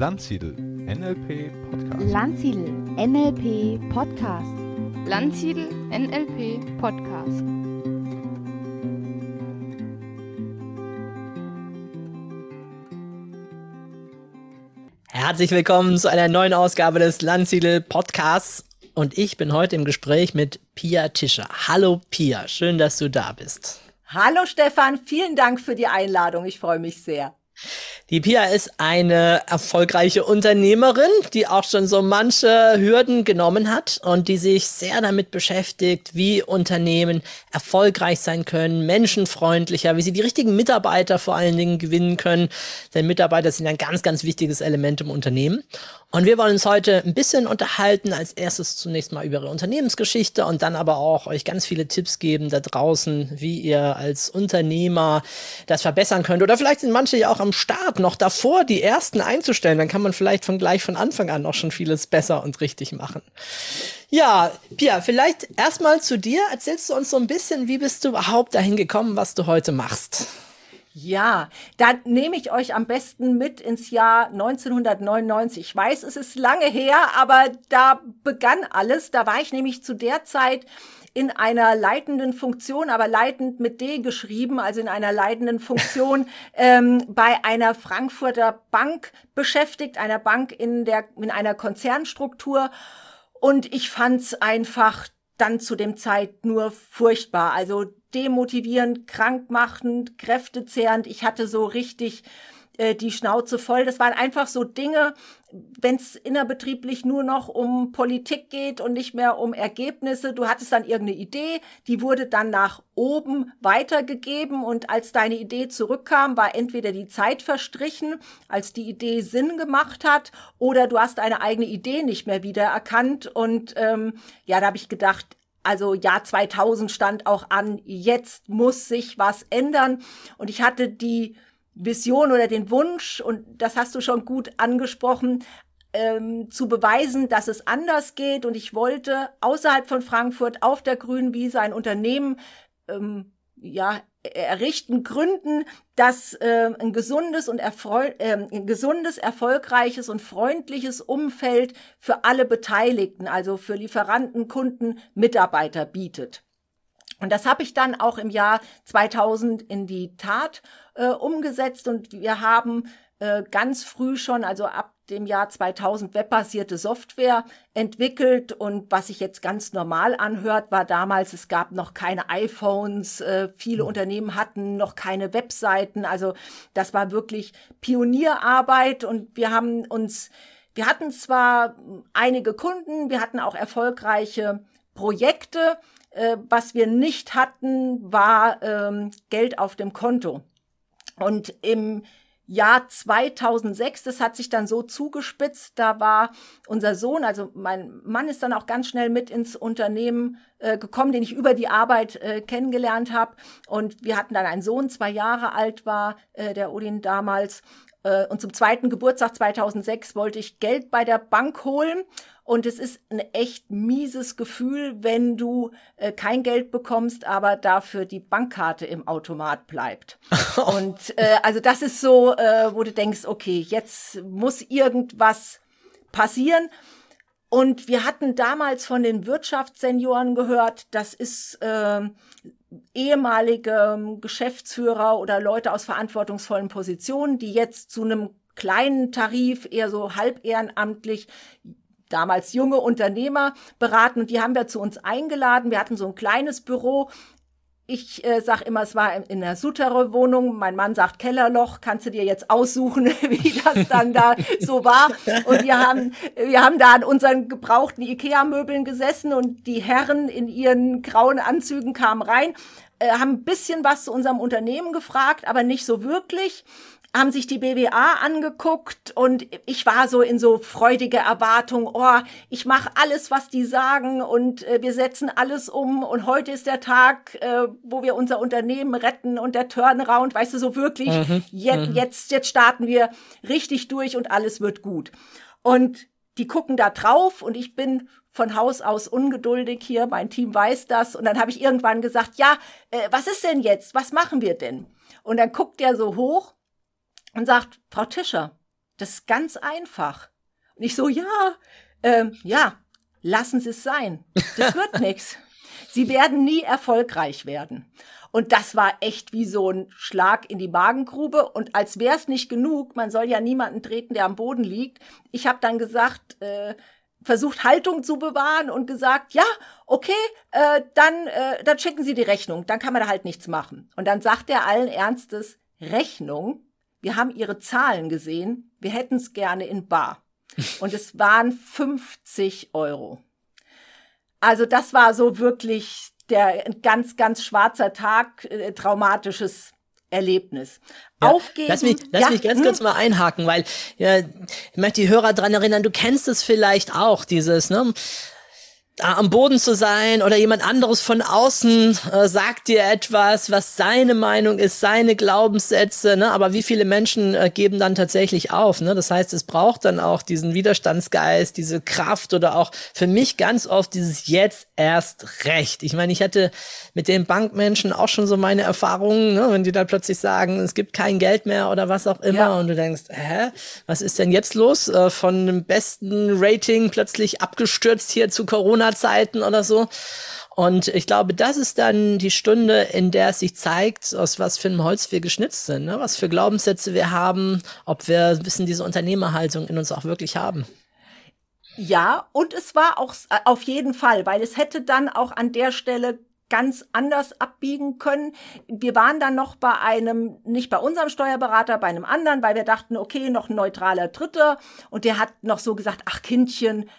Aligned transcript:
Landsiedel 0.00 0.54
NLP 0.54 1.52
Podcast. 1.70 2.10
Landsiedel 2.10 2.70
NLP 2.96 3.92
Podcast. 3.92 4.48
Landsiedel 5.04 5.68
NLP 5.90 6.78
Podcast. 6.80 7.44
Herzlich 15.10 15.50
willkommen 15.50 15.98
zu 15.98 16.08
einer 16.08 16.28
neuen 16.28 16.54
Ausgabe 16.54 16.98
des 16.98 17.20
Landsiedel 17.20 17.82
Podcasts. 17.82 18.64
Und 18.94 19.18
ich 19.18 19.36
bin 19.36 19.52
heute 19.52 19.76
im 19.76 19.84
Gespräch 19.84 20.32
mit 20.32 20.60
Pia 20.74 21.08
Tischer. 21.10 21.46
Hallo 21.68 22.00
Pia, 22.08 22.48
schön, 22.48 22.78
dass 22.78 22.96
du 22.96 23.10
da 23.10 23.32
bist. 23.32 23.82
Hallo 24.06 24.46
Stefan, 24.46 24.96
vielen 24.96 25.36
Dank 25.36 25.60
für 25.60 25.74
die 25.74 25.88
Einladung. 25.88 26.46
Ich 26.46 26.58
freue 26.58 26.78
mich 26.78 27.02
sehr. 27.02 27.34
Die 28.10 28.20
Pia 28.20 28.46
ist 28.46 28.72
eine 28.78 29.42
erfolgreiche 29.46 30.24
Unternehmerin, 30.24 31.12
die 31.32 31.46
auch 31.46 31.62
schon 31.62 31.86
so 31.86 32.02
manche 32.02 32.74
Hürden 32.76 33.22
genommen 33.22 33.72
hat 33.72 34.00
und 34.02 34.26
die 34.26 34.36
sich 34.36 34.66
sehr 34.66 35.00
damit 35.00 35.30
beschäftigt, 35.30 36.10
wie 36.12 36.42
Unternehmen 36.42 37.22
erfolgreich 37.52 38.18
sein 38.18 38.44
können, 38.44 38.84
menschenfreundlicher, 38.84 39.96
wie 39.96 40.02
sie 40.02 40.10
die 40.10 40.22
richtigen 40.22 40.56
Mitarbeiter 40.56 41.20
vor 41.20 41.36
allen 41.36 41.56
Dingen 41.56 41.78
gewinnen 41.78 42.16
können. 42.16 42.48
Denn 42.94 43.06
Mitarbeiter 43.06 43.52
sind 43.52 43.68
ein 43.68 43.78
ganz, 43.78 44.02
ganz 44.02 44.24
wichtiges 44.24 44.60
Element 44.60 45.00
im 45.00 45.10
Unternehmen. 45.10 45.62
Und 46.12 46.24
wir 46.24 46.38
wollen 46.38 46.52
uns 46.52 46.66
heute 46.66 47.04
ein 47.06 47.14
bisschen 47.14 47.46
unterhalten. 47.46 48.12
Als 48.12 48.32
erstes 48.32 48.76
zunächst 48.76 49.12
mal 49.12 49.24
über 49.24 49.38
Ihre 49.38 49.48
Unternehmensgeschichte 49.48 50.44
und 50.44 50.60
dann 50.62 50.74
aber 50.74 50.96
auch 50.96 51.28
euch 51.28 51.44
ganz 51.44 51.66
viele 51.66 51.86
Tipps 51.86 52.18
geben 52.18 52.48
da 52.48 52.58
draußen, 52.58 53.30
wie 53.36 53.60
ihr 53.60 53.96
als 53.96 54.28
Unternehmer 54.28 55.22
das 55.66 55.82
verbessern 55.82 56.24
könnt. 56.24 56.42
Oder 56.42 56.58
vielleicht 56.58 56.80
sind 56.80 56.90
manche 56.90 57.16
ja 57.16 57.30
auch 57.30 57.38
am 57.38 57.52
Start 57.52 58.00
noch 58.00 58.16
davor, 58.16 58.64
die 58.64 58.82
ersten 58.82 59.20
einzustellen. 59.20 59.78
Dann 59.78 59.86
kann 59.86 60.02
man 60.02 60.12
vielleicht 60.12 60.44
von 60.44 60.58
gleich 60.58 60.82
von 60.82 60.96
Anfang 60.96 61.30
an 61.30 61.46
auch 61.46 61.54
schon 61.54 61.70
vieles 61.70 62.08
besser 62.08 62.42
und 62.42 62.60
richtig 62.60 62.90
machen. 62.90 63.22
Ja, 64.08 64.50
Pia, 64.76 65.02
vielleicht 65.02 65.46
erstmal 65.56 66.00
zu 66.00 66.18
dir. 66.18 66.40
Erzählst 66.50 66.90
du 66.90 66.94
uns 66.94 67.10
so 67.10 67.18
ein 67.18 67.28
bisschen, 67.28 67.68
wie 67.68 67.78
bist 67.78 68.04
du 68.04 68.08
überhaupt 68.08 68.56
dahin 68.56 68.74
gekommen, 68.74 69.14
was 69.14 69.36
du 69.36 69.46
heute 69.46 69.70
machst? 69.70 70.26
Ja, 70.92 71.48
dann 71.76 72.00
nehme 72.04 72.36
ich 72.36 72.50
euch 72.50 72.74
am 72.74 72.86
besten 72.86 73.38
mit 73.38 73.60
ins 73.60 73.90
Jahr 73.90 74.26
1999. 74.26 75.60
Ich 75.60 75.76
weiß, 75.76 76.02
es 76.02 76.16
ist 76.16 76.34
lange 76.34 76.66
her, 76.66 76.96
aber 77.16 77.44
da 77.68 78.00
begann 78.24 78.58
alles. 78.70 79.12
Da 79.12 79.24
war 79.24 79.40
ich 79.40 79.52
nämlich 79.52 79.84
zu 79.84 79.94
der 79.94 80.24
Zeit 80.24 80.66
in 81.14 81.30
einer 81.30 81.76
leitenden 81.76 82.32
Funktion, 82.32 82.90
aber 82.90 83.06
leitend 83.06 83.60
mit 83.60 83.80
D 83.80 83.98
geschrieben, 83.98 84.58
also 84.58 84.80
in 84.80 84.88
einer 84.88 85.12
leitenden 85.12 85.60
Funktion 85.60 86.26
ähm, 86.54 87.04
bei 87.08 87.44
einer 87.44 87.76
Frankfurter 87.76 88.60
Bank 88.72 89.12
beschäftigt, 89.36 89.96
einer 89.96 90.18
Bank 90.18 90.52
in 90.52 90.84
der 90.84 91.04
in 91.16 91.30
einer 91.30 91.54
Konzernstruktur. 91.54 92.68
Und 93.34 93.72
ich 93.72 93.90
fand's 93.90 94.34
einfach 94.34 95.06
dann 95.36 95.60
zu 95.60 95.76
dem 95.76 95.96
Zeit 95.96 96.44
nur 96.44 96.72
furchtbar. 96.72 97.52
Also 97.52 97.86
demotivierend, 98.14 99.06
krankmachend, 99.06 100.18
kräftezehrend. 100.18 101.06
Ich 101.06 101.24
hatte 101.24 101.46
so 101.46 101.64
richtig 101.64 102.22
äh, 102.80 102.94
die 102.94 103.12
Schnauze 103.12 103.58
voll. 103.58 103.84
Das 103.84 103.98
waren 103.98 104.14
einfach 104.14 104.46
so 104.46 104.64
Dinge, 104.64 105.12
wenn 105.52 105.96
es 105.96 106.16
innerbetrieblich 106.16 107.04
nur 107.04 107.22
noch 107.22 107.48
um 107.48 107.92
Politik 107.92 108.48
geht 108.48 108.80
und 108.80 108.94
nicht 108.94 109.14
mehr 109.14 109.38
um 109.38 109.52
Ergebnisse. 109.52 110.32
Du 110.32 110.46
hattest 110.46 110.72
dann 110.72 110.84
irgendeine 110.84 111.18
Idee, 111.18 111.60
die 111.88 112.00
wurde 112.00 112.26
dann 112.26 112.48
nach 112.50 112.82
oben 112.94 113.52
weitergegeben 113.60 114.64
und 114.64 114.88
als 114.88 115.12
deine 115.12 115.36
Idee 115.36 115.68
zurückkam, 115.68 116.36
war 116.36 116.54
entweder 116.54 116.92
die 116.92 117.08
Zeit 117.08 117.42
verstrichen, 117.42 118.16
als 118.48 118.72
die 118.72 118.88
Idee 118.88 119.20
Sinn 119.20 119.58
gemacht 119.58 120.04
hat, 120.04 120.32
oder 120.58 120.86
du 120.86 120.98
hast 120.98 121.18
eine 121.18 121.42
eigene 121.42 121.66
Idee 121.66 122.02
nicht 122.02 122.26
mehr 122.26 122.42
wiedererkannt. 122.42 123.26
Und 123.26 123.74
ähm, 123.76 124.14
ja, 124.46 124.60
da 124.60 124.66
habe 124.66 124.76
ich 124.76 124.88
gedacht, 124.88 125.36
also 125.62 125.94
Jahr 125.94 126.24
2000 126.24 126.90
stand 126.90 127.26
auch 127.26 127.46
an, 127.50 127.80
jetzt 127.84 128.48
muss 128.48 128.88
sich 128.88 129.18
was 129.18 129.46
ändern. 129.50 130.02
Und 130.38 130.50
ich 130.50 130.62
hatte 130.62 130.88
die 130.88 131.36
Vision 131.74 132.32
oder 132.32 132.48
den 132.48 132.70
Wunsch, 132.70 133.20
und 133.20 133.60
das 133.60 133.76
hast 133.76 133.94
du 133.94 134.00
schon 134.00 134.24
gut 134.24 134.50
angesprochen, 134.56 135.44
ähm, 135.92 136.50
zu 136.50 136.68
beweisen, 136.68 137.28
dass 137.28 137.48
es 137.48 137.66
anders 137.66 138.14
geht. 138.14 138.46
Und 138.46 138.56
ich 138.56 138.74
wollte 138.74 139.30
außerhalb 139.40 139.88
von 139.88 140.02
Frankfurt 140.02 140.62
auf 140.62 140.82
der 140.82 140.96
grünen 140.96 141.34
Wiese 141.34 141.60
ein 141.60 141.72
Unternehmen 141.72 142.38
ähm, 142.88 143.32
ja, 143.62 144.00
errichten, 144.22 145.02
gründen, 145.02 145.64
das 145.96 146.34
äh, 146.34 146.70
ein 146.78 146.92
gesundes 146.92 147.48
und 147.48 147.58
erfreu 147.58 148.12
äh, 148.18 148.46
ein 148.50 148.66
gesundes, 148.66 149.18
erfolgreiches 149.18 150.08
und 150.08 150.20
freundliches 150.20 151.00
Umfeld 151.00 151.74
für 151.98 152.24
alle 152.24 152.44
Beteiligten, 152.44 153.28
also 153.28 153.56
für 153.56 153.74
Lieferanten, 153.74 154.48
Kunden, 154.48 154.98
Mitarbeiter 155.14 155.86
bietet. 155.86 156.42
Und 157.20 157.30
das 157.30 157.46
habe 157.46 157.62
ich 157.62 157.74
dann 157.74 158.00
auch 158.00 158.18
im 158.18 158.30
Jahr 158.30 158.60
2000 158.84 159.62
in 159.62 159.86
die 159.86 160.16
Tat 160.16 160.62
äh, 160.94 161.08
umgesetzt 161.08 161.86
und 161.88 162.12
wir 162.12 162.40
haben 162.40 162.84
äh, 163.20 163.42
ganz 163.50 163.84
früh 163.84 164.16
schon, 164.16 164.44
also 164.44 164.64
ab 164.64 164.94
dem 165.10 165.26
Jahr 165.26 165.50
2000 165.50 166.14
webbasierte 166.14 166.78
Software 166.78 167.44
entwickelt. 167.74 168.52
Und 168.52 168.90
was 168.90 169.08
sich 169.08 169.20
jetzt 169.20 169.42
ganz 169.42 169.74
normal 169.74 170.16
anhört, 170.16 170.70
war 170.72 170.86
damals, 170.86 171.34
es 171.34 171.48
gab 171.48 171.70
noch 171.72 171.92
keine 171.92 172.30
iPhones, 172.30 173.20
äh, 173.20 173.50
viele 173.56 173.84
Unternehmen 173.84 174.34
hatten 174.36 174.78
noch 174.78 174.94
keine 174.94 175.34
Webseiten, 175.34 176.06
also 176.06 176.32
das 176.72 176.94
war 176.94 177.10
wirklich 177.10 177.52
Pionierarbeit. 177.82 179.04
Und 179.04 179.36
wir 179.36 179.50
haben 179.50 179.86
uns, 179.86 180.30
wir 180.74 180.86
hatten 180.86 181.10
zwar 181.10 181.76
einige 182.14 182.54
Kunden, 182.54 183.10
wir 183.10 183.20
hatten 183.20 183.38
auch 183.38 183.54
erfolgreiche 183.54 184.64
Projekte, 184.94 185.76
äh, 186.10 186.38
was 186.48 186.74
wir 186.74 186.86
nicht 186.86 187.34
hatten, 187.34 188.12
war 188.12 188.62
ähm, 188.62 189.10
Geld 189.28 189.58
auf 189.58 189.76
dem 189.76 189.92
Konto. 189.92 190.40
Und 191.18 191.52
im 191.60 192.02
Jahr 192.50 192.88
2006, 192.88 194.02
das 194.02 194.20
hat 194.20 194.34
sich 194.34 194.48
dann 194.48 194.66
so 194.66 194.82
zugespitzt, 194.82 195.78
da 195.78 196.00
war 196.00 196.32
unser 196.66 196.96
Sohn, 196.96 197.22
also 197.22 197.50
mein 197.54 198.00
Mann 198.02 198.26
ist 198.26 198.42
dann 198.42 198.52
auch 198.52 198.66
ganz 198.66 198.88
schnell 198.88 199.08
mit 199.08 199.30
ins 199.30 199.54
Unternehmen 199.54 200.36
äh, 200.58 200.76
gekommen, 200.76 201.12
den 201.12 201.22
ich 201.22 201.32
über 201.32 201.54
die 201.54 201.68
Arbeit 201.68 202.16
äh, 202.16 202.40
kennengelernt 202.40 203.12
habe. 203.12 203.36
Und 203.68 204.02
wir 204.04 204.16
hatten 204.16 204.34
dann 204.34 204.46
einen 204.46 204.62
Sohn, 204.62 204.90
zwei 204.90 205.10
Jahre 205.10 205.52
alt 205.52 205.86
war, 205.86 206.16
äh, 206.32 206.52
der 206.52 206.72
Odin 206.72 207.00
damals. 207.00 207.62
Äh, 208.02 208.26
und 208.26 208.40
zum 208.40 208.52
zweiten 208.52 208.90
Geburtstag 208.90 209.36
2006 209.36 210.14
wollte 210.16 210.38
ich 210.38 210.60
Geld 210.60 210.90
bei 210.90 211.04
der 211.04 211.18
Bank 211.18 211.64
holen 211.64 212.04
und 212.44 212.66
es 212.66 212.78
ist 212.78 213.00
ein 213.10 213.20
echt 213.32 213.70
mieses 213.70 214.36
Gefühl, 214.36 214.96
wenn 215.02 215.36
du 215.36 215.70
äh, 215.96 216.10
kein 216.10 216.42
Geld 216.42 216.70
bekommst, 216.70 217.24
aber 217.24 217.56
dafür 217.56 218.06
die 218.06 218.20
Bankkarte 218.20 218.86
im 218.86 219.06
Automat 219.06 219.66
bleibt. 219.66 220.18
und 220.66 221.16
äh, 221.16 221.36
also 221.42 221.60
das 221.60 221.82
ist 221.82 222.00
so, 222.00 222.34
äh, 222.34 222.74
wo 222.74 222.82
du 222.82 222.92
denkst, 222.92 223.24
okay, 223.24 223.60
jetzt 223.60 224.22
muss 224.22 224.62
irgendwas 224.62 225.60
passieren. 226.10 226.70
Und 227.50 227.88
wir 227.88 228.04
hatten 228.04 228.36
damals 228.36 228.86
von 228.86 229.02
den 229.02 229.26
Wirtschaftssenioren 229.26 230.34
gehört, 230.34 230.86
das 230.92 231.14
ist 231.14 231.56
äh, 231.60 232.00
ehemalige 232.94 234.18
Geschäftsführer 234.20 235.18
oder 235.18 235.40
Leute 235.40 235.72
aus 235.72 235.84
verantwortungsvollen 235.84 236.68
Positionen, 236.68 237.38
die 237.38 237.52
jetzt 237.52 237.90
zu 237.90 238.04
einem 238.04 238.30
kleinen 238.54 239.12
Tarif, 239.12 239.66
eher 239.70 239.90
so 239.90 240.16
halb 240.16 240.44
ehrenamtlich, 240.44 241.28
damals 242.08 242.52
junge 242.52 242.76
Unternehmer 242.76 243.54
beraten 243.78 244.20
und 244.20 244.30
die 244.30 244.40
haben 244.40 244.54
wir 244.54 244.66
zu 244.66 244.80
uns 244.80 244.98
eingeladen. 244.98 245.70
Wir 245.70 245.78
hatten 245.78 245.96
so 245.96 246.06
ein 246.06 246.14
kleines 246.14 246.60
Büro. 246.60 247.08
Ich 247.92 248.24
äh, 248.24 248.40
sag 248.40 248.62
immer, 248.62 248.82
es 248.82 248.94
war 248.94 249.28
in 249.28 249.40
der 249.40 249.56
Sutere 249.56 250.12
Wohnung. 250.12 250.56
Mein 250.56 250.76
Mann 250.76 250.94
sagt 250.94 251.18
Kellerloch. 251.18 251.80
Kannst 251.80 252.06
du 252.06 252.12
dir 252.12 252.22
jetzt 252.22 252.48
aussuchen, 252.48 253.06
wie 253.28 253.60
das 253.64 253.88
dann 253.88 254.12
da 254.12 254.36
so 254.60 254.84
war? 254.84 255.08
Und 255.46 255.64
wir 255.64 255.76
haben, 255.76 256.12
wir 256.36 256.62
haben 256.62 256.78
da 256.78 256.94
an 256.94 257.02
unseren 257.02 257.48
gebrauchten 257.48 258.02
Ikea-Möbeln 258.02 258.84
gesessen 258.84 259.32
und 259.32 259.66
die 259.66 259.80
Herren 259.80 260.28
in 260.28 260.46
ihren 260.46 261.02
grauen 261.02 261.40
Anzügen 261.40 261.92
kamen 261.92 262.22
rein, 262.22 262.54
äh, 263.00 263.10
haben 263.10 263.30
ein 263.32 263.44
bisschen 263.44 263.82
was 263.82 264.04
zu 264.04 264.12
unserem 264.12 264.38
Unternehmen 264.38 264.92
gefragt, 264.92 265.48
aber 265.48 265.64
nicht 265.64 265.84
so 265.84 266.04
wirklich 266.04 266.64
haben 267.14 267.32
sich 267.32 267.48
die 267.48 267.58
BWA 267.58 268.14
angeguckt 268.22 269.12
und 269.16 269.46
ich 269.66 269.84
war 269.84 270.06
so 270.06 270.22
in 270.22 270.38
so 270.38 270.58
freudige 270.58 271.16
Erwartung, 271.16 271.90
oh, 271.92 272.20
ich 272.48 272.66
mache 272.66 272.90
alles, 272.94 273.32
was 273.32 273.48
die 273.48 273.64
sagen 273.64 274.22
und 274.22 274.62
äh, 274.62 274.80
wir 274.80 274.92
setzen 274.92 275.28
alles 275.34 275.68
um 275.68 276.04
und 276.04 276.26
heute 276.26 276.52
ist 276.52 276.66
der 276.66 276.78
Tag, 276.78 277.34
äh, 277.40 277.66
wo 277.82 278.02
wir 278.02 278.14
unser 278.14 278.38
Unternehmen 278.38 278.94
retten 278.94 279.40
und 279.40 279.56
der 279.56 279.68
Turnaround, 279.68 280.34
weißt 280.34 280.54
du, 280.54 280.58
so 280.58 280.76
wirklich, 280.76 281.08
mhm. 281.08 281.42
Jetzt, 281.50 281.88
mhm. 281.88 281.96
jetzt, 281.96 282.30
jetzt 282.30 282.48
starten 282.48 282.86
wir 282.86 283.10
richtig 283.48 283.88
durch 283.88 284.16
und 284.16 284.30
alles 284.30 284.60
wird 284.60 284.82
gut. 284.82 285.10
Und 285.62 286.06
die 286.38 286.46
gucken 286.46 286.76
da 286.76 286.90
drauf 286.90 287.42
und 287.42 287.56
ich 287.56 287.74
bin 287.74 288.08
von 288.30 288.54
Haus 288.54 288.82
aus 288.82 289.08
ungeduldig 289.08 289.80
hier, 289.82 290.06
mein 290.06 290.30
Team 290.30 290.54
weiß 290.54 290.86
das 290.86 291.16
und 291.16 291.24
dann 291.24 291.40
habe 291.40 291.50
ich 291.50 291.60
irgendwann 291.60 292.02
gesagt, 292.02 292.36
ja, 292.36 292.56
äh, 292.92 293.08
was 293.10 293.26
ist 293.26 293.42
denn 293.42 293.60
jetzt, 293.60 293.96
was 293.96 294.12
machen 294.12 294.40
wir 294.40 294.54
denn? 294.54 294.86
Und 295.24 295.38
dann 295.38 295.50
guckt 295.50 295.80
der 295.80 295.96
so 295.96 296.14
hoch 296.14 296.54
und 297.32 297.46
sagt, 297.46 297.80
Frau 297.90 298.04
Tischer, 298.04 298.58
Das 298.96 299.10
ist 299.10 299.26
ganz 299.26 299.56
einfach. 299.56 300.28
Und 300.74 300.84
ich 300.84 300.94
so, 300.94 301.08
ja, 301.08 301.54
ähm, 302.02 302.36
ja, 302.42 302.78
lassen 303.22 303.60
Sie 303.60 303.70
es 303.70 303.82
sein. 303.82 304.24
Das 304.56 304.74
wird 304.74 305.00
nichts. 305.00 305.36
Sie 305.90 306.08
werden 306.08 306.44
nie 306.44 306.62
erfolgreich 306.62 307.46
werden. 307.46 307.90
Und 308.32 308.52
das 308.52 308.76
war 308.76 308.94
echt 309.00 309.32
wie 309.32 309.44
so 309.44 309.70
ein 309.70 309.86
Schlag 309.90 310.48
in 310.50 310.58
die 310.58 310.68
Magengrube. 310.68 311.48
Und 311.48 311.74
als 311.74 311.98
wäre 311.98 312.14
es 312.14 312.28
nicht 312.28 312.48
genug, 312.48 312.94
man 312.94 313.10
soll 313.10 313.24
ja 313.24 313.40
niemanden 313.40 313.82
treten, 313.82 314.14
der 314.14 314.24
am 314.24 314.36
Boden 314.36 314.62
liegt. 314.62 315.02
Ich 315.32 315.46
habe 315.46 315.58
dann 315.60 315.78
gesagt, 315.78 316.40
äh, 316.40 316.76
versucht 317.22 317.64
Haltung 317.64 318.02
zu 318.02 318.18
bewahren 318.18 318.70
und 318.70 318.86
gesagt, 318.86 319.34
ja, 319.34 319.44
okay, 319.86 320.12
äh, 320.52 320.82
dann, 320.94 321.26
äh, 321.26 321.62
dann 321.64 321.78
schicken 321.78 322.04
Sie 322.04 322.14
die 322.14 322.22
Rechnung, 322.22 322.66
dann 322.66 322.78
kann 322.78 322.92
man 322.92 323.02
da 323.02 323.08
halt 323.08 323.24
nichts 323.24 323.48
machen. 323.48 323.90
Und 323.96 324.06
dann 324.06 324.22
sagt 324.22 324.48
er 324.48 324.66
allen 324.66 324.88
Ernstes, 324.88 325.58
Rechnung, 325.80 326.64
wir 327.00 327.16
haben 327.16 327.30
Ihre 327.30 327.58
Zahlen 327.58 328.08
gesehen, 328.08 328.70
wir 328.80 328.90
hätten 328.90 329.16
es 329.16 329.32
gerne 329.32 329.66
in 329.66 329.88
Bar. 329.88 330.22
Und 330.80 330.92
es 330.92 331.18
waren 331.18 331.52
50 331.52 332.70
Euro. 332.74 333.22
Also 334.40 334.66
das 334.66 334.92
war 334.92 335.14
so 335.14 335.38
wirklich 335.38 336.10
der 336.28 336.64
ganz, 336.82 337.16
ganz 337.16 337.44
schwarzer 337.44 337.92
Tag, 337.92 338.44
äh, 338.46 338.72
traumatisches 338.72 339.72
Erlebnis. 340.10 340.80
Ja, 341.22 341.30
Aufgeben. 341.30 341.68
Lass 341.68 341.82
mich, 341.82 341.96
lass 342.10 342.22
ja, 342.22 342.30
mich 342.30 342.42
ganz 342.42 342.58
hm. 342.58 342.64
kurz 342.64 342.80
mal 342.80 342.94
einhaken, 342.94 343.46
weil 343.46 343.64
ja, 343.96 344.18
ich 344.18 344.26
möchte 344.76 345.00
die 345.00 345.08
Hörer 345.08 345.32
dran 345.32 345.54
erinnern, 345.54 345.82
du 345.82 345.90
kennst 345.90 346.28
es 346.28 346.42
vielleicht 346.42 346.94
auch, 346.94 347.24
dieses, 347.24 347.70
ne? 347.70 347.92
Da 349.00 349.14
am 349.14 349.30
Boden 349.30 349.58
zu 349.58 349.74
sein 349.74 350.22
oder 350.22 350.36
jemand 350.36 350.66
anderes 350.66 351.00
von 351.00 351.22
außen 351.22 351.98
äh, 352.12 352.28
sagt 352.28 352.68
dir 352.68 352.82
etwas, 352.84 353.50
was 353.50 353.76
seine 353.76 354.14
Meinung 354.14 354.58
ist, 354.58 354.80
seine 354.80 355.16
Glaubenssätze, 355.16 356.16
ne? 356.16 356.30
aber 356.30 356.52
wie 356.52 356.62
viele 356.62 356.84
Menschen 356.84 357.34
äh, 357.34 357.50
geben 357.52 357.78
dann 357.78 357.94
tatsächlich 357.94 358.50
auf? 358.52 358.80
Ne? 358.80 358.94
Das 358.94 359.10
heißt, 359.10 359.32
es 359.32 359.44
braucht 359.44 359.84
dann 359.84 360.00
auch 360.00 360.22
diesen 360.22 360.54
Widerstandsgeist, 360.54 361.56
diese 361.56 361.80
Kraft 361.80 362.34
oder 362.34 362.56
auch 362.56 362.70
für 362.94 363.06
mich 363.06 363.36
ganz 363.36 363.66
oft 363.66 363.94
dieses 363.94 364.26
jetzt 364.26 364.68
erst 364.76 365.44
recht. 365.44 365.82
Ich 365.82 365.94
meine, 365.94 366.12
ich 366.12 366.22
hatte 366.22 366.50
mit 366.94 367.08
den 367.08 367.24
Bankmenschen 367.24 367.92
auch 367.92 368.08
schon 368.08 368.26
so 368.26 368.36
meine 368.36 368.62
Erfahrungen, 368.62 369.34
ne? 369.34 369.48
wenn 369.50 369.64
die 369.64 369.72
dann 369.72 369.86
plötzlich 369.86 370.18
sagen, 370.18 370.60
es 370.60 370.74
gibt 370.74 370.92
kein 370.92 371.18
Geld 371.18 371.46
mehr 371.46 371.70
oder 371.70 371.88
was 371.88 372.06
auch 372.06 372.20
immer 372.20 372.38
Ja. 372.38 372.58
und 372.58 372.68
du 372.68 372.74
denkst, 372.74 373.04
hä, 373.08 373.50
was 373.86 374.02
ist 374.02 374.18
denn 374.18 374.30
jetzt 374.30 374.54
los? 374.54 374.88
Äh, 374.88 375.10
von 375.10 375.46
dem 375.46 375.64
besten 375.64 376.42
Rating 376.42 376.90
plötzlich 376.90 377.40
abgestürzt 377.40 378.10
hier 378.10 378.28
zu 378.30 378.44
Corona-Zeiten 378.90 379.42
oder 379.42 379.64
so. 379.64 379.88
Und 380.56 380.88
ich 380.88 381.06
glaube, 381.06 381.32
das 381.32 381.56
ist 381.56 381.78
dann 381.78 382.18
die 382.18 382.30
Stunde, 382.30 382.82
in 382.82 383.10
der 383.10 383.30
es 383.30 383.38
sich 383.38 383.56
zeigt, 383.56 384.14
aus 384.14 384.38
was 384.38 384.58
für 384.58 384.68
einem 384.68 384.84
Holz 384.84 385.10
wir 385.12 385.20
geschnitzt 385.20 385.66
sind, 385.66 385.86
ne? 385.86 385.98
was 386.00 386.16
für 386.16 386.28
Glaubenssätze 386.28 386.92
wir 386.92 387.10
haben, 387.10 387.62
ob 387.86 388.08
wir 388.08 388.28
ein 388.28 388.42
bisschen 388.42 388.66
diese 388.66 388.84
Unternehmerhaltung 388.84 389.66
in 389.68 389.78
uns 389.78 389.92
auch 389.92 390.04
wirklich 390.04 390.36
haben. 390.36 390.66
Ja, 391.76 392.26
und 392.32 392.52
es 392.52 392.74
war 392.74 392.98
auch 392.98 393.14
äh, 393.30 393.38
auf 393.44 393.62
jeden 393.62 393.94
Fall, 393.94 394.26
weil 394.26 394.42
es 394.42 394.56
hätte 394.56 394.82
dann 394.82 395.08
auch 395.08 395.32
an 395.32 395.52
der 395.52 395.72
Stelle 395.72 396.18
ganz 396.50 396.84
anders 396.92 397.40
abbiegen 397.40 397.98
können. 397.98 398.34
Wir 398.66 398.96
waren 398.96 399.20
dann 399.20 399.36
noch 399.36 399.54
bei 399.54 399.78
einem, 399.78 400.38
nicht 400.44 400.68
bei 400.68 400.78
unserem 400.78 401.08
Steuerberater, 401.08 401.78
bei 401.78 401.86
einem 401.86 402.04
anderen, 402.04 402.42
weil 402.42 402.56
wir 402.56 402.64
dachten, 402.64 402.96
okay, 402.96 403.30
noch 403.30 403.48
ein 403.48 403.54
neutraler 403.54 404.08
Dritter. 404.08 404.58
Und 404.90 405.04
der 405.04 405.20
hat 405.20 405.32
noch 405.42 405.60
so 405.60 405.76
gesagt, 405.76 406.02
ach 406.06 406.22
Kindchen, 406.22 406.90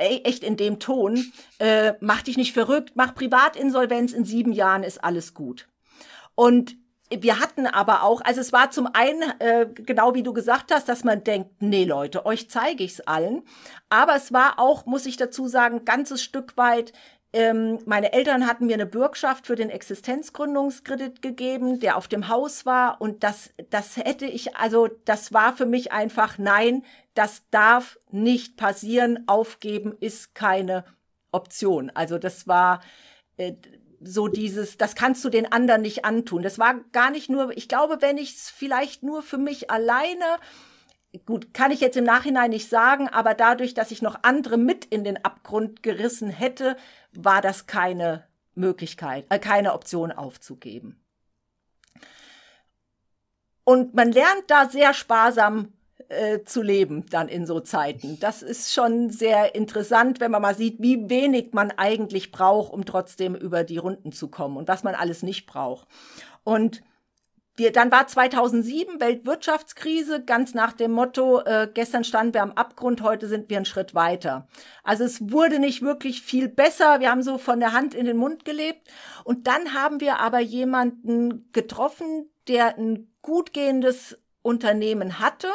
echt 0.00 0.42
in 0.42 0.56
dem 0.56 0.78
Ton, 0.78 1.32
äh, 1.58 1.94
mach 2.00 2.22
dich 2.22 2.36
nicht 2.36 2.52
verrückt, 2.52 2.92
mach 2.94 3.14
Privatinsolvenz, 3.14 4.12
in 4.12 4.24
sieben 4.24 4.52
Jahren 4.52 4.82
ist 4.82 5.02
alles 5.02 5.34
gut. 5.34 5.68
Und 6.34 6.76
wir 7.12 7.40
hatten 7.40 7.66
aber 7.66 8.04
auch, 8.04 8.20
also 8.20 8.40
es 8.40 8.52
war 8.52 8.70
zum 8.70 8.88
einen, 8.92 9.22
äh, 9.40 9.66
genau 9.74 10.14
wie 10.14 10.22
du 10.22 10.32
gesagt 10.32 10.72
hast, 10.72 10.88
dass 10.88 11.02
man 11.02 11.24
denkt, 11.24 11.60
nee 11.60 11.84
Leute, 11.84 12.24
euch 12.24 12.48
zeige 12.48 12.84
ich's 12.84 13.00
allen. 13.00 13.42
Aber 13.88 14.14
es 14.14 14.32
war 14.32 14.58
auch, 14.58 14.86
muss 14.86 15.06
ich 15.06 15.16
dazu 15.16 15.48
sagen, 15.48 15.84
ganzes 15.84 16.22
Stück 16.22 16.56
weit, 16.56 16.92
ähm, 17.32 17.78
meine 17.86 18.12
Eltern 18.12 18.46
hatten 18.46 18.66
mir 18.66 18.74
eine 18.74 18.86
Bürgschaft 18.86 19.46
für 19.46 19.54
den 19.54 19.70
Existenzgründungskredit 19.70 21.22
gegeben, 21.22 21.78
der 21.78 21.96
auf 21.96 22.08
dem 22.08 22.28
Haus 22.28 22.66
war. 22.66 23.00
Und 23.00 23.22
das, 23.22 23.50
das 23.70 23.96
hätte 23.96 24.26
ich, 24.26 24.56
also 24.56 24.88
das 25.04 25.32
war 25.32 25.56
für 25.56 25.66
mich 25.66 25.92
einfach, 25.92 26.38
nein, 26.38 26.84
das 27.20 27.42
darf 27.50 27.98
nicht 28.10 28.56
passieren. 28.56 29.24
Aufgeben 29.26 29.94
ist 30.00 30.34
keine 30.34 30.86
Option. 31.32 31.90
Also 31.90 32.16
das 32.16 32.48
war 32.48 32.80
äh, 33.36 33.52
so 34.00 34.26
dieses, 34.26 34.78
das 34.78 34.94
kannst 34.94 35.22
du 35.22 35.28
den 35.28 35.52
anderen 35.52 35.82
nicht 35.82 36.06
antun. 36.06 36.42
Das 36.42 36.58
war 36.58 36.80
gar 36.92 37.10
nicht 37.10 37.28
nur, 37.28 37.54
ich 37.54 37.68
glaube, 37.68 37.98
wenn 38.00 38.16
ich 38.16 38.36
es 38.36 38.48
vielleicht 38.48 39.02
nur 39.02 39.22
für 39.22 39.36
mich 39.36 39.70
alleine, 39.70 40.24
gut, 41.26 41.52
kann 41.52 41.72
ich 41.72 41.80
jetzt 41.80 41.98
im 41.98 42.04
Nachhinein 42.04 42.48
nicht 42.48 42.70
sagen, 42.70 43.06
aber 43.06 43.34
dadurch, 43.34 43.74
dass 43.74 43.90
ich 43.90 44.00
noch 44.00 44.20
andere 44.22 44.56
mit 44.56 44.86
in 44.86 45.04
den 45.04 45.22
Abgrund 45.22 45.82
gerissen 45.82 46.30
hätte, 46.30 46.74
war 47.12 47.42
das 47.42 47.66
keine 47.66 48.24
Möglichkeit, 48.54 49.26
äh, 49.28 49.38
keine 49.38 49.74
Option 49.74 50.10
aufzugeben. 50.10 50.98
Und 53.64 53.94
man 53.94 54.10
lernt 54.10 54.44
da 54.46 54.70
sehr 54.70 54.94
sparsam 54.94 55.74
äh, 56.10 56.42
zu 56.44 56.60
leben 56.62 57.06
dann 57.08 57.28
in 57.28 57.46
so 57.46 57.60
Zeiten. 57.60 58.18
Das 58.20 58.42
ist 58.42 58.72
schon 58.72 59.10
sehr 59.10 59.54
interessant, 59.54 60.20
wenn 60.20 60.30
man 60.30 60.42
mal 60.42 60.56
sieht, 60.56 60.76
wie 60.80 61.08
wenig 61.08 61.52
man 61.52 61.70
eigentlich 61.70 62.32
braucht, 62.32 62.72
um 62.72 62.84
trotzdem 62.84 63.34
über 63.34 63.64
die 63.64 63.78
Runden 63.78 64.12
zu 64.12 64.28
kommen 64.28 64.56
und 64.56 64.68
was 64.68 64.82
man 64.82 64.94
alles 64.94 65.22
nicht 65.22 65.46
braucht. 65.46 65.86
Und 66.42 66.82
wir, 67.56 67.72
dann 67.72 67.92
war 67.92 68.06
2007 68.06 69.00
Weltwirtschaftskrise, 69.00 70.24
ganz 70.24 70.54
nach 70.54 70.72
dem 70.72 70.92
Motto, 70.92 71.40
äh, 71.40 71.68
gestern 71.72 72.04
standen 72.04 72.34
wir 72.34 72.42
am 72.42 72.52
Abgrund, 72.52 73.02
heute 73.02 73.28
sind 73.28 73.50
wir 73.50 73.58
einen 73.58 73.66
Schritt 73.66 73.94
weiter. 73.94 74.48
Also 74.82 75.04
es 75.04 75.30
wurde 75.30 75.58
nicht 75.58 75.82
wirklich 75.82 76.22
viel 76.22 76.48
besser, 76.48 77.00
wir 77.00 77.10
haben 77.10 77.22
so 77.22 77.38
von 77.38 77.60
der 77.60 77.72
Hand 77.72 77.94
in 77.94 78.06
den 78.06 78.16
Mund 78.16 78.44
gelebt. 78.44 78.88
Und 79.24 79.46
dann 79.46 79.74
haben 79.74 80.00
wir 80.00 80.18
aber 80.20 80.40
jemanden 80.40 81.52
getroffen, 81.52 82.30
der 82.48 82.78
ein 82.78 83.12
gut 83.22 83.52
gehendes 83.52 84.18
Unternehmen 84.42 85.20
hatte 85.20 85.48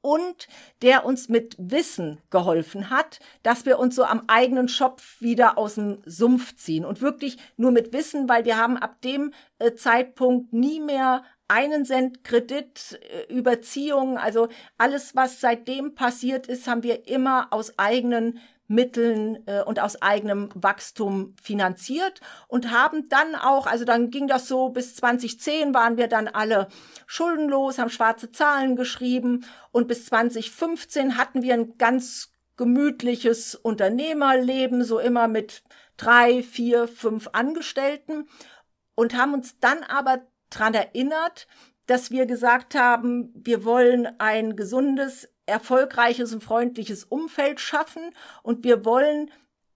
und 0.00 0.48
der 0.82 1.04
uns 1.04 1.28
mit 1.28 1.56
Wissen 1.58 2.20
geholfen 2.30 2.90
hat, 2.90 3.20
dass 3.42 3.66
wir 3.66 3.78
uns 3.78 3.96
so 3.96 4.04
am 4.04 4.22
eigenen 4.26 4.68
Schopf 4.68 5.20
wieder 5.20 5.58
aus 5.58 5.74
dem 5.74 6.02
Sumpf 6.04 6.56
ziehen 6.56 6.84
und 6.84 7.00
wirklich 7.00 7.38
nur 7.56 7.70
mit 7.70 7.92
Wissen, 7.92 8.28
weil 8.28 8.44
wir 8.44 8.56
haben 8.56 8.76
ab 8.76 9.00
dem 9.02 9.32
äh, 9.58 9.74
Zeitpunkt 9.74 10.52
nie 10.52 10.80
mehr 10.80 11.24
einen 11.48 11.84
Cent 11.84 12.24
Kredit, 12.24 13.00
äh, 13.10 13.32
Überziehungen, 13.32 14.18
also 14.18 14.48
alles, 14.76 15.16
was 15.16 15.40
seitdem 15.40 15.94
passiert 15.94 16.46
ist, 16.46 16.68
haben 16.68 16.82
wir 16.82 17.08
immer 17.08 17.52
aus 17.52 17.78
eigenen 17.78 18.38
Mitteln 18.68 19.42
äh, 19.46 19.62
und 19.62 19.80
aus 19.80 20.00
eigenem 20.02 20.50
Wachstum 20.54 21.34
finanziert 21.42 22.20
und 22.46 22.70
haben 22.70 23.08
dann 23.08 23.34
auch, 23.34 23.66
also 23.66 23.84
dann 23.84 24.10
ging 24.10 24.28
das 24.28 24.46
so 24.46 24.68
bis 24.68 24.94
2010 24.96 25.74
waren 25.74 25.96
wir 25.96 26.06
dann 26.06 26.28
alle 26.28 26.68
schuldenlos, 27.06 27.78
haben 27.78 27.90
schwarze 27.90 28.30
Zahlen 28.30 28.76
geschrieben 28.76 29.44
und 29.72 29.88
bis 29.88 30.06
2015 30.06 31.16
hatten 31.16 31.42
wir 31.42 31.54
ein 31.54 31.78
ganz 31.78 32.30
gemütliches 32.56 33.54
Unternehmerleben, 33.54 34.84
so 34.84 34.98
immer 34.98 35.28
mit 35.28 35.62
drei, 35.96 36.42
vier, 36.42 36.88
fünf 36.88 37.30
Angestellten 37.32 38.28
und 38.94 39.16
haben 39.16 39.32
uns 39.32 39.58
dann 39.60 39.82
aber 39.84 40.26
dran 40.50 40.74
erinnert, 40.74 41.46
dass 41.88 42.10
wir 42.10 42.26
gesagt 42.26 42.74
haben, 42.74 43.32
wir 43.34 43.64
wollen 43.64 44.06
ein 44.18 44.56
gesundes, 44.56 45.28
erfolgreiches 45.46 46.34
und 46.34 46.44
freundliches 46.44 47.02
Umfeld 47.02 47.60
schaffen 47.60 48.14
und 48.42 48.62
wir 48.62 48.84
wollen, 48.84 49.30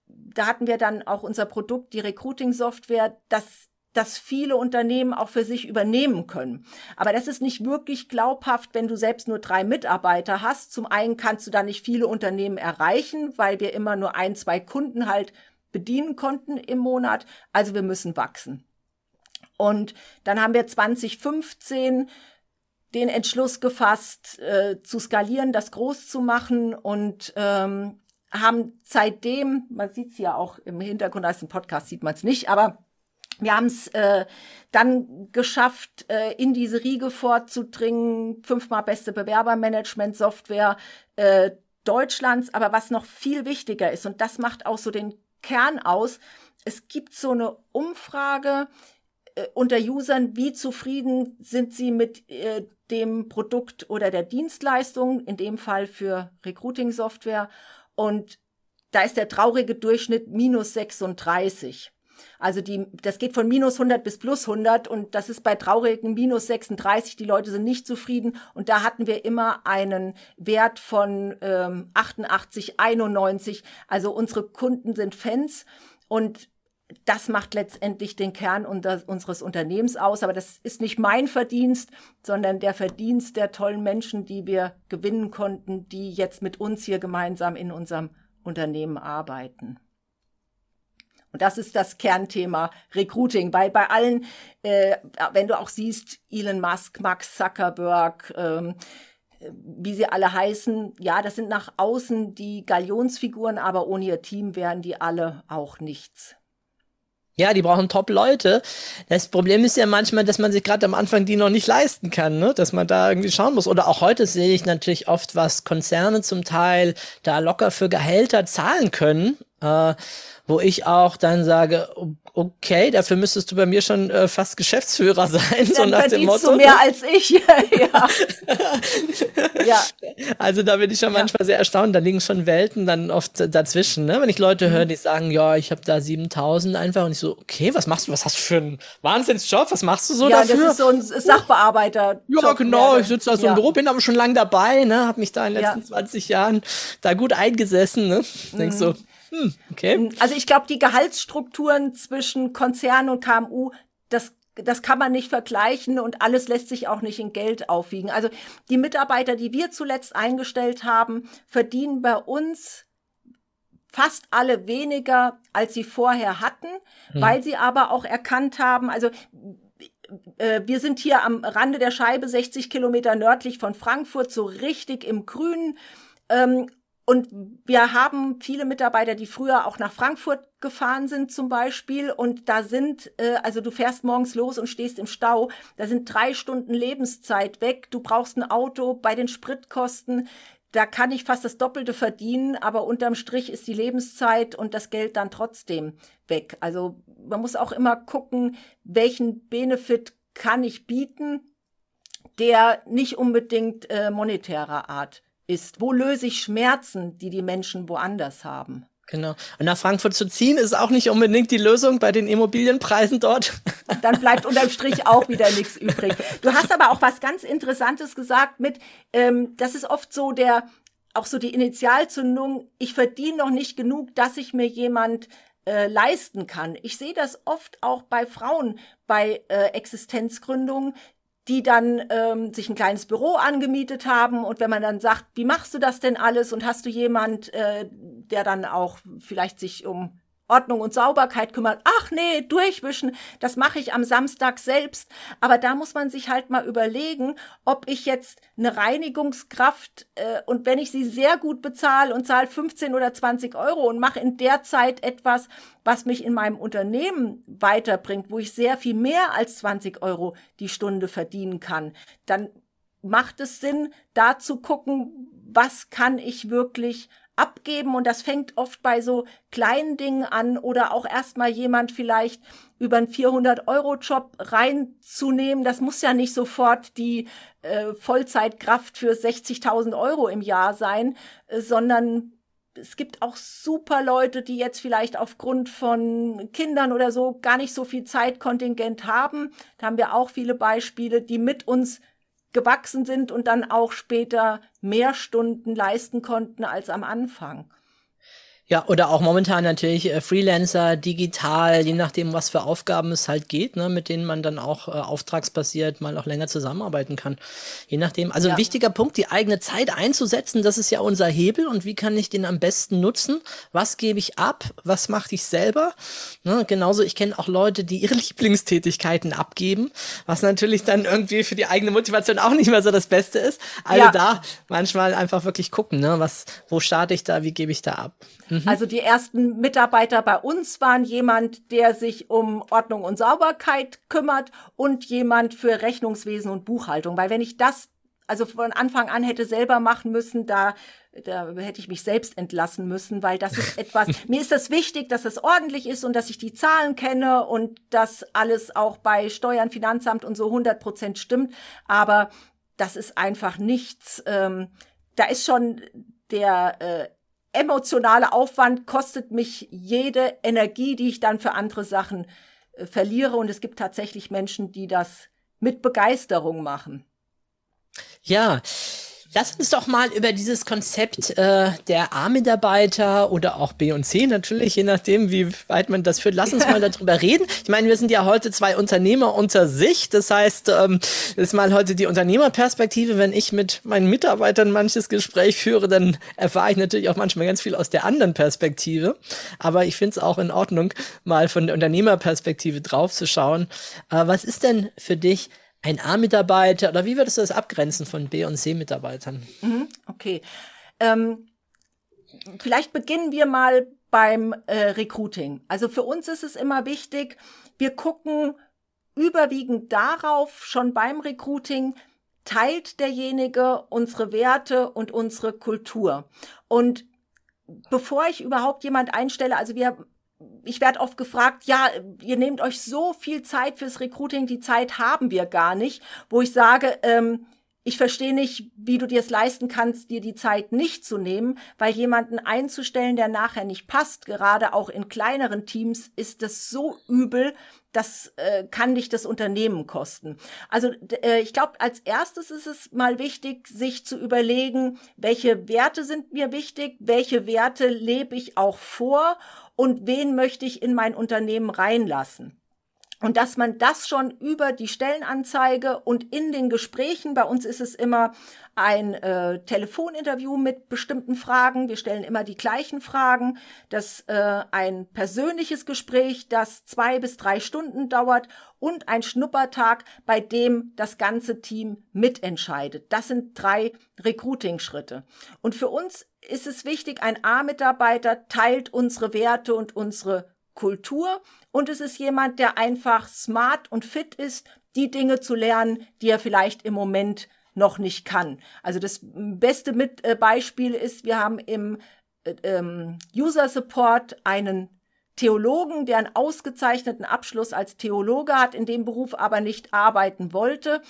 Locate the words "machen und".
26.21-27.33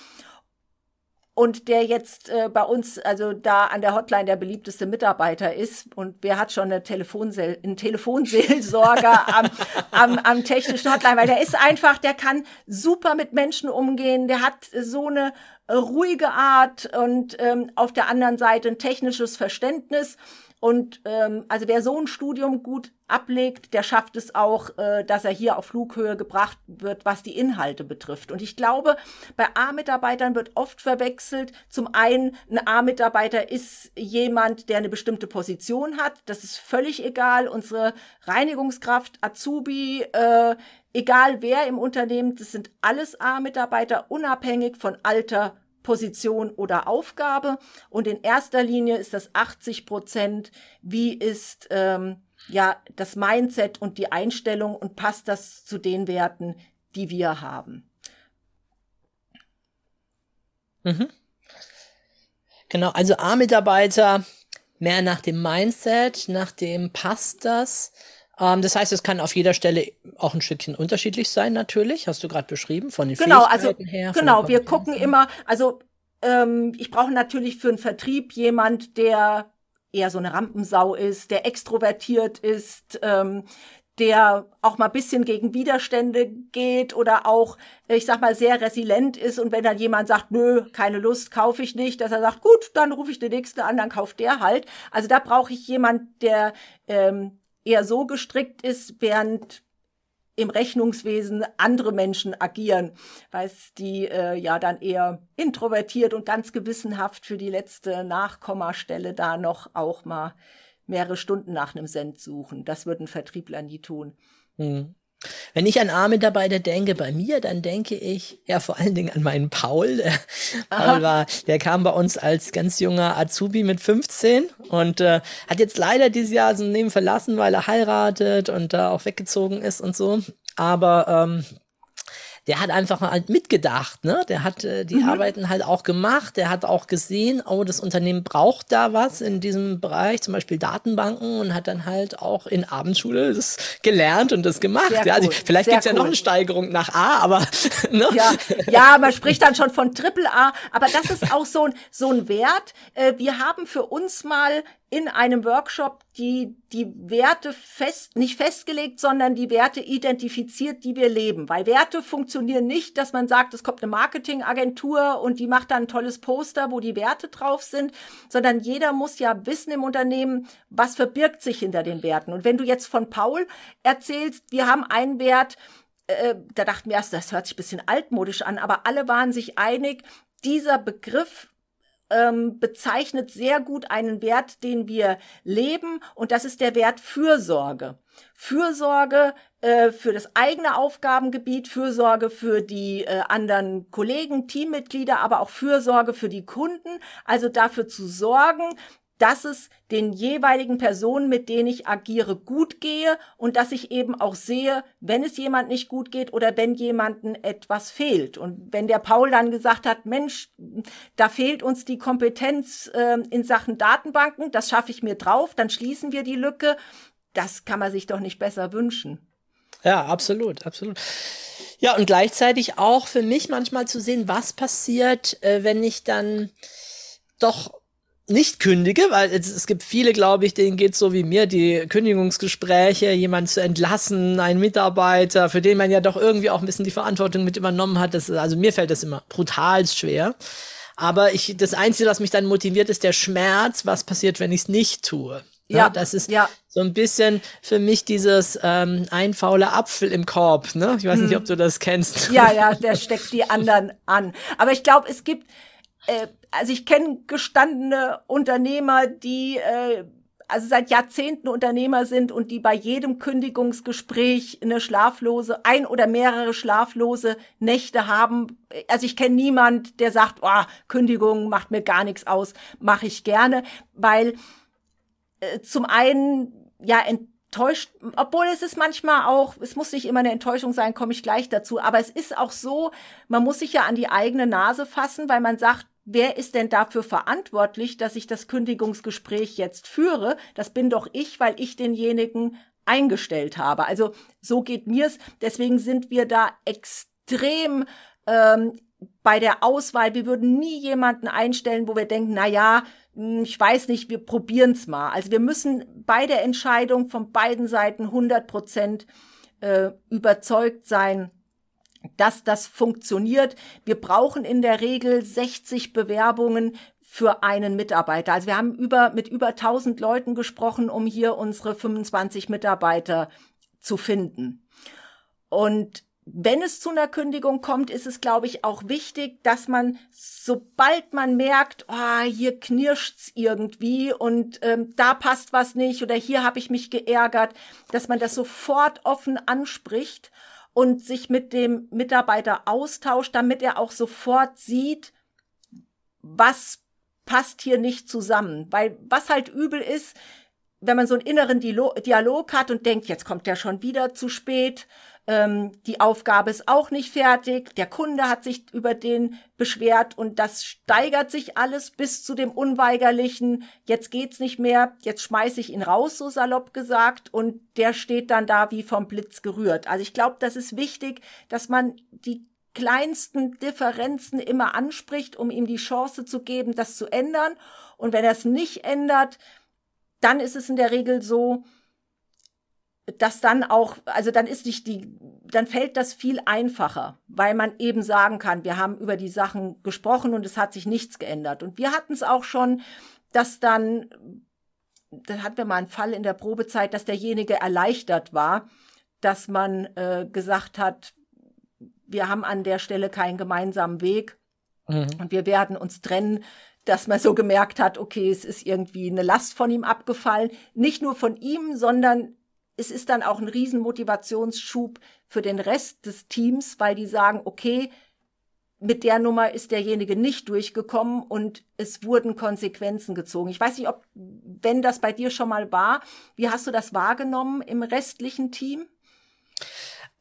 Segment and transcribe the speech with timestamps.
[1.34, 5.88] und der jetzt äh, bei uns, also da an der Hotline der beliebteste Mitarbeiter ist
[5.96, 9.50] und wer hat schon eine Telefonsel einen Telefonseelsorger am,
[9.90, 14.42] am, am technischen Hotline, weil der ist einfach, der kann super mit Menschen umgehen, der
[14.42, 15.32] hat so eine
[15.70, 20.16] ruhige Art und ähm, auf der anderen Seite ein technisches Verständnis
[20.64, 25.26] und ähm, also wer so ein Studium gut ablegt, der schafft es auch, äh, dass
[25.26, 28.32] er hier auf Flughöhe gebracht wird, was die Inhalte betrifft.
[28.32, 28.96] Und ich glaube,
[29.36, 31.52] bei A-Mitarbeitern wird oft verwechselt.
[31.68, 36.14] Zum einen, ein A-Mitarbeiter ist jemand, der eine bestimmte Position hat.
[36.24, 37.46] Das ist völlig egal.
[37.46, 40.56] Unsere Reinigungskraft, Azubi, äh,
[40.94, 47.58] egal wer im Unternehmen, das sind alles A-Mitarbeiter, unabhängig von Alter Position oder Aufgabe.
[47.88, 50.50] Und in erster Linie ist das 80 Prozent.
[50.82, 56.56] Wie ist ähm, ja das Mindset und die Einstellung und passt das zu den Werten,
[56.96, 57.88] die wir haben?
[60.82, 61.08] Mhm.
[62.68, 64.24] Genau, also A-Mitarbeiter
[64.78, 67.92] mehr nach dem Mindset, nach dem passt das.
[68.38, 72.08] Ähm, das heißt, es kann auf jeder Stelle auch ein Stückchen unterschiedlich sein, natürlich.
[72.08, 74.12] Hast du gerade beschrieben, von den genau, also, her.
[74.14, 75.80] Genau, wir gucken immer, also
[76.22, 79.50] ähm, ich brauche natürlich für einen Vertrieb jemand, der
[79.92, 83.44] eher so eine Rampensau ist, der extrovertiert ist, ähm,
[84.00, 89.38] der auch mal bisschen gegen Widerstände geht oder auch, ich sag mal, sehr resilient ist.
[89.38, 92.72] Und wenn dann jemand sagt, nö, keine Lust, kaufe ich nicht, dass er sagt, gut,
[92.74, 94.66] dann rufe ich den nächsten an, dann kauft der halt.
[94.90, 96.54] Also da brauche ich jemand, der
[96.88, 99.62] ähm, eher so gestrickt ist, während
[100.36, 102.92] im Rechnungswesen andere Menschen agieren,
[103.30, 109.36] weil die äh, ja dann eher introvertiert und ganz gewissenhaft für die letzte Nachkommastelle da
[109.36, 110.34] noch auch mal
[110.86, 112.64] mehrere Stunden nach einem Cent suchen.
[112.64, 114.16] Das würden Vertriebler nie tun.
[114.56, 114.94] Hm.
[115.52, 119.22] Wenn ich an A-Mitarbeiter denke, bei mir, dann denke ich ja vor allen Dingen an
[119.22, 119.96] meinen Paul.
[119.96, 120.12] Der,
[120.70, 125.58] Paul war, der kam bei uns als ganz junger Azubi mit 15 und äh, hat
[125.58, 129.62] jetzt leider dieses Jahr so ein Leben verlassen, weil er heiratet und da auch weggezogen
[129.62, 130.20] ist und so.
[130.56, 131.44] Aber ähm,
[132.46, 134.22] der hat einfach halt mitgedacht, ne?
[134.28, 135.08] Der hat äh, die mhm.
[135.08, 139.40] Arbeiten halt auch gemacht, der hat auch gesehen, oh, das Unternehmen braucht da was in
[139.40, 144.44] diesem Bereich, zum Beispiel Datenbanken und hat dann halt auch in Abendschule das gelernt und
[144.44, 144.90] das gemacht.
[144.90, 145.98] Sehr ja, also vielleicht gibt es ja cool.
[145.98, 147.46] noch eine Steigerung nach A, aber
[147.90, 148.08] ne?
[148.12, 148.32] ja,
[148.70, 152.10] ja, man spricht dann schon von Triple A, aber das ist auch so ein, so
[152.10, 152.74] ein Wert.
[152.92, 154.62] Äh, wir haben für uns mal
[154.94, 161.08] in einem Workshop die, die Werte fest, nicht festgelegt, sondern die Werte identifiziert, die wir
[161.08, 161.48] leben.
[161.48, 165.82] Weil Werte funktionieren nicht, dass man sagt, es kommt eine Marketingagentur und die macht dann
[165.82, 167.90] ein tolles Poster, wo die Werte drauf sind,
[168.28, 172.32] sondern jeder muss ja wissen im Unternehmen, was verbirgt sich hinter den Werten.
[172.32, 173.48] Und wenn du jetzt von Paul
[173.82, 175.56] erzählst, wir haben einen Wert,
[176.06, 179.32] äh, da dachten wir erst, das hört sich ein bisschen altmodisch an, aber alle waren
[179.32, 180.04] sich einig,
[180.44, 181.48] dieser Begriff
[182.14, 187.98] ähm, bezeichnet sehr gut einen Wert, den wir leben, und das ist der Wert Fürsorge.
[188.34, 195.50] Fürsorge äh, für das eigene Aufgabengebiet, Fürsorge für die äh, anderen Kollegen, Teammitglieder, aber auch
[195.50, 197.00] Fürsorge für die Kunden.
[197.24, 198.76] Also dafür zu sorgen,
[199.18, 204.20] dass es den jeweiligen Personen, mit denen ich agiere, gut gehe und dass ich eben
[204.20, 208.38] auch sehe, wenn es jemand nicht gut geht oder wenn jemandem etwas fehlt.
[208.38, 210.50] Und wenn der Paul dann gesagt hat, Mensch,
[211.16, 215.70] da fehlt uns die Kompetenz äh, in Sachen Datenbanken, das schaffe ich mir drauf, dann
[215.70, 216.76] schließen wir die Lücke.
[217.32, 219.18] Das kann man sich doch nicht besser wünschen.
[219.84, 220.98] Ja, absolut, absolut.
[221.78, 226.50] Ja, und gleichzeitig auch für mich manchmal zu sehen, was passiert, äh, wenn ich dann
[227.38, 227.74] doch
[228.26, 231.86] nicht kündige, weil es, es gibt viele, glaube ich, denen geht so wie mir, die
[231.88, 236.86] Kündigungsgespräche, jemanden zu entlassen, einen Mitarbeiter, für den man ja doch irgendwie auch ein bisschen
[236.86, 238.14] die Verantwortung mit übernommen hat.
[238.14, 240.34] Das, also mir fällt das immer brutal schwer.
[240.96, 244.62] Aber ich, das Einzige, was mich dann motiviert, ist der Schmerz, was passiert, wenn ich
[244.62, 245.42] es nicht tue.
[245.66, 246.48] Ja, ja, das ist ja.
[246.68, 250.74] so ein bisschen für mich dieses ähm, ein fauler Apfel im Korb.
[250.74, 250.96] Ne?
[250.98, 251.26] Ich weiß hm.
[251.26, 252.30] nicht, ob du das kennst.
[252.30, 254.34] Ja, ja, der steckt die anderen an.
[254.58, 255.46] Aber ich glaube, es gibt
[256.06, 260.04] äh, also ich kenne gestandene Unternehmer, die äh,
[260.48, 266.54] also seit Jahrzehnten Unternehmer sind und die bei jedem Kündigungsgespräch eine schlaflose, ein oder mehrere
[266.54, 268.58] schlaflose Nächte haben.
[268.88, 273.24] Also ich kenne niemand, der sagt, oh, Kündigung macht mir gar nichts aus, mache ich
[273.24, 273.62] gerne,
[273.94, 274.34] weil
[275.40, 280.32] äh, zum einen ja enttäuscht, obwohl es ist manchmal auch, es muss nicht immer eine
[280.32, 282.90] Enttäuschung sein, komme ich gleich dazu, aber es ist auch so,
[283.28, 286.68] man muss sich ja an die eigene Nase fassen, weil man sagt, wer ist denn
[286.68, 290.36] dafür verantwortlich, dass ich das Kündigungsgespräch jetzt führe?
[290.54, 293.86] Das bin doch ich, weil ich denjenigen eingestellt habe.
[293.86, 295.18] Also so geht mir's.
[295.40, 297.84] Deswegen sind wir da extrem
[298.26, 298.78] ähm,
[299.22, 300.14] bei der Auswahl.
[300.14, 304.24] Wir würden nie jemanden einstellen, wo wir denken, na ja, hm, ich weiß nicht, wir
[304.24, 305.10] probieren's mal.
[305.10, 309.06] Also wir müssen bei der Entscheidung von beiden Seiten 100 Prozent
[309.60, 311.30] äh, überzeugt sein,
[312.16, 313.56] dass das funktioniert.
[313.84, 318.32] Wir brauchen in der Regel 60 Bewerbungen für einen Mitarbeiter.
[318.32, 323.28] Also wir haben über, mit über 1000 Leuten gesprochen, um hier unsere 25 Mitarbeiter
[323.78, 324.66] zu finden.
[325.48, 329.98] Und wenn es zu einer Kündigung kommt, ist es, glaube ich, auch wichtig, dass man,
[330.10, 336.42] sobald man merkt, oh, hier knirscht's irgendwie und ähm, da passt was nicht oder hier
[336.42, 337.52] habe ich mich geärgert,
[337.92, 340.32] dass man das sofort offen anspricht
[340.74, 345.12] und sich mit dem Mitarbeiter austauscht, damit er auch sofort sieht,
[346.20, 346.80] was
[347.24, 348.66] passt hier nicht zusammen.
[348.70, 350.16] Weil was halt übel ist,
[350.80, 354.28] wenn man so einen inneren Dialog hat und denkt, jetzt kommt der schon wieder zu
[354.28, 354.86] spät
[355.26, 360.38] ähm, die Aufgabe ist auch nicht fertig, der Kunde hat sich über den beschwert und
[360.38, 365.72] das steigert sich alles bis zu dem unweigerlichen, jetzt geht's nicht mehr, jetzt schmeiße ich
[365.72, 369.88] ihn raus, so salopp gesagt, und der steht dann da wie vom Blitz gerührt.
[369.88, 375.66] Also ich glaube, das ist wichtig, dass man die kleinsten Differenzen immer anspricht, um ihm
[375.66, 377.54] die Chance zu geben, das zu ändern.
[377.96, 379.38] Und wenn er es nicht ändert,
[380.20, 381.64] dann ist es in der Regel so,
[383.18, 387.74] dass dann auch, also dann ist nicht die, dann fällt das viel einfacher, weil man
[387.78, 391.62] eben sagen kann, wir haben über die Sachen gesprochen und es hat sich nichts geändert.
[391.62, 392.80] Und wir hatten es auch schon,
[393.32, 394.08] dass dann,
[395.10, 398.68] da hatten wir mal einen Fall in der Probezeit, dass derjenige erleichtert war,
[399.20, 401.14] dass man äh, gesagt hat,
[402.06, 404.38] wir haben an der Stelle keinen gemeinsamen Weg
[404.88, 405.08] mhm.
[405.20, 406.44] und wir werden uns trennen
[406.84, 410.50] dass man so gemerkt hat, okay, es ist irgendwie eine Last von ihm abgefallen.
[410.74, 412.36] Nicht nur von ihm, sondern
[412.76, 417.90] es ist dann auch ein Riesenmotivationsschub für den Rest des Teams, weil die sagen, okay,
[418.80, 423.48] mit der Nummer ist derjenige nicht durchgekommen und es wurden Konsequenzen gezogen.
[423.48, 426.02] Ich weiß nicht, ob, wenn das bei dir schon mal war,
[426.36, 428.86] wie hast du das wahrgenommen im restlichen Team?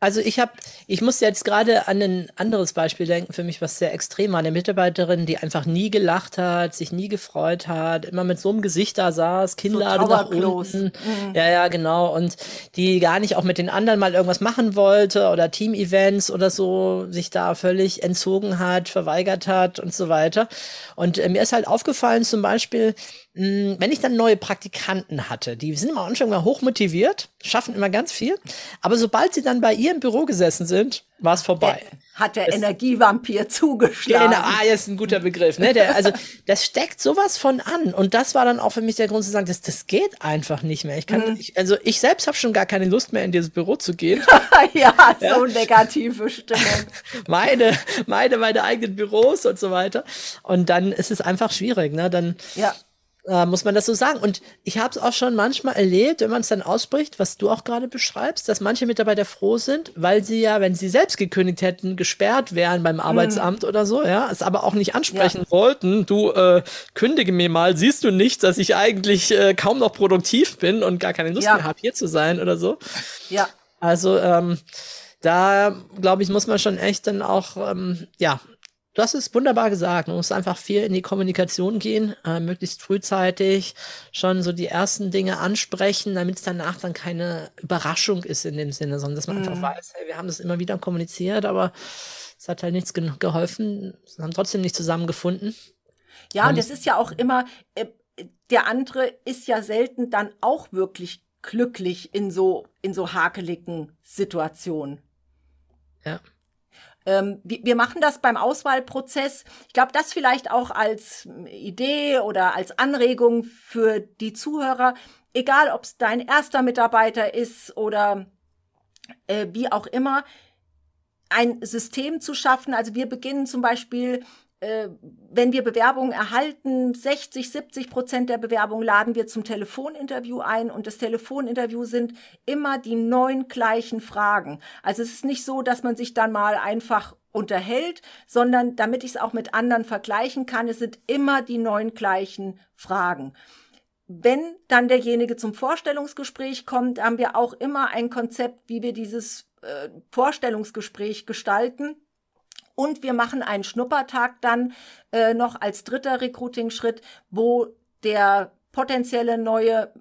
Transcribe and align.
Also 0.04 0.20
ich 0.20 0.38
habe, 0.38 0.52
ich 0.86 1.02
muss 1.02 1.22
jetzt 1.22 1.46
gerade 1.46 1.88
an 1.88 2.02
ein 2.02 2.28
anderes 2.36 2.74
Beispiel 2.74 3.06
denken, 3.06 3.32
für 3.32 3.46
mich 3.46 3.62
was 3.62 3.80
sehr 3.80 3.94
extrem 3.94 4.34
war. 4.34 4.40
Eine 4.40 4.52
Mitarbeiterin, 4.52 5.26
die 5.26 5.38
einfach 5.38 5.66
nie 5.66 5.90
gelacht 5.90 6.38
hat, 6.38 6.76
sich 6.76 6.92
nie 6.92 7.08
gefreut 7.08 7.70
hat, 7.70 8.04
immer 8.04 8.26
mit 8.26 8.38
so 8.38 8.50
einem 8.50 8.62
Gesicht 8.62 8.98
da 8.98 9.14
saß, 9.14 9.56
Kinnlade 9.56 10.04
so 10.04 10.10
nach 10.10 10.28
unten. 10.28 10.84
Mhm. 10.84 11.36
Ja, 11.36 11.48
ja, 11.48 11.70
genau. 11.70 12.14
Und 12.14 12.36
die 12.76 13.00
gar 13.00 13.22
nicht 13.22 13.38
auch 13.38 13.44
mit 13.44 13.58
den 13.58 13.70
anderen 13.70 13.98
mal 13.98 14.14
irgendwas 14.14 14.42
machen 14.42 14.76
wollte 14.76 15.30
oder 15.30 15.50
Team-Events 15.50 16.32
oder 16.32 16.50
so, 16.50 17.06
sich 17.10 17.30
da 17.30 17.56
völlig 17.56 18.04
entzogen 18.04 18.60
hat, 18.60 18.90
verweigert 18.90 19.48
hat 19.48 19.80
und 19.80 19.94
so 19.94 20.10
weiter. 20.10 20.50
Und 20.98 21.18
äh, 21.18 21.30
mir 21.30 21.42
ist 21.42 21.54
halt 21.54 21.66
aufgefallen 21.66 22.26
zum 22.26 22.42
Beispiel, 22.42 22.94
wenn 23.36 23.92
ich 23.92 24.00
dann 24.00 24.16
neue 24.16 24.38
Praktikanten 24.38 25.28
hatte, 25.28 25.58
die 25.58 25.74
sind 25.76 25.90
immer 25.90 26.02
Anfang 26.02 26.30
mal 26.30 26.44
hochmotiviert, 26.44 27.30
schaffen 27.44 27.74
immer 27.74 27.90
ganz 27.90 28.12
viel, 28.12 28.36
aber 28.82 28.96
sobald 28.96 29.34
sie 29.34 29.42
dann 29.42 29.60
bei 29.60 29.74
ihr 29.74 29.92
im 29.92 30.00
Büro 30.00 30.26
gesessen 30.26 30.68
sind, 30.68 31.04
war 31.18 31.34
es 31.34 31.42
vorbei. 31.42 31.82
Hat 32.14 32.36
der 32.36 32.50
es, 32.50 32.56
Energievampir 32.56 33.50
zugeschlagen. 33.50 34.30
Genau, 34.30 34.44
ah, 34.44 34.64
ist 34.72 34.88
ein 34.88 34.98
guter 34.98 35.20
Begriff. 35.20 35.58
Ne? 35.58 35.74
Der, 35.74 35.96
also 35.96 36.12
das 36.46 36.64
steckt 36.64 37.02
sowas 37.02 37.40
von 37.40 37.60
an 37.60 37.96
und 37.96 38.14
das 38.14 38.36
war 38.36 38.46
dann 38.46 38.60
auch 38.60 38.70
für 38.70 38.82
mich 38.82 38.98
der 38.98 39.08
Grund 39.08 39.24
zu 39.24 39.32
sagen, 39.32 39.48
das, 39.48 39.62
das 39.62 39.88
geht 39.88 40.22
einfach 40.22 40.62
nicht 40.62 40.84
mehr. 40.84 41.00
Ich 41.00 41.08
kann, 41.08 41.32
mhm. 41.32 41.38
ich, 41.40 41.58
also 41.58 41.76
ich 41.82 42.00
selbst 42.00 42.28
habe 42.28 42.38
schon 42.38 42.54
gar 42.54 42.68
keine 42.68 42.86
Lust 42.86 43.14
mehr 43.14 43.24
in 43.24 43.32
dieses 43.32 43.50
Büro 43.50 43.78
zu 43.78 43.96
gehen. 43.96 44.22
ja, 44.74 44.94
ja, 45.20 45.36
so 45.36 45.46
negative 45.46 46.30
Stimmung. 46.30 46.64
meine, 47.28 47.80
meine, 48.06 48.38
meine 48.38 48.64
eigenen 48.64 48.96
Büros 48.96 49.48
und 49.48 49.58
so 49.58 49.72
weiter. 49.72 50.04
Und 50.44 50.70
dann 50.70 50.92
ist 50.92 51.10
es 51.10 51.20
einfach 51.20 51.52
schwierig. 51.52 51.94
Ne? 51.94 52.12
Dann 52.12 52.36
ja 52.54 52.76
äh, 53.26 53.46
muss 53.46 53.64
man 53.64 53.74
das 53.74 53.86
so 53.86 53.94
sagen. 53.94 54.20
Und 54.20 54.42
ich 54.64 54.78
habe 54.78 54.90
es 54.90 54.98
auch 54.98 55.14
schon 55.14 55.36
manchmal 55.36 55.76
erlebt, 55.76 56.22
wenn 56.22 56.30
man 56.30 56.42
es 56.42 56.50
dann 56.50 56.62
ausspricht, 56.62 57.20
was 57.20 57.38
du 57.38 57.50
auch 57.50 57.64
gerade 57.64 57.88
beschreibst, 57.88 58.50
dass 58.50 58.60
manche 58.60 58.86
Mitarbeiter 58.86 59.26
froh 59.26 59.58
sind, 59.58 59.92
weil 59.96 60.24
sie 60.24 60.42
ja, 60.42 60.60
wenn 60.60 60.76
sie 60.76 60.90
selbst 60.90 61.18
gekündigt 61.18 61.62
hätten, 61.62 61.96
gesperrt 61.96 62.54
wären 62.56 62.84
beim 62.84 63.00
Arbeitsamt 63.00 63.64
mm. 63.64 63.66
oder 63.66 63.86
so, 63.86 64.04
ja, 64.04 64.30
es 64.32 64.42
aber 64.42 64.64
auch 64.64 64.74
nicht 64.74 64.96
ansprechen 64.96 65.44
ja. 65.46 65.52
wollten. 65.52 66.06
Du 66.06 66.32
äh, 66.32 66.64
kündige 66.94 67.32
mir 67.32 67.50
mal, 67.50 67.78
siehst 67.78 68.04
du 68.04 68.12
nicht, 68.12 68.44
dass 68.44 68.58
ich 68.58 68.76
eigentlich 68.76 69.32
äh, 69.32 69.54
kaum 69.54 69.80
noch 69.80 69.94
produktiv 69.94 70.58
bin 70.58 70.84
und 70.84 71.00
gar 71.00 71.14
keine 71.14 71.32
Lust 71.32 71.48
ja. 71.48 71.56
mehr 71.56 71.64
habe, 71.64 71.80
hier 71.80 71.94
zu 71.94 72.08
sein 72.08 72.42
oder 72.42 72.58
so. 72.58 72.78
Ja. 73.30 73.48
Also 73.80 74.18
ähm, 74.18 74.58
da 75.22 75.76
glaube 76.00 76.24
ich, 76.24 76.30
muss 76.30 76.48
man 76.48 76.60
schon 76.60 76.78
echt 76.78 77.08
dann 77.08 77.22
auch 77.22 77.56
ähm, 77.72 78.08
ja 78.18 78.40
Du 78.94 79.02
hast 79.02 79.16
es 79.16 79.34
wunderbar 79.34 79.72
gesagt. 79.72 80.08
Man 80.08 80.18
muss 80.18 80.32
einfach 80.32 80.58
viel 80.58 80.84
in 80.84 80.94
die 80.94 81.02
Kommunikation 81.02 81.80
gehen, 81.80 82.16
äh, 82.24 82.40
möglichst 82.40 82.82
frühzeitig 82.82 83.74
schon 84.12 84.44
so 84.44 84.52
die 84.52 84.68
ersten 84.68 85.10
Dinge 85.10 85.40
ansprechen, 85.40 86.14
damit 86.14 86.38
es 86.38 86.44
danach 86.44 86.78
dann 86.78 86.94
keine 86.94 87.52
Überraschung 87.60 88.24
ist 88.24 88.46
in 88.46 88.56
dem 88.56 88.72
Sinne, 88.72 89.00
sondern 89.00 89.16
dass 89.16 89.28
man 89.28 89.42
mhm. 89.42 89.48
einfach 89.48 89.62
weiß, 89.62 89.94
hey, 89.96 90.08
wir 90.08 90.18
haben 90.18 90.28
das 90.28 90.40
immer 90.40 90.60
wieder 90.60 90.78
kommuniziert, 90.78 91.46
aber 91.46 91.74
es 92.38 92.48
hat 92.48 92.62
halt 92.62 92.74
nichts 92.74 92.94
ge 92.94 93.12
geholfen. 93.18 93.98
Wir 94.16 94.24
haben 94.24 94.34
trotzdem 94.34 94.62
nicht 94.62 94.76
zusammengefunden. 94.76 95.56
Ja, 96.34 96.50
und 96.50 96.58
das 96.58 96.70
ist 96.70 96.86
ja 96.86 96.98
auch 96.98 97.12
immer, 97.12 97.46
äh, 97.74 97.88
der 98.52 98.68
andere 98.68 99.08
ist 99.26 99.48
ja 99.48 99.64
selten 99.64 100.12
dann 100.12 100.30
auch 100.42 100.72
wirklich 100.72 101.24
glücklich 101.42 102.14
in 102.14 102.30
so, 102.30 102.68
in 102.82 102.94
so 102.94 103.14
hakeligen 103.14 103.92
Situationen. 104.04 105.02
Ja. 106.06 106.20
Ähm, 107.06 107.40
wir, 107.44 107.60
wir 107.64 107.76
machen 107.76 108.02
das 108.02 108.20
beim 108.20 108.38
Auswahlprozess. 108.38 109.44
Ich 109.68 109.74
glaube, 109.74 109.92
das 109.92 110.14
vielleicht 110.14 110.52
auch 110.52 110.72
als 110.72 111.28
Idee 111.48 112.20
oder 112.20 112.56
als 112.56 112.78
Anregung 112.78 113.44
für 113.44 114.00
die 114.00 114.34
Zuhörer, 114.34 114.94
egal 115.34 115.72
ob 115.72 115.84
es 115.84 115.98
dein 115.98 116.20
erster 116.20 116.62
Mitarbeiter 116.62 117.34
ist 117.34 117.76
oder 117.76 118.28
äh, 119.28 119.48
wie 119.52 119.72
auch 119.72 119.88
immer, 119.88 120.24
ein 121.30 121.62
System 121.62 122.22
zu 122.22 122.34
schaffen. 122.34 122.74
Also 122.74 122.96
wir 122.96 123.08
beginnen 123.08 123.48
zum 123.48 123.62
Beispiel 123.62 124.24
wenn 125.30 125.52
wir 125.52 125.64
Bewerbungen 125.64 126.12
erhalten, 126.12 126.94
60, 126.94 127.52
70 127.52 127.90
Prozent 127.90 128.30
der 128.30 128.38
Bewerbungen 128.38 128.86
laden 128.86 129.16
wir 129.16 129.28
zum 129.28 129.44
Telefoninterview 129.44 130.40
ein 130.40 130.72
und 130.72 130.88
das 130.88 130.98
Telefoninterview 130.98 131.86
sind 131.86 132.14
immer 132.46 132.78
die 132.78 132.96
neun 132.96 133.48
gleichen 133.48 134.00
Fragen. 134.00 134.60
Also 134.82 135.02
es 135.02 135.14
ist 135.14 135.26
nicht 135.26 135.44
so, 135.44 135.62
dass 135.64 135.84
man 135.84 135.96
sich 135.96 136.14
dann 136.14 136.32
mal 136.32 136.56
einfach 136.56 137.16
unterhält, 137.32 138.02
sondern 138.28 138.76
damit 138.76 139.04
ich 139.04 139.12
es 139.12 139.18
auch 139.18 139.34
mit 139.34 139.54
anderen 139.54 139.84
vergleichen 139.84 140.46
kann, 140.46 140.68
es 140.68 140.80
sind 140.80 141.00
immer 141.08 141.42
die 141.42 141.58
neun 141.58 141.94
gleichen 141.94 142.60
Fragen. 142.76 143.34
Wenn 144.08 144.56
dann 144.68 144.88
derjenige 144.88 145.36
zum 145.36 145.54
Vorstellungsgespräch 145.54 146.66
kommt, 146.66 147.02
haben 147.04 147.18
wir 147.18 147.36
auch 147.36 147.54
immer 147.54 147.90
ein 147.90 148.10
Konzept, 148.10 148.70
wie 148.70 148.82
wir 148.82 148.94
dieses 148.94 149.50
äh, 149.62 149.90
Vorstellungsgespräch 150.12 151.26
gestalten 151.26 151.96
und 152.76 153.04
wir 153.04 153.14
machen 153.14 153.42
einen 153.42 153.64
Schnuppertag 153.64 154.42
dann 154.42 154.74
äh, 155.12 155.34
noch 155.34 155.60
als 155.62 155.84
dritter 155.84 156.22
Recruiting-Schritt, 156.22 157.02
wo 157.30 157.68
der 158.04 158.52
potenzielle 158.72 159.38
neue 159.38 159.92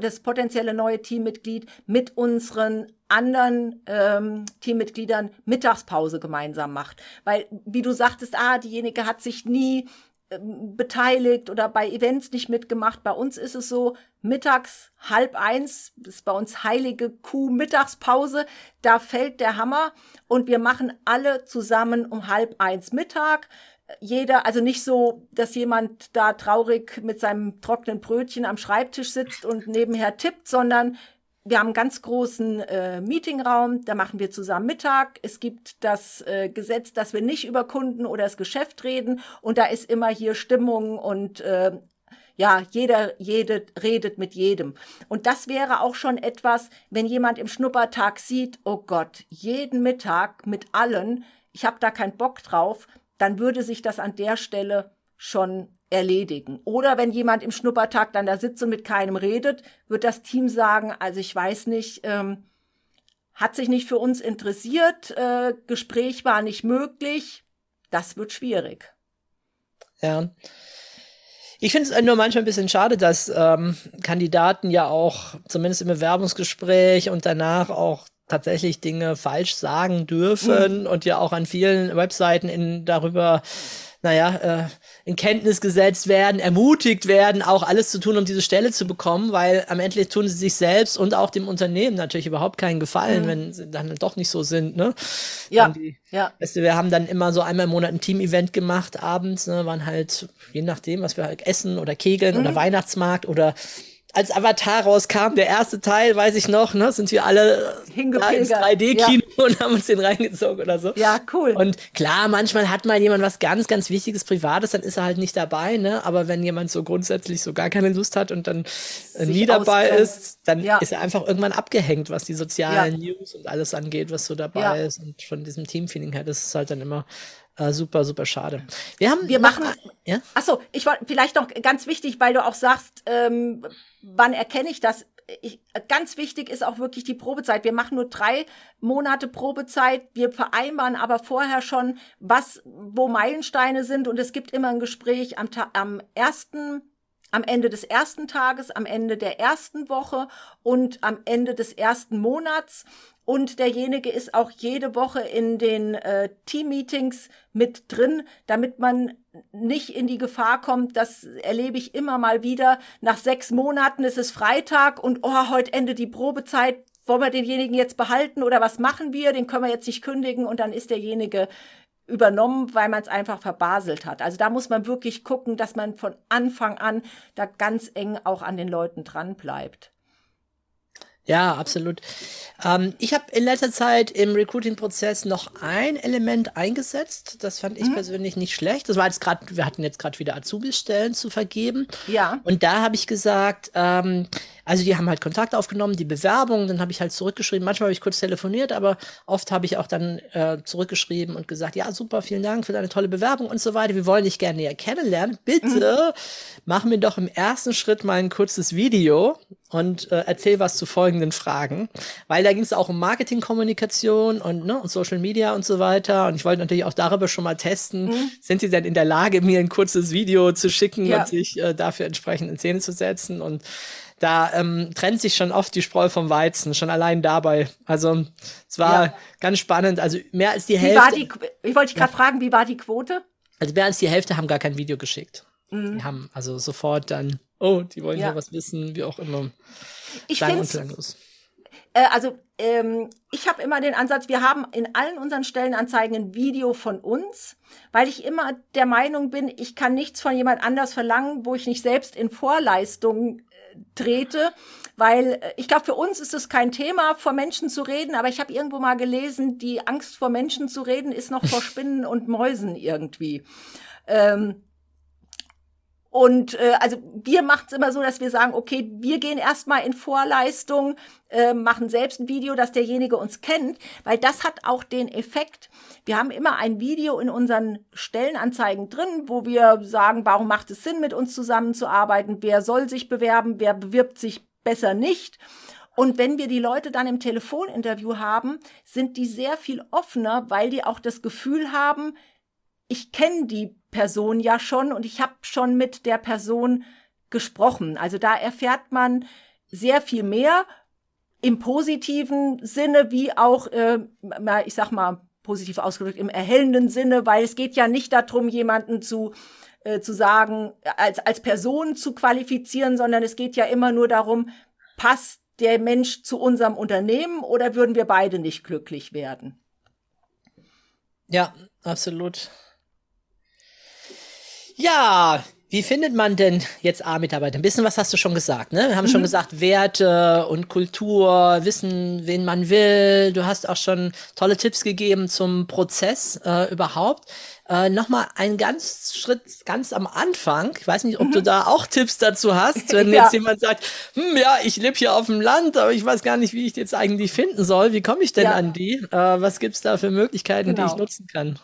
das 0.00 0.20
potenzielle 0.20 0.72
neue 0.72 1.02
Teammitglied 1.02 1.66
mit 1.86 2.16
unseren 2.16 2.86
anderen 3.08 3.82
ähm, 3.86 4.44
Teammitgliedern 4.60 5.30
Mittagspause 5.44 6.20
gemeinsam 6.20 6.72
macht. 6.72 7.02
Weil, 7.24 7.46
wie 7.66 7.82
du 7.82 7.92
sagtest, 7.92 8.34
ah, 8.38 8.58
diejenige 8.58 9.04
hat 9.04 9.20
sich 9.20 9.44
nie 9.44 9.88
beteiligt 10.38 11.50
oder 11.50 11.68
bei 11.68 11.88
Events 11.88 12.30
nicht 12.30 12.48
mitgemacht. 12.48 13.02
Bei 13.02 13.10
uns 13.10 13.36
ist 13.36 13.56
es 13.56 13.68
so, 13.68 13.96
mittags 14.22 14.92
halb 14.98 15.34
eins, 15.34 15.92
ist 16.06 16.24
bei 16.24 16.32
uns 16.32 16.62
heilige 16.62 17.10
Kuh 17.10 17.50
Mittagspause, 17.50 18.46
da 18.82 18.98
fällt 18.98 19.40
der 19.40 19.56
Hammer 19.56 19.92
und 20.28 20.46
wir 20.46 20.58
machen 20.58 20.92
alle 21.04 21.44
zusammen 21.44 22.06
um 22.06 22.28
halb 22.28 22.54
eins 22.58 22.92
Mittag. 22.92 23.48
Jeder, 23.98 24.46
also 24.46 24.60
nicht 24.60 24.84
so, 24.84 25.26
dass 25.32 25.56
jemand 25.56 26.14
da 26.14 26.34
traurig 26.34 27.02
mit 27.02 27.18
seinem 27.18 27.60
trockenen 27.60 28.00
Brötchen 28.00 28.44
am 28.44 28.56
Schreibtisch 28.56 29.10
sitzt 29.10 29.44
und 29.44 29.66
nebenher 29.66 30.16
tippt, 30.16 30.46
sondern 30.46 30.96
wir 31.50 31.58
haben 31.58 31.68
einen 31.68 31.74
ganz 31.74 32.00
großen 32.00 32.60
äh, 32.60 33.00
Meetingraum, 33.00 33.84
da 33.84 33.94
machen 33.94 34.20
wir 34.20 34.30
zusammen 34.30 34.66
Mittag. 34.66 35.18
Es 35.22 35.40
gibt 35.40 35.82
das 35.84 36.22
äh, 36.22 36.48
Gesetz, 36.48 36.92
dass 36.92 37.12
wir 37.12 37.22
nicht 37.22 37.46
über 37.46 37.64
Kunden 37.64 38.06
oder 38.06 38.24
das 38.24 38.36
Geschäft 38.36 38.84
reden 38.84 39.20
und 39.42 39.58
da 39.58 39.66
ist 39.66 39.90
immer 39.90 40.08
hier 40.08 40.34
Stimmung 40.34 40.98
und 40.98 41.40
äh, 41.40 41.72
ja, 42.36 42.62
jeder, 42.70 43.20
jede 43.20 43.66
redet 43.82 44.16
mit 44.16 44.34
jedem. 44.34 44.74
Und 45.08 45.26
das 45.26 45.46
wäre 45.46 45.80
auch 45.80 45.94
schon 45.94 46.16
etwas, 46.16 46.70
wenn 46.88 47.04
jemand 47.04 47.38
im 47.38 47.48
Schnuppertag 47.48 48.18
sieht, 48.18 48.58
oh 48.64 48.78
Gott, 48.78 49.24
jeden 49.28 49.82
Mittag 49.82 50.46
mit 50.46 50.66
allen, 50.72 51.24
ich 51.52 51.66
habe 51.66 51.76
da 51.80 51.90
keinen 51.90 52.16
Bock 52.16 52.42
drauf, 52.42 52.86
dann 53.18 53.38
würde 53.38 53.62
sich 53.62 53.82
das 53.82 53.98
an 53.98 54.14
der 54.14 54.38
Stelle 54.38 54.94
schon 55.18 55.68
erledigen. 55.90 56.60
Oder 56.64 56.96
wenn 56.96 57.10
jemand 57.10 57.42
im 57.42 57.50
Schnuppertag 57.50 58.12
dann 58.12 58.26
da 58.26 58.38
sitzt 58.38 58.62
und 58.62 58.70
mit 58.70 58.84
keinem 58.84 59.16
redet, 59.16 59.62
wird 59.88 60.04
das 60.04 60.22
Team 60.22 60.48
sagen, 60.48 60.94
also 60.98 61.20
ich 61.20 61.34
weiß 61.34 61.66
nicht, 61.66 62.00
ähm, 62.04 62.44
hat 63.34 63.56
sich 63.56 63.68
nicht 63.68 63.88
für 63.88 63.98
uns 63.98 64.20
interessiert, 64.20 65.10
äh, 65.16 65.54
Gespräch 65.66 66.24
war 66.24 66.42
nicht 66.42 66.62
möglich, 66.62 67.44
das 67.90 68.16
wird 68.16 68.32
schwierig. 68.32 68.92
Ja. 70.00 70.30
Ich 71.58 71.72
finde 71.72 71.90
es 71.90 72.02
nur 72.02 72.16
manchmal 72.16 72.42
ein 72.42 72.46
bisschen 72.46 72.68
schade, 72.68 72.96
dass 72.96 73.30
ähm, 73.34 73.76
Kandidaten 74.02 74.70
ja 74.70 74.86
auch 74.86 75.34
zumindest 75.48 75.82
im 75.82 75.88
Bewerbungsgespräch 75.88 77.10
und 77.10 77.26
danach 77.26 77.68
auch 77.68 78.06
tatsächlich 78.28 78.80
Dinge 78.80 79.16
falsch 79.16 79.54
sagen 79.56 80.06
dürfen 80.06 80.82
mhm. 80.82 80.86
und 80.86 81.04
ja 81.04 81.18
auch 81.18 81.32
an 81.32 81.44
vielen 81.44 81.94
Webseiten 81.96 82.48
in 82.48 82.84
darüber 82.86 83.42
naja, 84.02 84.64
äh, 84.64 84.68
in 85.04 85.16
Kenntnis 85.16 85.60
gesetzt 85.60 86.08
werden, 86.08 86.40
ermutigt 86.40 87.06
werden, 87.06 87.42
auch 87.42 87.62
alles 87.62 87.90
zu 87.90 87.98
tun, 87.98 88.16
um 88.16 88.24
diese 88.24 88.40
Stelle 88.40 88.72
zu 88.72 88.86
bekommen, 88.86 89.32
weil 89.32 89.64
am 89.68 89.78
Ende 89.78 90.08
tun 90.08 90.26
sie 90.26 90.34
sich 90.34 90.54
selbst 90.54 90.96
und 90.96 91.14
auch 91.14 91.30
dem 91.30 91.46
Unternehmen 91.46 91.96
natürlich 91.96 92.26
überhaupt 92.26 92.58
keinen 92.58 92.80
Gefallen, 92.80 93.24
mhm. 93.24 93.26
wenn 93.26 93.52
sie 93.52 93.70
dann 93.70 93.94
doch 93.96 94.16
nicht 94.16 94.30
so 94.30 94.42
sind, 94.42 94.76
ne? 94.76 94.94
Ja. 95.50 95.68
Die, 95.68 95.98
ja. 96.10 96.32
Weißt 96.40 96.56
du, 96.56 96.62
wir 96.62 96.76
haben 96.76 96.90
dann 96.90 97.06
immer 97.06 97.32
so 97.32 97.42
einmal 97.42 97.64
im 97.64 97.70
Monat 97.70 97.92
ein 97.92 98.00
Team-Event 98.00 98.52
gemacht 98.52 99.02
abends, 99.02 99.46
ne, 99.46 99.66
waren 99.66 99.84
halt, 99.84 100.28
je 100.52 100.62
nachdem, 100.62 101.02
was 101.02 101.16
wir 101.16 101.24
halt 101.24 101.46
essen 101.46 101.78
oder 101.78 101.94
Kegeln 101.94 102.34
mhm. 102.34 102.40
oder 102.40 102.54
Weihnachtsmarkt 102.54 103.28
oder 103.28 103.54
als 104.12 104.30
Avatar 104.30 104.84
rauskam, 104.84 105.34
der 105.36 105.46
erste 105.46 105.80
Teil, 105.80 106.16
weiß 106.16 106.34
ich 106.34 106.48
noch, 106.48 106.74
ne, 106.74 106.92
sind 106.92 107.12
wir 107.12 107.24
alle 107.24 107.76
ins 107.94 108.50
3D-Kino 108.50 109.22
ja. 109.36 109.44
und 109.44 109.60
haben 109.60 109.74
uns 109.74 109.86
den 109.86 110.00
reingezogen 110.00 110.62
oder 110.62 110.78
so. 110.78 110.92
Ja, 110.96 111.20
cool. 111.32 111.52
Und 111.52 111.76
klar, 111.94 112.28
manchmal 112.28 112.70
hat 112.70 112.84
mal 112.84 113.00
jemand 113.00 113.22
was 113.22 113.38
ganz, 113.38 113.68
ganz 113.68 113.90
Wichtiges, 113.90 114.24
Privates, 114.24 114.72
dann 114.72 114.82
ist 114.82 114.96
er 114.96 115.04
halt 115.04 115.18
nicht 115.18 115.36
dabei, 115.36 115.76
ne? 115.76 116.04
Aber 116.04 116.28
wenn 116.28 116.42
jemand 116.42 116.70
so 116.70 116.82
grundsätzlich 116.82 117.42
so 117.42 117.52
gar 117.52 117.70
keine 117.70 117.90
Lust 117.90 118.16
hat 118.16 118.32
und 118.32 118.46
dann 118.46 118.64
äh, 119.14 119.26
nie 119.26 119.46
dabei 119.46 119.88
ist, 119.88 120.40
dann 120.44 120.62
ja. 120.62 120.78
ist 120.78 120.92
er 120.92 121.00
einfach 121.00 121.26
irgendwann 121.26 121.52
abgehängt, 121.52 122.10
was 122.10 122.24
die 122.24 122.34
sozialen 122.34 123.00
ja. 123.00 123.14
News 123.14 123.34
und 123.34 123.46
alles 123.46 123.74
angeht, 123.74 124.10
was 124.10 124.26
so 124.26 124.34
dabei 124.34 124.82
ist. 124.82 124.98
Und 124.98 125.22
von 125.22 125.44
diesem 125.44 125.66
Teamfeeling 125.66 126.12
her, 126.12 126.24
das 126.24 126.46
ist 126.46 126.54
halt 126.54 126.70
dann 126.70 126.80
immer 126.80 127.06
äh, 127.56 127.72
super, 127.72 128.04
super 128.04 128.26
schade. 128.26 128.66
Wir 128.98 129.10
haben, 129.10 129.28
wir 129.28 129.38
machen, 129.38 129.64
ja? 130.06 130.20
Achso, 130.34 130.60
ich 130.72 130.86
wollte 130.86 131.04
vielleicht 131.06 131.36
noch 131.36 131.48
ganz 131.62 131.86
wichtig, 131.86 132.20
weil 132.20 132.34
du 132.34 132.44
auch 132.44 132.54
sagst, 132.54 133.02
ähm, 133.06 133.66
wann 134.02 134.32
erkenne 134.32 134.70
ich 134.70 134.80
das? 134.80 135.06
ich, 135.42 135.60
ganz 135.88 136.16
wichtig 136.16 136.48
ist 136.48 136.64
auch 136.64 136.78
wirklich 136.78 137.04
die 137.04 137.14
Probezeit. 137.14 137.64
Wir 137.64 137.72
machen 137.72 137.96
nur 137.96 138.08
drei 138.08 138.46
Monate 138.80 139.28
Probezeit. 139.28 140.08
Wir 140.14 140.32
vereinbaren 140.32 140.96
aber 140.96 141.18
vorher 141.18 141.62
schon, 141.62 141.98
was, 142.18 142.62
wo 142.64 143.08
Meilensteine 143.08 143.84
sind. 143.84 144.08
Und 144.08 144.18
es 144.18 144.32
gibt 144.32 144.50
immer 144.52 144.68
ein 144.68 144.80
Gespräch 144.80 145.38
am, 145.38 145.48
am 145.72 146.02
ersten 146.14 146.82
am 147.32 147.44
Ende 147.44 147.70
des 147.70 147.84
ersten 147.84 148.26
Tages, 148.26 148.72
am 148.72 148.86
Ende 148.86 149.16
der 149.16 149.38
ersten 149.38 149.88
Woche 149.88 150.26
und 150.64 150.98
am 151.04 151.18
Ende 151.26 151.54
des 151.54 151.72
ersten 151.72 152.18
Monats. 152.18 152.84
Und 153.30 153.60
derjenige 153.60 154.10
ist 154.10 154.34
auch 154.34 154.50
jede 154.50 154.96
Woche 154.96 155.20
in 155.20 155.56
den 155.56 155.94
äh, 155.94 156.30
Team-Meetings 156.46 157.28
mit 157.52 157.84
drin, 157.86 158.24
damit 158.48 158.80
man 158.80 159.12
nicht 159.52 159.90
in 159.90 160.08
die 160.08 160.18
Gefahr 160.18 160.60
kommt, 160.60 160.96
das 160.96 161.22
erlebe 161.22 161.78
ich 161.78 161.94
immer 161.94 162.18
mal 162.18 162.42
wieder. 162.42 162.80
Nach 163.00 163.16
sechs 163.16 163.52
Monaten 163.52 164.02
ist 164.02 164.18
es 164.18 164.32
Freitag 164.32 165.00
und 165.00 165.20
oh, 165.22 165.48
heute 165.48 165.72
endet 165.72 166.00
die 166.00 166.08
Probezeit. 166.08 166.82
Wollen 167.06 167.20
wir 167.20 167.30
denjenigen 167.30 167.76
jetzt 167.76 167.96
behalten 167.96 168.42
oder 168.42 168.60
was 168.60 168.80
machen 168.80 169.12
wir? 169.12 169.32
Den 169.32 169.46
können 169.46 169.62
wir 169.62 169.70
jetzt 169.70 169.86
nicht 169.86 170.02
kündigen 170.02 170.44
und 170.44 170.58
dann 170.58 170.72
ist 170.72 170.90
derjenige 170.90 171.46
übernommen, 172.08 172.74
weil 172.74 172.88
man 172.88 173.00
es 173.00 173.06
einfach 173.06 173.40
verbaselt 173.40 174.06
hat. 174.06 174.22
Also 174.22 174.38
da 174.38 174.50
muss 174.50 174.70
man 174.70 174.88
wirklich 174.88 175.22
gucken, 175.22 175.56
dass 175.56 175.76
man 175.76 175.96
von 175.96 176.16
Anfang 176.28 176.78
an 176.78 177.02
da 177.36 177.46
ganz 177.46 177.92
eng 177.94 178.18
auch 178.24 178.42
an 178.42 178.56
den 178.56 178.66
Leuten 178.66 179.04
dran 179.04 179.36
bleibt. 179.36 179.92
Ja, 181.26 181.54
absolut. 181.54 182.00
Ähm, 182.64 182.94
ich 182.98 183.14
habe 183.14 183.24
in 183.32 183.44
letzter 183.44 183.70
Zeit 183.70 184.10
im 184.10 184.32
Recruiting-Prozess 184.32 185.24
noch 185.24 185.52
ein 185.60 185.96
Element 185.96 186.56
eingesetzt. 186.56 187.44
Das 187.44 187.60
fand 187.60 187.78
ich 187.78 187.88
mhm. 187.88 187.94
persönlich 187.94 188.36
nicht 188.36 188.54
schlecht. 188.54 188.88
Das 188.88 188.96
war 188.96 189.06
jetzt 189.06 189.20
gerade, 189.20 189.46
wir 189.50 189.64
hatten 189.64 189.82
jetzt 189.82 189.98
gerade 189.98 190.18
wieder 190.18 190.36
Azubi-Stellen 190.36 191.14
zu 191.14 191.30
vergeben. 191.30 191.86
Ja. 192.06 192.40
Und 192.44 192.62
da 192.62 192.82
habe 192.82 192.94
ich 192.94 193.06
gesagt, 193.06 193.70
ähm, 193.74 194.26
also 194.64 194.84
die 194.84 194.96
haben 194.96 195.08
halt 195.08 195.20
Kontakt 195.20 195.54
aufgenommen, 195.54 195.96
die 195.96 196.04
Bewerbung, 196.04 196.68
dann 196.68 196.80
habe 196.80 196.92
ich 196.92 197.00
halt 197.00 197.12
zurückgeschrieben. 197.12 197.64
Manchmal 197.64 197.86
habe 197.86 197.92
ich 197.92 198.00
kurz 198.00 198.20
telefoniert, 198.20 198.72
aber 198.72 198.98
oft 199.26 199.50
habe 199.50 199.66
ich 199.66 199.76
auch 199.76 199.86
dann 199.86 200.20
äh, 200.32 200.58
zurückgeschrieben 200.64 201.36
und 201.36 201.48
gesagt, 201.48 201.76
ja, 201.76 201.90
super, 201.92 202.22
vielen 202.22 202.42
Dank 202.42 202.66
für 202.66 202.72
deine 202.72 202.88
tolle 202.88 203.08
Bewerbung 203.08 203.48
und 203.48 203.60
so 203.60 203.74
weiter. 203.74 203.94
Wir 203.94 204.06
wollen 204.06 204.24
dich 204.24 204.38
gerne 204.38 204.58
näher 204.58 204.74
kennenlernen. 204.74 205.38
Bitte 205.44 206.12
mhm. 206.14 206.20
mach 206.66 206.84
mir 206.84 206.98
doch 206.98 207.18
im 207.18 207.28
ersten 207.28 207.74
Schritt 207.74 208.04
mal 208.04 208.14
ein 208.14 208.30
kurzes 208.30 208.74
Video 208.74 209.38
und 209.70 210.10
äh, 210.12 210.24
erzähl 210.26 210.58
was 210.58 210.76
zu 210.76 210.86
folgenden 211.10 211.32
Fragen. 211.32 211.88
Weil 212.28 212.44
da 212.44 212.52
ging 212.52 212.62
es 212.62 212.72
auch 212.72 212.88
um 212.88 212.98
Marketingkommunikation 212.98 214.40
und, 214.40 214.64
ne, 214.64 214.80
und 214.80 214.90
Social 214.90 215.18
Media 215.18 215.54
und 215.54 215.64
so 215.64 215.78
weiter. 215.78 216.28
Und 216.28 216.36
ich 216.36 216.44
wollte 216.44 216.60
natürlich 216.60 216.84
auch 216.84 216.92
darüber 216.92 217.26
schon 217.26 217.44
mal 217.44 217.56
testen, 217.56 218.06
mhm. 218.06 218.30
sind 218.40 218.60
sie 218.60 218.70
denn 218.70 218.84
in 218.84 218.94
der 218.94 219.04
Lage, 219.04 219.40
mir 219.40 219.58
ein 219.58 219.68
kurzes 219.68 220.12
Video 220.12 220.52
zu 220.52 220.70
schicken 220.70 221.06
ja. 221.06 221.20
und 221.20 221.28
sich 221.28 221.58
äh, 221.58 221.74
dafür 221.74 222.06
entsprechend 222.06 222.48
in 222.48 222.58
Szene 222.58 222.78
zu 222.78 222.92
setzen. 222.92 223.42
Und 223.42 223.62
da 224.20 224.52
ähm, 224.52 224.90
trennt 224.94 225.20
sich 225.20 225.34
schon 225.34 225.50
oft 225.50 225.74
die 225.74 225.82
Spreu 225.82 226.08
vom 226.08 226.30
Weizen, 226.30 226.74
schon 226.74 226.90
allein 226.90 227.22
dabei. 227.22 227.68
Also 227.86 228.24
es 228.68 228.78
war 228.78 229.06
ja. 229.06 229.14
ganz 229.40 229.58
spannend. 229.58 229.98
Also 229.98 230.18
mehr 230.30 230.50
als 230.52 230.66
die 230.66 230.74
wie 230.74 230.78
Hälfte. 230.78 231.16
Die, 231.16 231.28
ich 231.62 231.74
wollte 231.74 231.92
dich 231.92 231.96
gerade 231.96 232.12
ja. 232.12 232.16
fragen, 232.16 232.40
wie 232.40 232.52
war 232.52 232.64
die 232.64 232.76
Quote? 232.76 233.22
Also 233.58 233.74
mehr 233.74 233.86
als 233.86 233.98
die 233.98 234.08
Hälfte 234.08 234.36
haben 234.36 234.46
gar 234.46 234.58
kein 234.58 234.78
Video 234.78 234.96
geschickt. 234.96 235.44
Mhm. 235.70 235.98
Die 235.98 236.04
haben 236.04 236.30
also 236.32 236.58
sofort 236.58 237.10
dann, 237.10 237.40
oh, 237.60 237.82
die 237.82 238.02
wollen 238.02 238.18
ja, 238.18 238.30
ja 238.30 238.34
was 238.34 238.52
wissen, 238.52 238.96
wie 238.96 239.04
auch 239.04 239.18
immer. 239.18 239.50
Ich 240.26 240.40
finde 240.40 240.66
äh, 241.92 242.04
also 242.12 242.38
ähm, 242.58 243.10
ich 243.30 243.48
habe 243.48 243.62
immer 243.62 243.80
den 243.80 243.94
Ansatz, 243.94 244.28
wir 244.28 244.42
haben 244.42 244.66
in 244.72 244.94
allen 244.94 245.18
unseren 245.18 245.44
Stellenanzeigen 245.44 246.16
ein 246.16 246.34
Video 246.34 246.72
von 246.72 247.00
uns, 247.00 247.56
weil 247.92 248.08
ich 248.08 248.24
immer 248.24 248.52
der 248.74 248.86
Meinung 248.86 249.30
bin, 249.30 249.52
ich 249.56 249.74
kann 249.74 249.94
nichts 249.94 250.20
von 250.20 250.36
jemand 250.36 250.62
anders 250.62 250.94
verlangen, 250.94 251.44
wo 251.44 251.54
ich 251.54 251.66
nicht 251.66 251.82
selbst 251.82 252.16
in 252.16 252.30
Vorleistung 252.30 253.42
trete, 253.94 254.52
weil 254.96 255.38
äh, 255.40 255.52
ich 255.56 255.68
glaube, 255.68 255.84
für 255.84 255.94
uns 255.94 256.20
ist 256.20 256.34
es 256.34 256.48
kein 256.48 256.72
Thema, 256.72 257.14
vor 257.16 257.32
Menschen 257.32 257.68
zu 257.68 257.82
reden, 257.82 258.14
aber 258.14 258.28
ich 258.28 258.40
habe 258.40 258.52
irgendwo 258.52 258.78
mal 258.78 258.96
gelesen, 258.96 259.58
die 259.58 259.86
Angst 259.86 260.16
vor 260.16 260.28
Menschen 260.28 260.68
zu 260.68 260.82
reden 260.82 261.12
ist 261.12 261.30
noch 261.30 261.44
vor 261.44 261.62
Spinnen 261.62 262.04
und 262.04 262.28
Mäusen 262.28 262.76
irgendwie. 262.76 263.42
Ähm, 264.06 264.62
und 266.10 266.54
äh, 266.54 266.72
also 266.80 266.96
wir 267.14 267.42
machen 267.42 267.66
es 267.68 267.72
immer 267.72 267.92
so, 267.92 268.02
dass 268.02 268.20
wir 268.20 268.30
sagen, 268.30 268.52
okay, 268.52 268.90
wir 268.94 269.20
gehen 269.20 269.38
erstmal 269.38 269.86
in 269.86 269.92
Vorleistung, 269.92 270.96
äh, 271.28 271.54
machen 271.54 271.88
selbst 271.88 272.18
ein 272.18 272.28
Video, 272.28 272.56
dass 272.56 272.72
derjenige 272.72 273.16
uns 273.16 273.40
kennt, 273.40 273.78
weil 274.02 274.18
das 274.18 274.42
hat 274.42 274.64
auch 274.64 274.82
den 274.82 275.06
Effekt. 275.06 275.70
Wir 276.04 276.18
haben 276.18 276.32
immer 276.32 276.56
ein 276.56 276.80
Video 276.80 277.20
in 277.20 277.30
unseren 277.30 277.86
Stellenanzeigen 277.92 278.88
drin, 278.88 279.28
wo 279.28 279.44
wir 279.44 279.80
sagen, 279.84 280.26
warum 280.26 280.48
macht 280.48 280.72
es 280.72 280.82
Sinn, 280.82 280.98
mit 281.00 281.14
uns 281.14 281.32
zusammenzuarbeiten, 281.32 282.38
wer 282.40 282.60
soll 282.60 282.88
sich 282.88 283.08
bewerben, 283.08 283.60
wer 283.60 283.74
bewirbt 283.74 284.18
sich 284.18 284.48
besser 284.64 284.94
nicht. 284.94 285.38
Und 285.94 286.18
wenn 286.18 286.38
wir 286.38 286.48
die 286.48 286.58
Leute 286.58 286.90
dann 286.90 287.06
im 287.06 287.20
Telefoninterview 287.20 288.16
haben, 288.16 288.58
sind 288.84 289.16
die 289.16 289.26
sehr 289.26 289.56
viel 289.56 289.84
offener, 289.92 290.46
weil 290.48 290.70
die 290.70 290.82
auch 290.82 290.98
das 290.98 291.22
Gefühl 291.22 291.70
haben, 291.70 292.16
ich 292.88 293.12
kenne 293.12 293.46
die 293.46 293.79
Person 293.90 294.40
ja 294.40 294.58
schon 294.58 294.92
und 294.92 295.04
ich 295.04 295.20
habe 295.20 295.34
schon 295.42 295.76
mit 295.76 296.06
der 296.06 296.18
Person 296.18 296.84
gesprochen. 297.30 297.96
Also 297.96 298.18
da 298.18 298.36
erfährt 298.36 298.90
man 298.90 299.26
sehr 299.68 300.00
viel 300.00 300.22
mehr 300.22 300.64
im 301.42 301.58
positiven 301.58 302.64
Sinne 302.64 303.10
wie 303.10 303.36
auch, 303.36 303.66
äh, 303.68 304.00
ich 304.66 304.74
sag 304.74 304.90
mal, 304.90 305.20
positiv 305.42 305.78
ausgedrückt, 305.78 306.18
im 306.18 306.28
erhellenden 306.28 306.88
Sinne, 306.88 307.24
weil 307.24 307.44
es 307.44 307.56
geht 307.56 307.74
ja 307.74 307.88
nicht 307.88 308.12
darum, 308.12 308.48
jemanden 308.48 309.00
zu 309.00 309.32
äh, 309.82 310.00
zu 310.00 310.12
sagen, 310.12 310.72
als, 310.98 311.20
als 311.20 311.40
Person 311.40 311.96
zu 311.96 312.14
qualifizieren, 312.14 312.98
sondern 312.98 313.22
es 313.22 313.34
geht 313.34 313.56
ja 313.56 313.64
immer 313.64 313.92
nur 313.92 314.08
darum, 314.08 314.50
passt 314.98 315.40
der 315.58 315.78
Mensch 315.78 316.22
zu 316.22 316.38
unserem 316.38 316.74
Unternehmen 316.74 317.40
oder 317.40 317.74
würden 317.74 317.94
wir 317.94 318.04
beide 318.04 318.38
nicht 318.38 318.62
glücklich 318.62 319.14
werden? 319.14 319.58
Ja, 321.28 321.54
absolut. 321.82 322.50
Ja, 324.80 325.44
wie 325.68 325.82
findet 325.84 326.14
man 326.14 326.34
denn 326.34 326.62
jetzt 326.80 327.04
A-Mitarbeiter? 327.04 327.56
Ein 327.56 327.62
bisschen 327.62 327.84
was 327.84 327.96
hast 327.96 328.12
du 328.12 328.16
schon 328.16 328.34
gesagt, 328.34 328.72
ne? 328.72 328.88
Wir 328.88 328.96
haben 328.96 329.04
mhm. 329.04 329.10
schon 329.10 329.22
gesagt, 329.22 329.60
Werte 329.60 330.46
und 330.46 330.68
Kultur, 330.68 331.60
wissen, 331.62 332.22
wen 332.26 332.44
man 332.44 332.70
will. 332.70 333.32
Du 333.32 333.46
hast 333.46 333.68
auch 333.68 333.76
schon 333.76 334.12
tolle 334.34 334.56
Tipps 334.56 334.82
gegeben 334.82 335.28
zum 335.28 335.68
Prozess 335.68 336.40
äh, 336.44 336.72
überhaupt. 336.72 337.30
Äh, 337.68 337.88
Nochmal 337.90 338.26
ein 338.34 338.56
ganz 338.56 339.12
Schritt 339.14 339.42
ganz 339.64 339.92
am 339.92 340.08
Anfang. 340.08 340.72
Ich 340.80 340.88
weiß 340.88 341.04
nicht, 341.04 341.20
ob 341.20 341.28
mhm. 341.28 341.32
du 341.32 341.42
da 341.42 341.66
auch 341.66 341.86
Tipps 341.86 342.18
dazu 342.18 342.56
hast, 342.56 342.92
wenn 342.92 343.08
ja. 343.12 343.24
jetzt 343.24 343.32
jemand 343.32 343.60
sagt, 343.60 343.84
hm, 344.14 344.36
ja, 344.38 344.56
ich 344.64 344.76
lebe 344.76 344.96
hier 344.96 345.14
auf 345.14 345.26
dem 345.26 345.40
Land, 345.40 345.76
aber 345.76 345.92
ich 345.92 346.04
weiß 346.04 346.22
gar 346.22 346.36
nicht, 346.36 346.54
wie 346.54 346.66
ich 346.66 346.72
die 346.72 346.80
jetzt 346.80 346.94
eigentlich 346.94 347.30
finden 347.30 347.64
soll. 347.64 347.92
Wie 347.92 348.02
komme 348.02 348.24
ich 348.24 348.32
denn 348.32 348.44
ja. 348.44 348.54
an 348.54 348.72
die? 348.72 348.94
Äh, 349.12 349.40
was 349.40 349.60
gibt's 349.60 349.82
da 349.82 349.98
für 349.98 350.10
Möglichkeiten, 350.10 350.74
genau. 350.74 350.82
die 350.82 350.86
ich 350.86 350.92
genau. 350.94 351.04
nutzen 351.04 351.26
kann? 351.28 351.58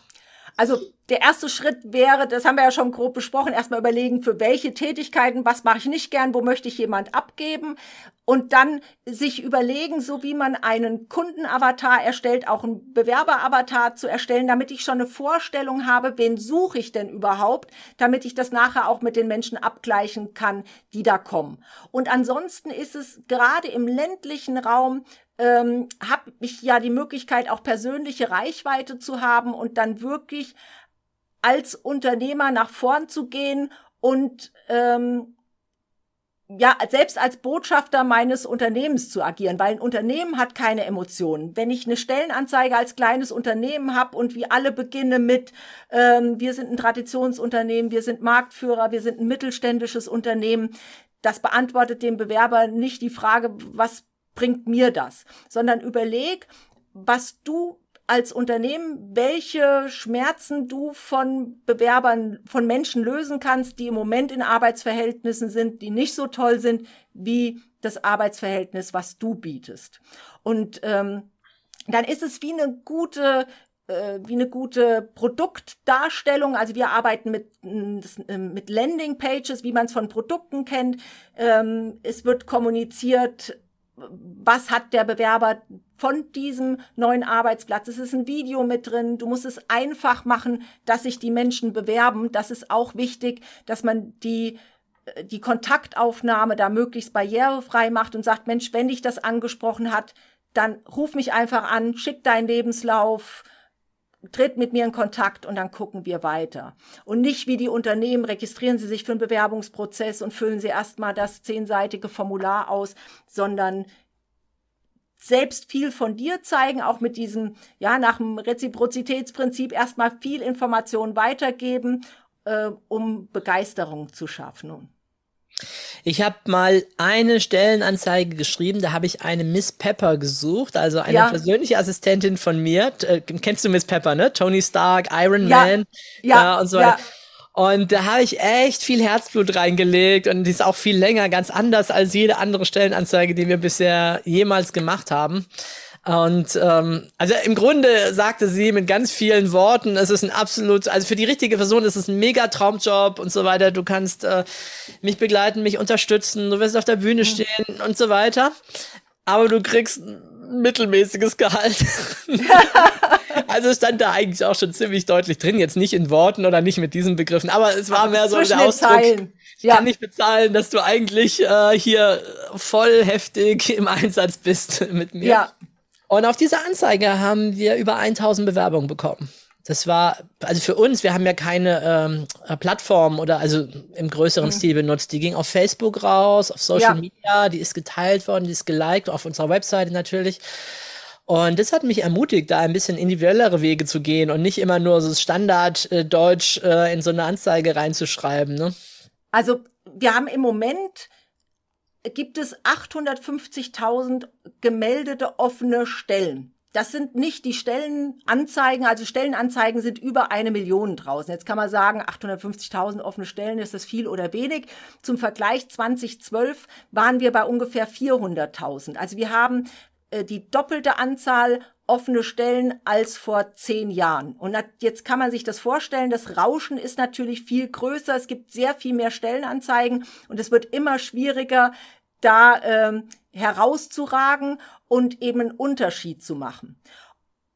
Also 0.56 0.78
der 1.08 1.20
erste 1.20 1.48
Schritt 1.48 1.78
wäre, 1.84 2.26
das 2.26 2.44
haben 2.44 2.56
wir 2.56 2.64
ja 2.64 2.70
schon 2.70 2.90
grob 2.90 3.14
besprochen, 3.14 3.52
erstmal 3.52 3.78
überlegen, 3.78 4.22
für 4.22 4.40
welche 4.40 4.74
Tätigkeiten, 4.74 5.44
was 5.44 5.64
mache 5.64 5.78
ich 5.78 5.86
nicht 5.86 6.10
gern, 6.10 6.34
wo 6.34 6.40
möchte 6.40 6.66
ich 6.68 6.78
jemand 6.78 7.14
abgeben 7.14 7.76
und 8.24 8.52
dann 8.52 8.80
sich 9.04 9.42
überlegen, 9.44 10.00
so 10.00 10.22
wie 10.24 10.34
man 10.34 10.56
einen 10.56 11.08
Kundenavatar 11.08 12.02
erstellt, 12.02 12.48
auch 12.48 12.64
einen 12.64 12.92
Bewerberavatar 12.92 13.94
zu 13.94 14.08
erstellen, 14.08 14.48
damit 14.48 14.70
ich 14.72 14.80
schon 14.80 14.94
eine 14.94 15.06
Vorstellung 15.06 15.86
habe, 15.86 16.16
wen 16.16 16.38
suche 16.38 16.78
ich 16.78 16.90
denn 16.90 17.08
überhaupt, 17.08 17.70
damit 17.98 18.24
ich 18.24 18.34
das 18.34 18.50
nachher 18.50 18.88
auch 18.88 19.00
mit 19.00 19.14
den 19.14 19.28
Menschen 19.28 19.58
abgleichen 19.58 20.34
kann, 20.34 20.64
die 20.92 21.04
da 21.04 21.18
kommen. 21.18 21.62
Und 21.92 22.12
ansonsten 22.12 22.70
ist 22.70 22.96
es 22.96 23.20
gerade 23.28 23.68
im 23.68 23.86
ländlichen 23.86 24.58
Raum 24.58 25.04
ähm, 25.38 25.88
habe 26.02 26.32
ich 26.40 26.62
ja 26.62 26.80
die 26.80 26.90
Möglichkeit, 26.90 27.50
auch 27.50 27.62
persönliche 27.62 28.30
Reichweite 28.30 28.98
zu 28.98 29.20
haben 29.20 29.54
und 29.54 29.78
dann 29.78 30.00
wirklich 30.00 30.54
als 31.42 31.74
Unternehmer 31.74 32.50
nach 32.50 32.70
vorn 32.70 33.08
zu 33.08 33.28
gehen 33.28 33.72
und 34.00 34.52
ähm, 34.68 35.36
ja, 36.48 36.76
selbst 36.88 37.18
als 37.18 37.38
Botschafter 37.38 38.04
meines 38.04 38.46
Unternehmens 38.46 39.10
zu 39.10 39.22
agieren, 39.22 39.58
weil 39.58 39.72
ein 39.72 39.80
Unternehmen 39.80 40.38
hat 40.38 40.54
keine 40.54 40.84
Emotionen. 40.84 41.56
Wenn 41.56 41.70
ich 41.70 41.86
eine 41.86 41.96
Stellenanzeige 41.96 42.76
als 42.76 42.94
kleines 42.94 43.32
Unternehmen 43.32 43.96
habe 43.96 44.16
und 44.16 44.36
wie 44.36 44.48
alle 44.48 44.70
beginne 44.70 45.18
mit, 45.18 45.52
ähm, 45.90 46.38
wir 46.38 46.54
sind 46.54 46.70
ein 46.70 46.76
Traditionsunternehmen, 46.76 47.90
wir 47.90 48.02
sind 48.02 48.22
Marktführer, 48.22 48.92
wir 48.92 49.02
sind 49.02 49.20
ein 49.20 49.26
mittelständisches 49.26 50.06
Unternehmen, 50.06 50.70
das 51.20 51.40
beantwortet 51.40 52.02
dem 52.04 52.16
Bewerber 52.16 52.68
nicht 52.68 53.02
die 53.02 53.10
Frage, 53.10 53.50
was 53.72 54.04
bringt 54.36 54.68
mir 54.68 54.92
das, 54.92 55.24
sondern 55.48 55.80
überleg, 55.80 56.46
was 56.92 57.42
du 57.42 57.80
als 58.06 58.30
Unternehmen, 58.30 59.16
welche 59.16 59.88
Schmerzen 59.88 60.68
du 60.68 60.92
von 60.92 61.60
Bewerbern, 61.66 62.38
von 62.46 62.66
Menschen 62.66 63.02
lösen 63.02 63.40
kannst, 63.40 63.80
die 63.80 63.88
im 63.88 63.94
Moment 63.94 64.30
in 64.30 64.42
Arbeitsverhältnissen 64.42 65.50
sind, 65.50 65.82
die 65.82 65.90
nicht 65.90 66.14
so 66.14 66.28
toll 66.28 66.60
sind 66.60 66.86
wie 67.14 67.60
das 67.80 68.04
Arbeitsverhältnis, 68.04 68.94
was 68.94 69.18
du 69.18 69.34
bietest. 69.34 70.00
Und 70.44 70.80
ähm, 70.84 71.30
dann 71.88 72.04
ist 72.04 72.22
es 72.22 72.42
wie 72.42 72.52
eine 72.52 72.80
gute 72.84 73.46
äh, 73.88 74.18
wie 74.24 74.34
eine 74.34 74.48
gute 74.48 75.02
Produktdarstellung. 75.14 76.56
Also 76.56 76.74
wir 76.74 76.90
arbeiten 76.90 77.30
mit, 77.30 77.52
äh, 77.62 78.38
mit 78.38 78.68
Landing 78.68 79.18
Pages, 79.18 79.62
wie 79.62 79.72
man 79.72 79.86
es 79.86 79.92
von 79.92 80.08
Produkten 80.08 80.64
kennt. 80.64 81.00
Ähm, 81.36 82.00
es 82.02 82.24
wird 82.24 82.46
kommuniziert, 82.46 83.58
was 83.96 84.70
hat 84.70 84.92
der 84.92 85.04
Bewerber 85.04 85.62
von 85.96 86.30
diesem 86.32 86.80
neuen 86.96 87.22
Arbeitsplatz. 87.22 87.88
Es 87.88 87.98
ist 87.98 88.14
ein 88.14 88.26
Video 88.26 88.62
mit 88.62 88.86
drin. 88.86 89.18
Du 89.18 89.26
musst 89.26 89.46
es 89.46 89.70
einfach 89.70 90.24
machen, 90.24 90.62
dass 90.84 91.04
sich 91.04 91.18
die 91.18 91.30
Menschen 91.30 91.72
bewerben. 91.72 92.30
Das 92.30 92.50
ist 92.50 92.70
auch 92.70 92.94
wichtig, 92.94 93.40
dass 93.64 93.82
man 93.82 94.18
die 94.20 94.58
äh, 95.06 95.24
die 95.24 95.40
Kontaktaufnahme 95.40 96.56
da 96.56 96.68
möglichst 96.68 97.12
barrierefrei 97.12 97.90
macht 97.90 98.14
und 98.14 98.24
sagt, 98.24 98.46
Mensch, 98.46 98.72
wenn 98.72 98.88
dich 98.88 99.00
das 99.00 99.18
angesprochen 99.18 99.92
hat, 99.92 100.14
dann 100.52 100.76
ruf 100.94 101.14
mich 101.14 101.32
einfach 101.32 101.70
an, 101.70 101.96
schick 101.96 102.22
deinen 102.24 102.48
Lebenslauf, 102.48 103.44
tritt 104.32 104.56
mit 104.56 104.72
mir 104.72 104.84
in 104.84 104.92
Kontakt 104.92 105.46
und 105.46 105.56
dann 105.56 105.70
gucken 105.70 106.06
wir 106.06 106.22
weiter. 106.22 106.74
Und 107.04 107.20
nicht 107.20 107.46
wie 107.46 107.56
die 107.56 107.68
Unternehmen, 107.68 108.24
registrieren 108.24 108.78
Sie 108.78 108.86
sich 108.86 109.04
für 109.04 109.12
einen 109.12 109.20
Bewerbungsprozess 109.20 110.22
und 110.22 110.32
füllen 110.32 110.60
Sie 110.60 110.68
erstmal 110.68 111.14
das 111.14 111.42
zehnseitige 111.42 112.08
Formular 112.08 112.70
aus, 112.70 112.94
sondern 113.26 113.86
selbst 115.16 115.70
viel 115.70 115.92
von 115.92 116.16
dir 116.16 116.42
zeigen, 116.42 116.82
auch 116.82 117.00
mit 117.00 117.16
diesem, 117.16 117.56
ja, 117.78 117.98
nach 117.98 118.18
dem 118.18 118.38
Reziprozitätsprinzip 118.38 119.72
erstmal 119.72 120.12
viel 120.20 120.42
Information 120.42 121.16
weitergeben, 121.16 122.04
äh, 122.44 122.70
um 122.88 123.28
Begeisterung 123.32 124.12
zu 124.12 124.26
schaffen. 124.26 124.88
Ich 126.04 126.22
habe 126.22 126.36
mal 126.46 126.84
eine 126.98 127.40
Stellenanzeige 127.40 128.36
geschrieben, 128.36 128.80
da 128.80 128.92
habe 128.92 129.06
ich 129.06 129.22
eine 129.22 129.42
Miss 129.42 129.72
Pepper 129.72 130.18
gesucht, 130.18 130.76
also 130.76 131.00
eine 131.00 131.14
ja. 131.14 131.28
persönliche 131.28 131.78
Assistentin 131.78 132.36
von 132.36 132.62
mir. 132.62 132.92
Äh, 133.02 133.20
kennst 133.20 133.64
du 133.64 133.68
Miss 133.68 133.84
Pepper, 133.84 134.14
ne? 134.14 134.32
Tony 134.32 134.62
Stark, 134.62 135.08
Iron 135.12 135.48
ja. 135.48 135.64
Man 135.64 135.84
ja. 136.22 136.56
Äh, 136.56 136.60
und 136.60 136.68
so 136.68 136.78
weiter. 136.78 136.98
Und 137.56 137.90
da 137.90 138.04
habe 138.04 138.22
ich 138.22 138.38
echt 138.38 138.82
viel 138.82 139.02
Herzblut 139.02 139.56
reingelegt 139.56 140.26
und 140.26 140.44
die 140.44 140.50
ist 140.50 140.62
auch 140.62 140.74
viel 140.74 140.98
länger, 140.98 141.30
ganz 141.30 141.48
anders 141.48 141.90
als 141.90 142.12
jede 142.12 142.36
andere 142.36 142.66
Stellenanzeige, 142.66 143.34
die 143.34 143.48
wir 143.48 143.56
bisher 143.56 144.20
jemals 144.26 144.74
gemacht 144.74 145.10
haben. 145.10 145.46
Und 146.06 146.56
ähm, 146.62 147.08
also 147.18 147.34
im 147.44 147.56
Grunde 147.56 148.14
sagte 148.14 148.46
sie 148.46 148.70
mit 148.70 148.86
ganz 148.86 149.10
vielen 149.10 149.50
Worten, 149.50 149.96
es 149.96 150.08
ist 150.08 150.22
ein 150.22 150.30
absolut, 150.30 150.86
also 150.86 151.04
für 151.04 151.16
die 151.16 151.24
richtige 151.24 151.56
Person 151.56 151.82
ist 151.82 151.96
es 151.96 152.06
ein 152.06 152.16
mega 152.20 152.46
Traumjob 152.46 153.18
und 153.18 153.32
so 153.32 153.44
weiter. 153.44 153.72
Du 153.72 153.82
kannst 153.82 154.22
äh, 154.22 154.44
mich 155.02 155.18
begleiten, 155.18 155.64
mich 155.64 155.78
unterstützen, 155.78 156.50
du 156.50 156.60
wirst 156.60 156.76
auf 156.76 156.84
der 156.84 156.96
Bühne 156.96 157.22
mhm. 157.22 157.26
stehen 157.26 157.80
und 157.84 157.98
so 157.98 158.08
weiter. 158.08 158.52
Aber 159.24 159.48
du 159.48 159.60
kriegst 159.60 159.98
ein 159.98 160.62
mittelmäßiges 160.62 161.38
Gehalt. 161.38 161.76
also 163.48 163.74
stand 163.74 164.00
da 164.00 164.12
eigentlich 164.12 164.44
auch 164.44 164.54
schon 164.54 164.72
ziemlich 164.72 165.06
deutlich 165.06 165.38
drin, 165.38 165.58
jetzt 165.58 165.76
nicht 165.76 165.92
in 165.92 166.08
Worten 166.08 166.46
oder 166.46 166.60
nicht 166.60 166.78
mit 166.78 166.94
diesen 166.94 167.16
Begriffen, 167.16 167.50
aber 167.50 167.76
es 167.76 167.90
war 167.90 168.00
aber 168.00 168.12
mehr 168.12 168.28
so 168.28 168.40
der 168.40 168.60
Ausdruck. 168.60 168.90
Zeilen. 168.90 169.32
Ich 169.58 169.64
ja. 169.64 169.74
kann 169.74 169.84
nicht 169.84 169.98
bezahlen, 169.98 170.52
dass 170.52 170.70
du 170.70 170.80
eigentlich 170.84 171.42
äh, 171.42 171.76
hier 171.76 172.22
voll 172.54 173.04
heftig 173.04 173.76
im 173.76 173.88
Einsatz 173.88 174.36
bist 174.36 174.88
mit 174.92 175.14
mir. 175.14 175.26
Ja. 175.26 175.52
Und 176.08 176.24
auf 176.24 176.36
diese 176.36 176.58
Anzeige 176.64 177.18
haben 177.18 177.56
wir 177.56 177.76
über 177.76 177.96
1000 177.96 178.46
Bewerbungen 178.46 178.86
bekommen. 178.86 179.28
Das 179.66 179.88
war, 179.88 180.18
also 180.44 180.60
für 180.60 180.76
uns, 180.76 181.02
wir 181.02 181.12
haben 181.12 181.26
ja 181.26 181.32
keine 181.32 181.82
ähm, 181.84 182.26
äh, 182.46 182.56
Plattform 182.56 183.18
oder 183.18 183.40
also 183.40 183.66
im 183.96 184.08
größeren 184.08 184.48
mhm. 184.48 184.52
Stil 184.52 184.74
benutzt. 184.74 185.10
Die 185.10 185.18
ging 185.18 185.34
auf 185.34 185.48
Facebook 185.48 186.04
raus, 186.04 186.52
auf 186.52 186.62
Social 186.62 186.94
ja. 186.94 187.00
Media, 187.00 187.48
die 187.48 187.58
ist 187.58 187.74
geteilt 187.74 188.28
worden, 188.28 188.44
die 188.44 188.52
ist 188.52 188.64
geliked, 188.64 189.10
auf 189.10 189.24
unserer 189.24 189.48
Webseite 189.48 189.92
natürlich. 189.92 190.38
Und 191.24 191.58
das 191.58 191.72
hat 191.72 191.82
mich 191.82 192.04
ermutigt, 192.04 192.52
da 192.52 192.60
ein 192.60 192.72
bisschen 192.72 192.96
individuellere 192.96 193.60
Wege 193.60 193.84
zu 193.84 194.00
gehen 194.00 194.30
und 194.30 194.42
nicht 194.42 194.58
immer 194.58 194.78
nur 194.78 195.00
so 195.00 195.12
Standard-Deutsch 195.12 196.58
äh, 196.58 196.90
äh, 196.90 196.92
in 196.92 197.02
so 197.02 197.10
eine 197.10 197.24
Anzeige 197.24 197.74
reinzuschreiben. 197.74 198.54
Ne? 198.54 198.72
Also 199.32 199.58
wir 199.92 200.14
haben 200.14 200.28
im 200.28 200.40
Moment 200.40 201.08
gibt 202.14 202.38
es 202.38 202.56
850.000 202.64 204.28
gemeldete 204.60 205.38
offene 205.38 205.86
Stellen. 205.86 206.52
Das 206.76 206.92
sind 206.92 207.14
nicht 207.14 207.46
die 207.46 207.54
Stellenanzeigen, 207.54 208.84
also 208.84 209.06
Stellenanzeigen 209.06 209.80
sind 209.80 209.98
über 209.98 210.30
eine 210.30 210.50
Million 210.50 210.94
draußen. 210.94 211.32
Jetzt 211.32 211.46
kann 211.46 211.56
man 211.56 211.70
sagen, 211.70 212.02
850.000 212.02 213.00
offene 213.00 213.24
Stellen, 213.24 213.58
ist 213.58 213.72
das 213.72 213.86
viel 213.86 214.06
oder 214.06 214.34
wenig? 214.34 214.66
Zum 215.00 215.16
Vergleich 215.16 215.70
2012 215.70 216.66
waren 216.90 217.20
wir 217.20 217.32
bei 217.32 217.44
ungefähr 217.44 217.88
400.000. 217.88 218.96
Also 218.96 219.16
wir 219.16 219.30
haben 219.30 219.70
äh, 220.10 220.22
die 220.22 220.50
doppelte 220.50 220.98
Anzahl 220.98 221.60
offene 221.86 222.22
Stellen 222.22 222.80
als 222.84 223.16
vor 223.16 223.54
zehn 223.54 223.90
Jahren. 223.90 224.32
Und 224.32 224.56
jetzt 224.80 225.04
kann 225.04 225.18
man 225.18 225.30
sich 225.30 225.44
das 225.44 225.60
vorstellen, 225.60 226.10
das 226.10 226.36
Rauschen 226.36 226.78
ist 226.78 226.98
natürlich 226.98 227.44
viel 227.44 227.68
größer, 227.68 228.14
es 228.16 228.26
gibt 228.26 228.50
sehr 228.50 228.74
viel 228.74 228.92
mehr 228.92 229.10
Stellenanzeigen 229.10 230.04
und 230.28 230.40
es 230.40 230.50
wird 230.50 230.66
immer 230.66 230.98
schwieriger, 230.98 231.72
da 232.20 232.60
ähm, 232.62 233.08
herauszuragen 233.32 234.60
und 234.88 235.22
eben 235.22 235.40
einen 235.40 235.50
Unterschied 235.52 236.22
zu 236.22 236.34
machen. 236.34 236.80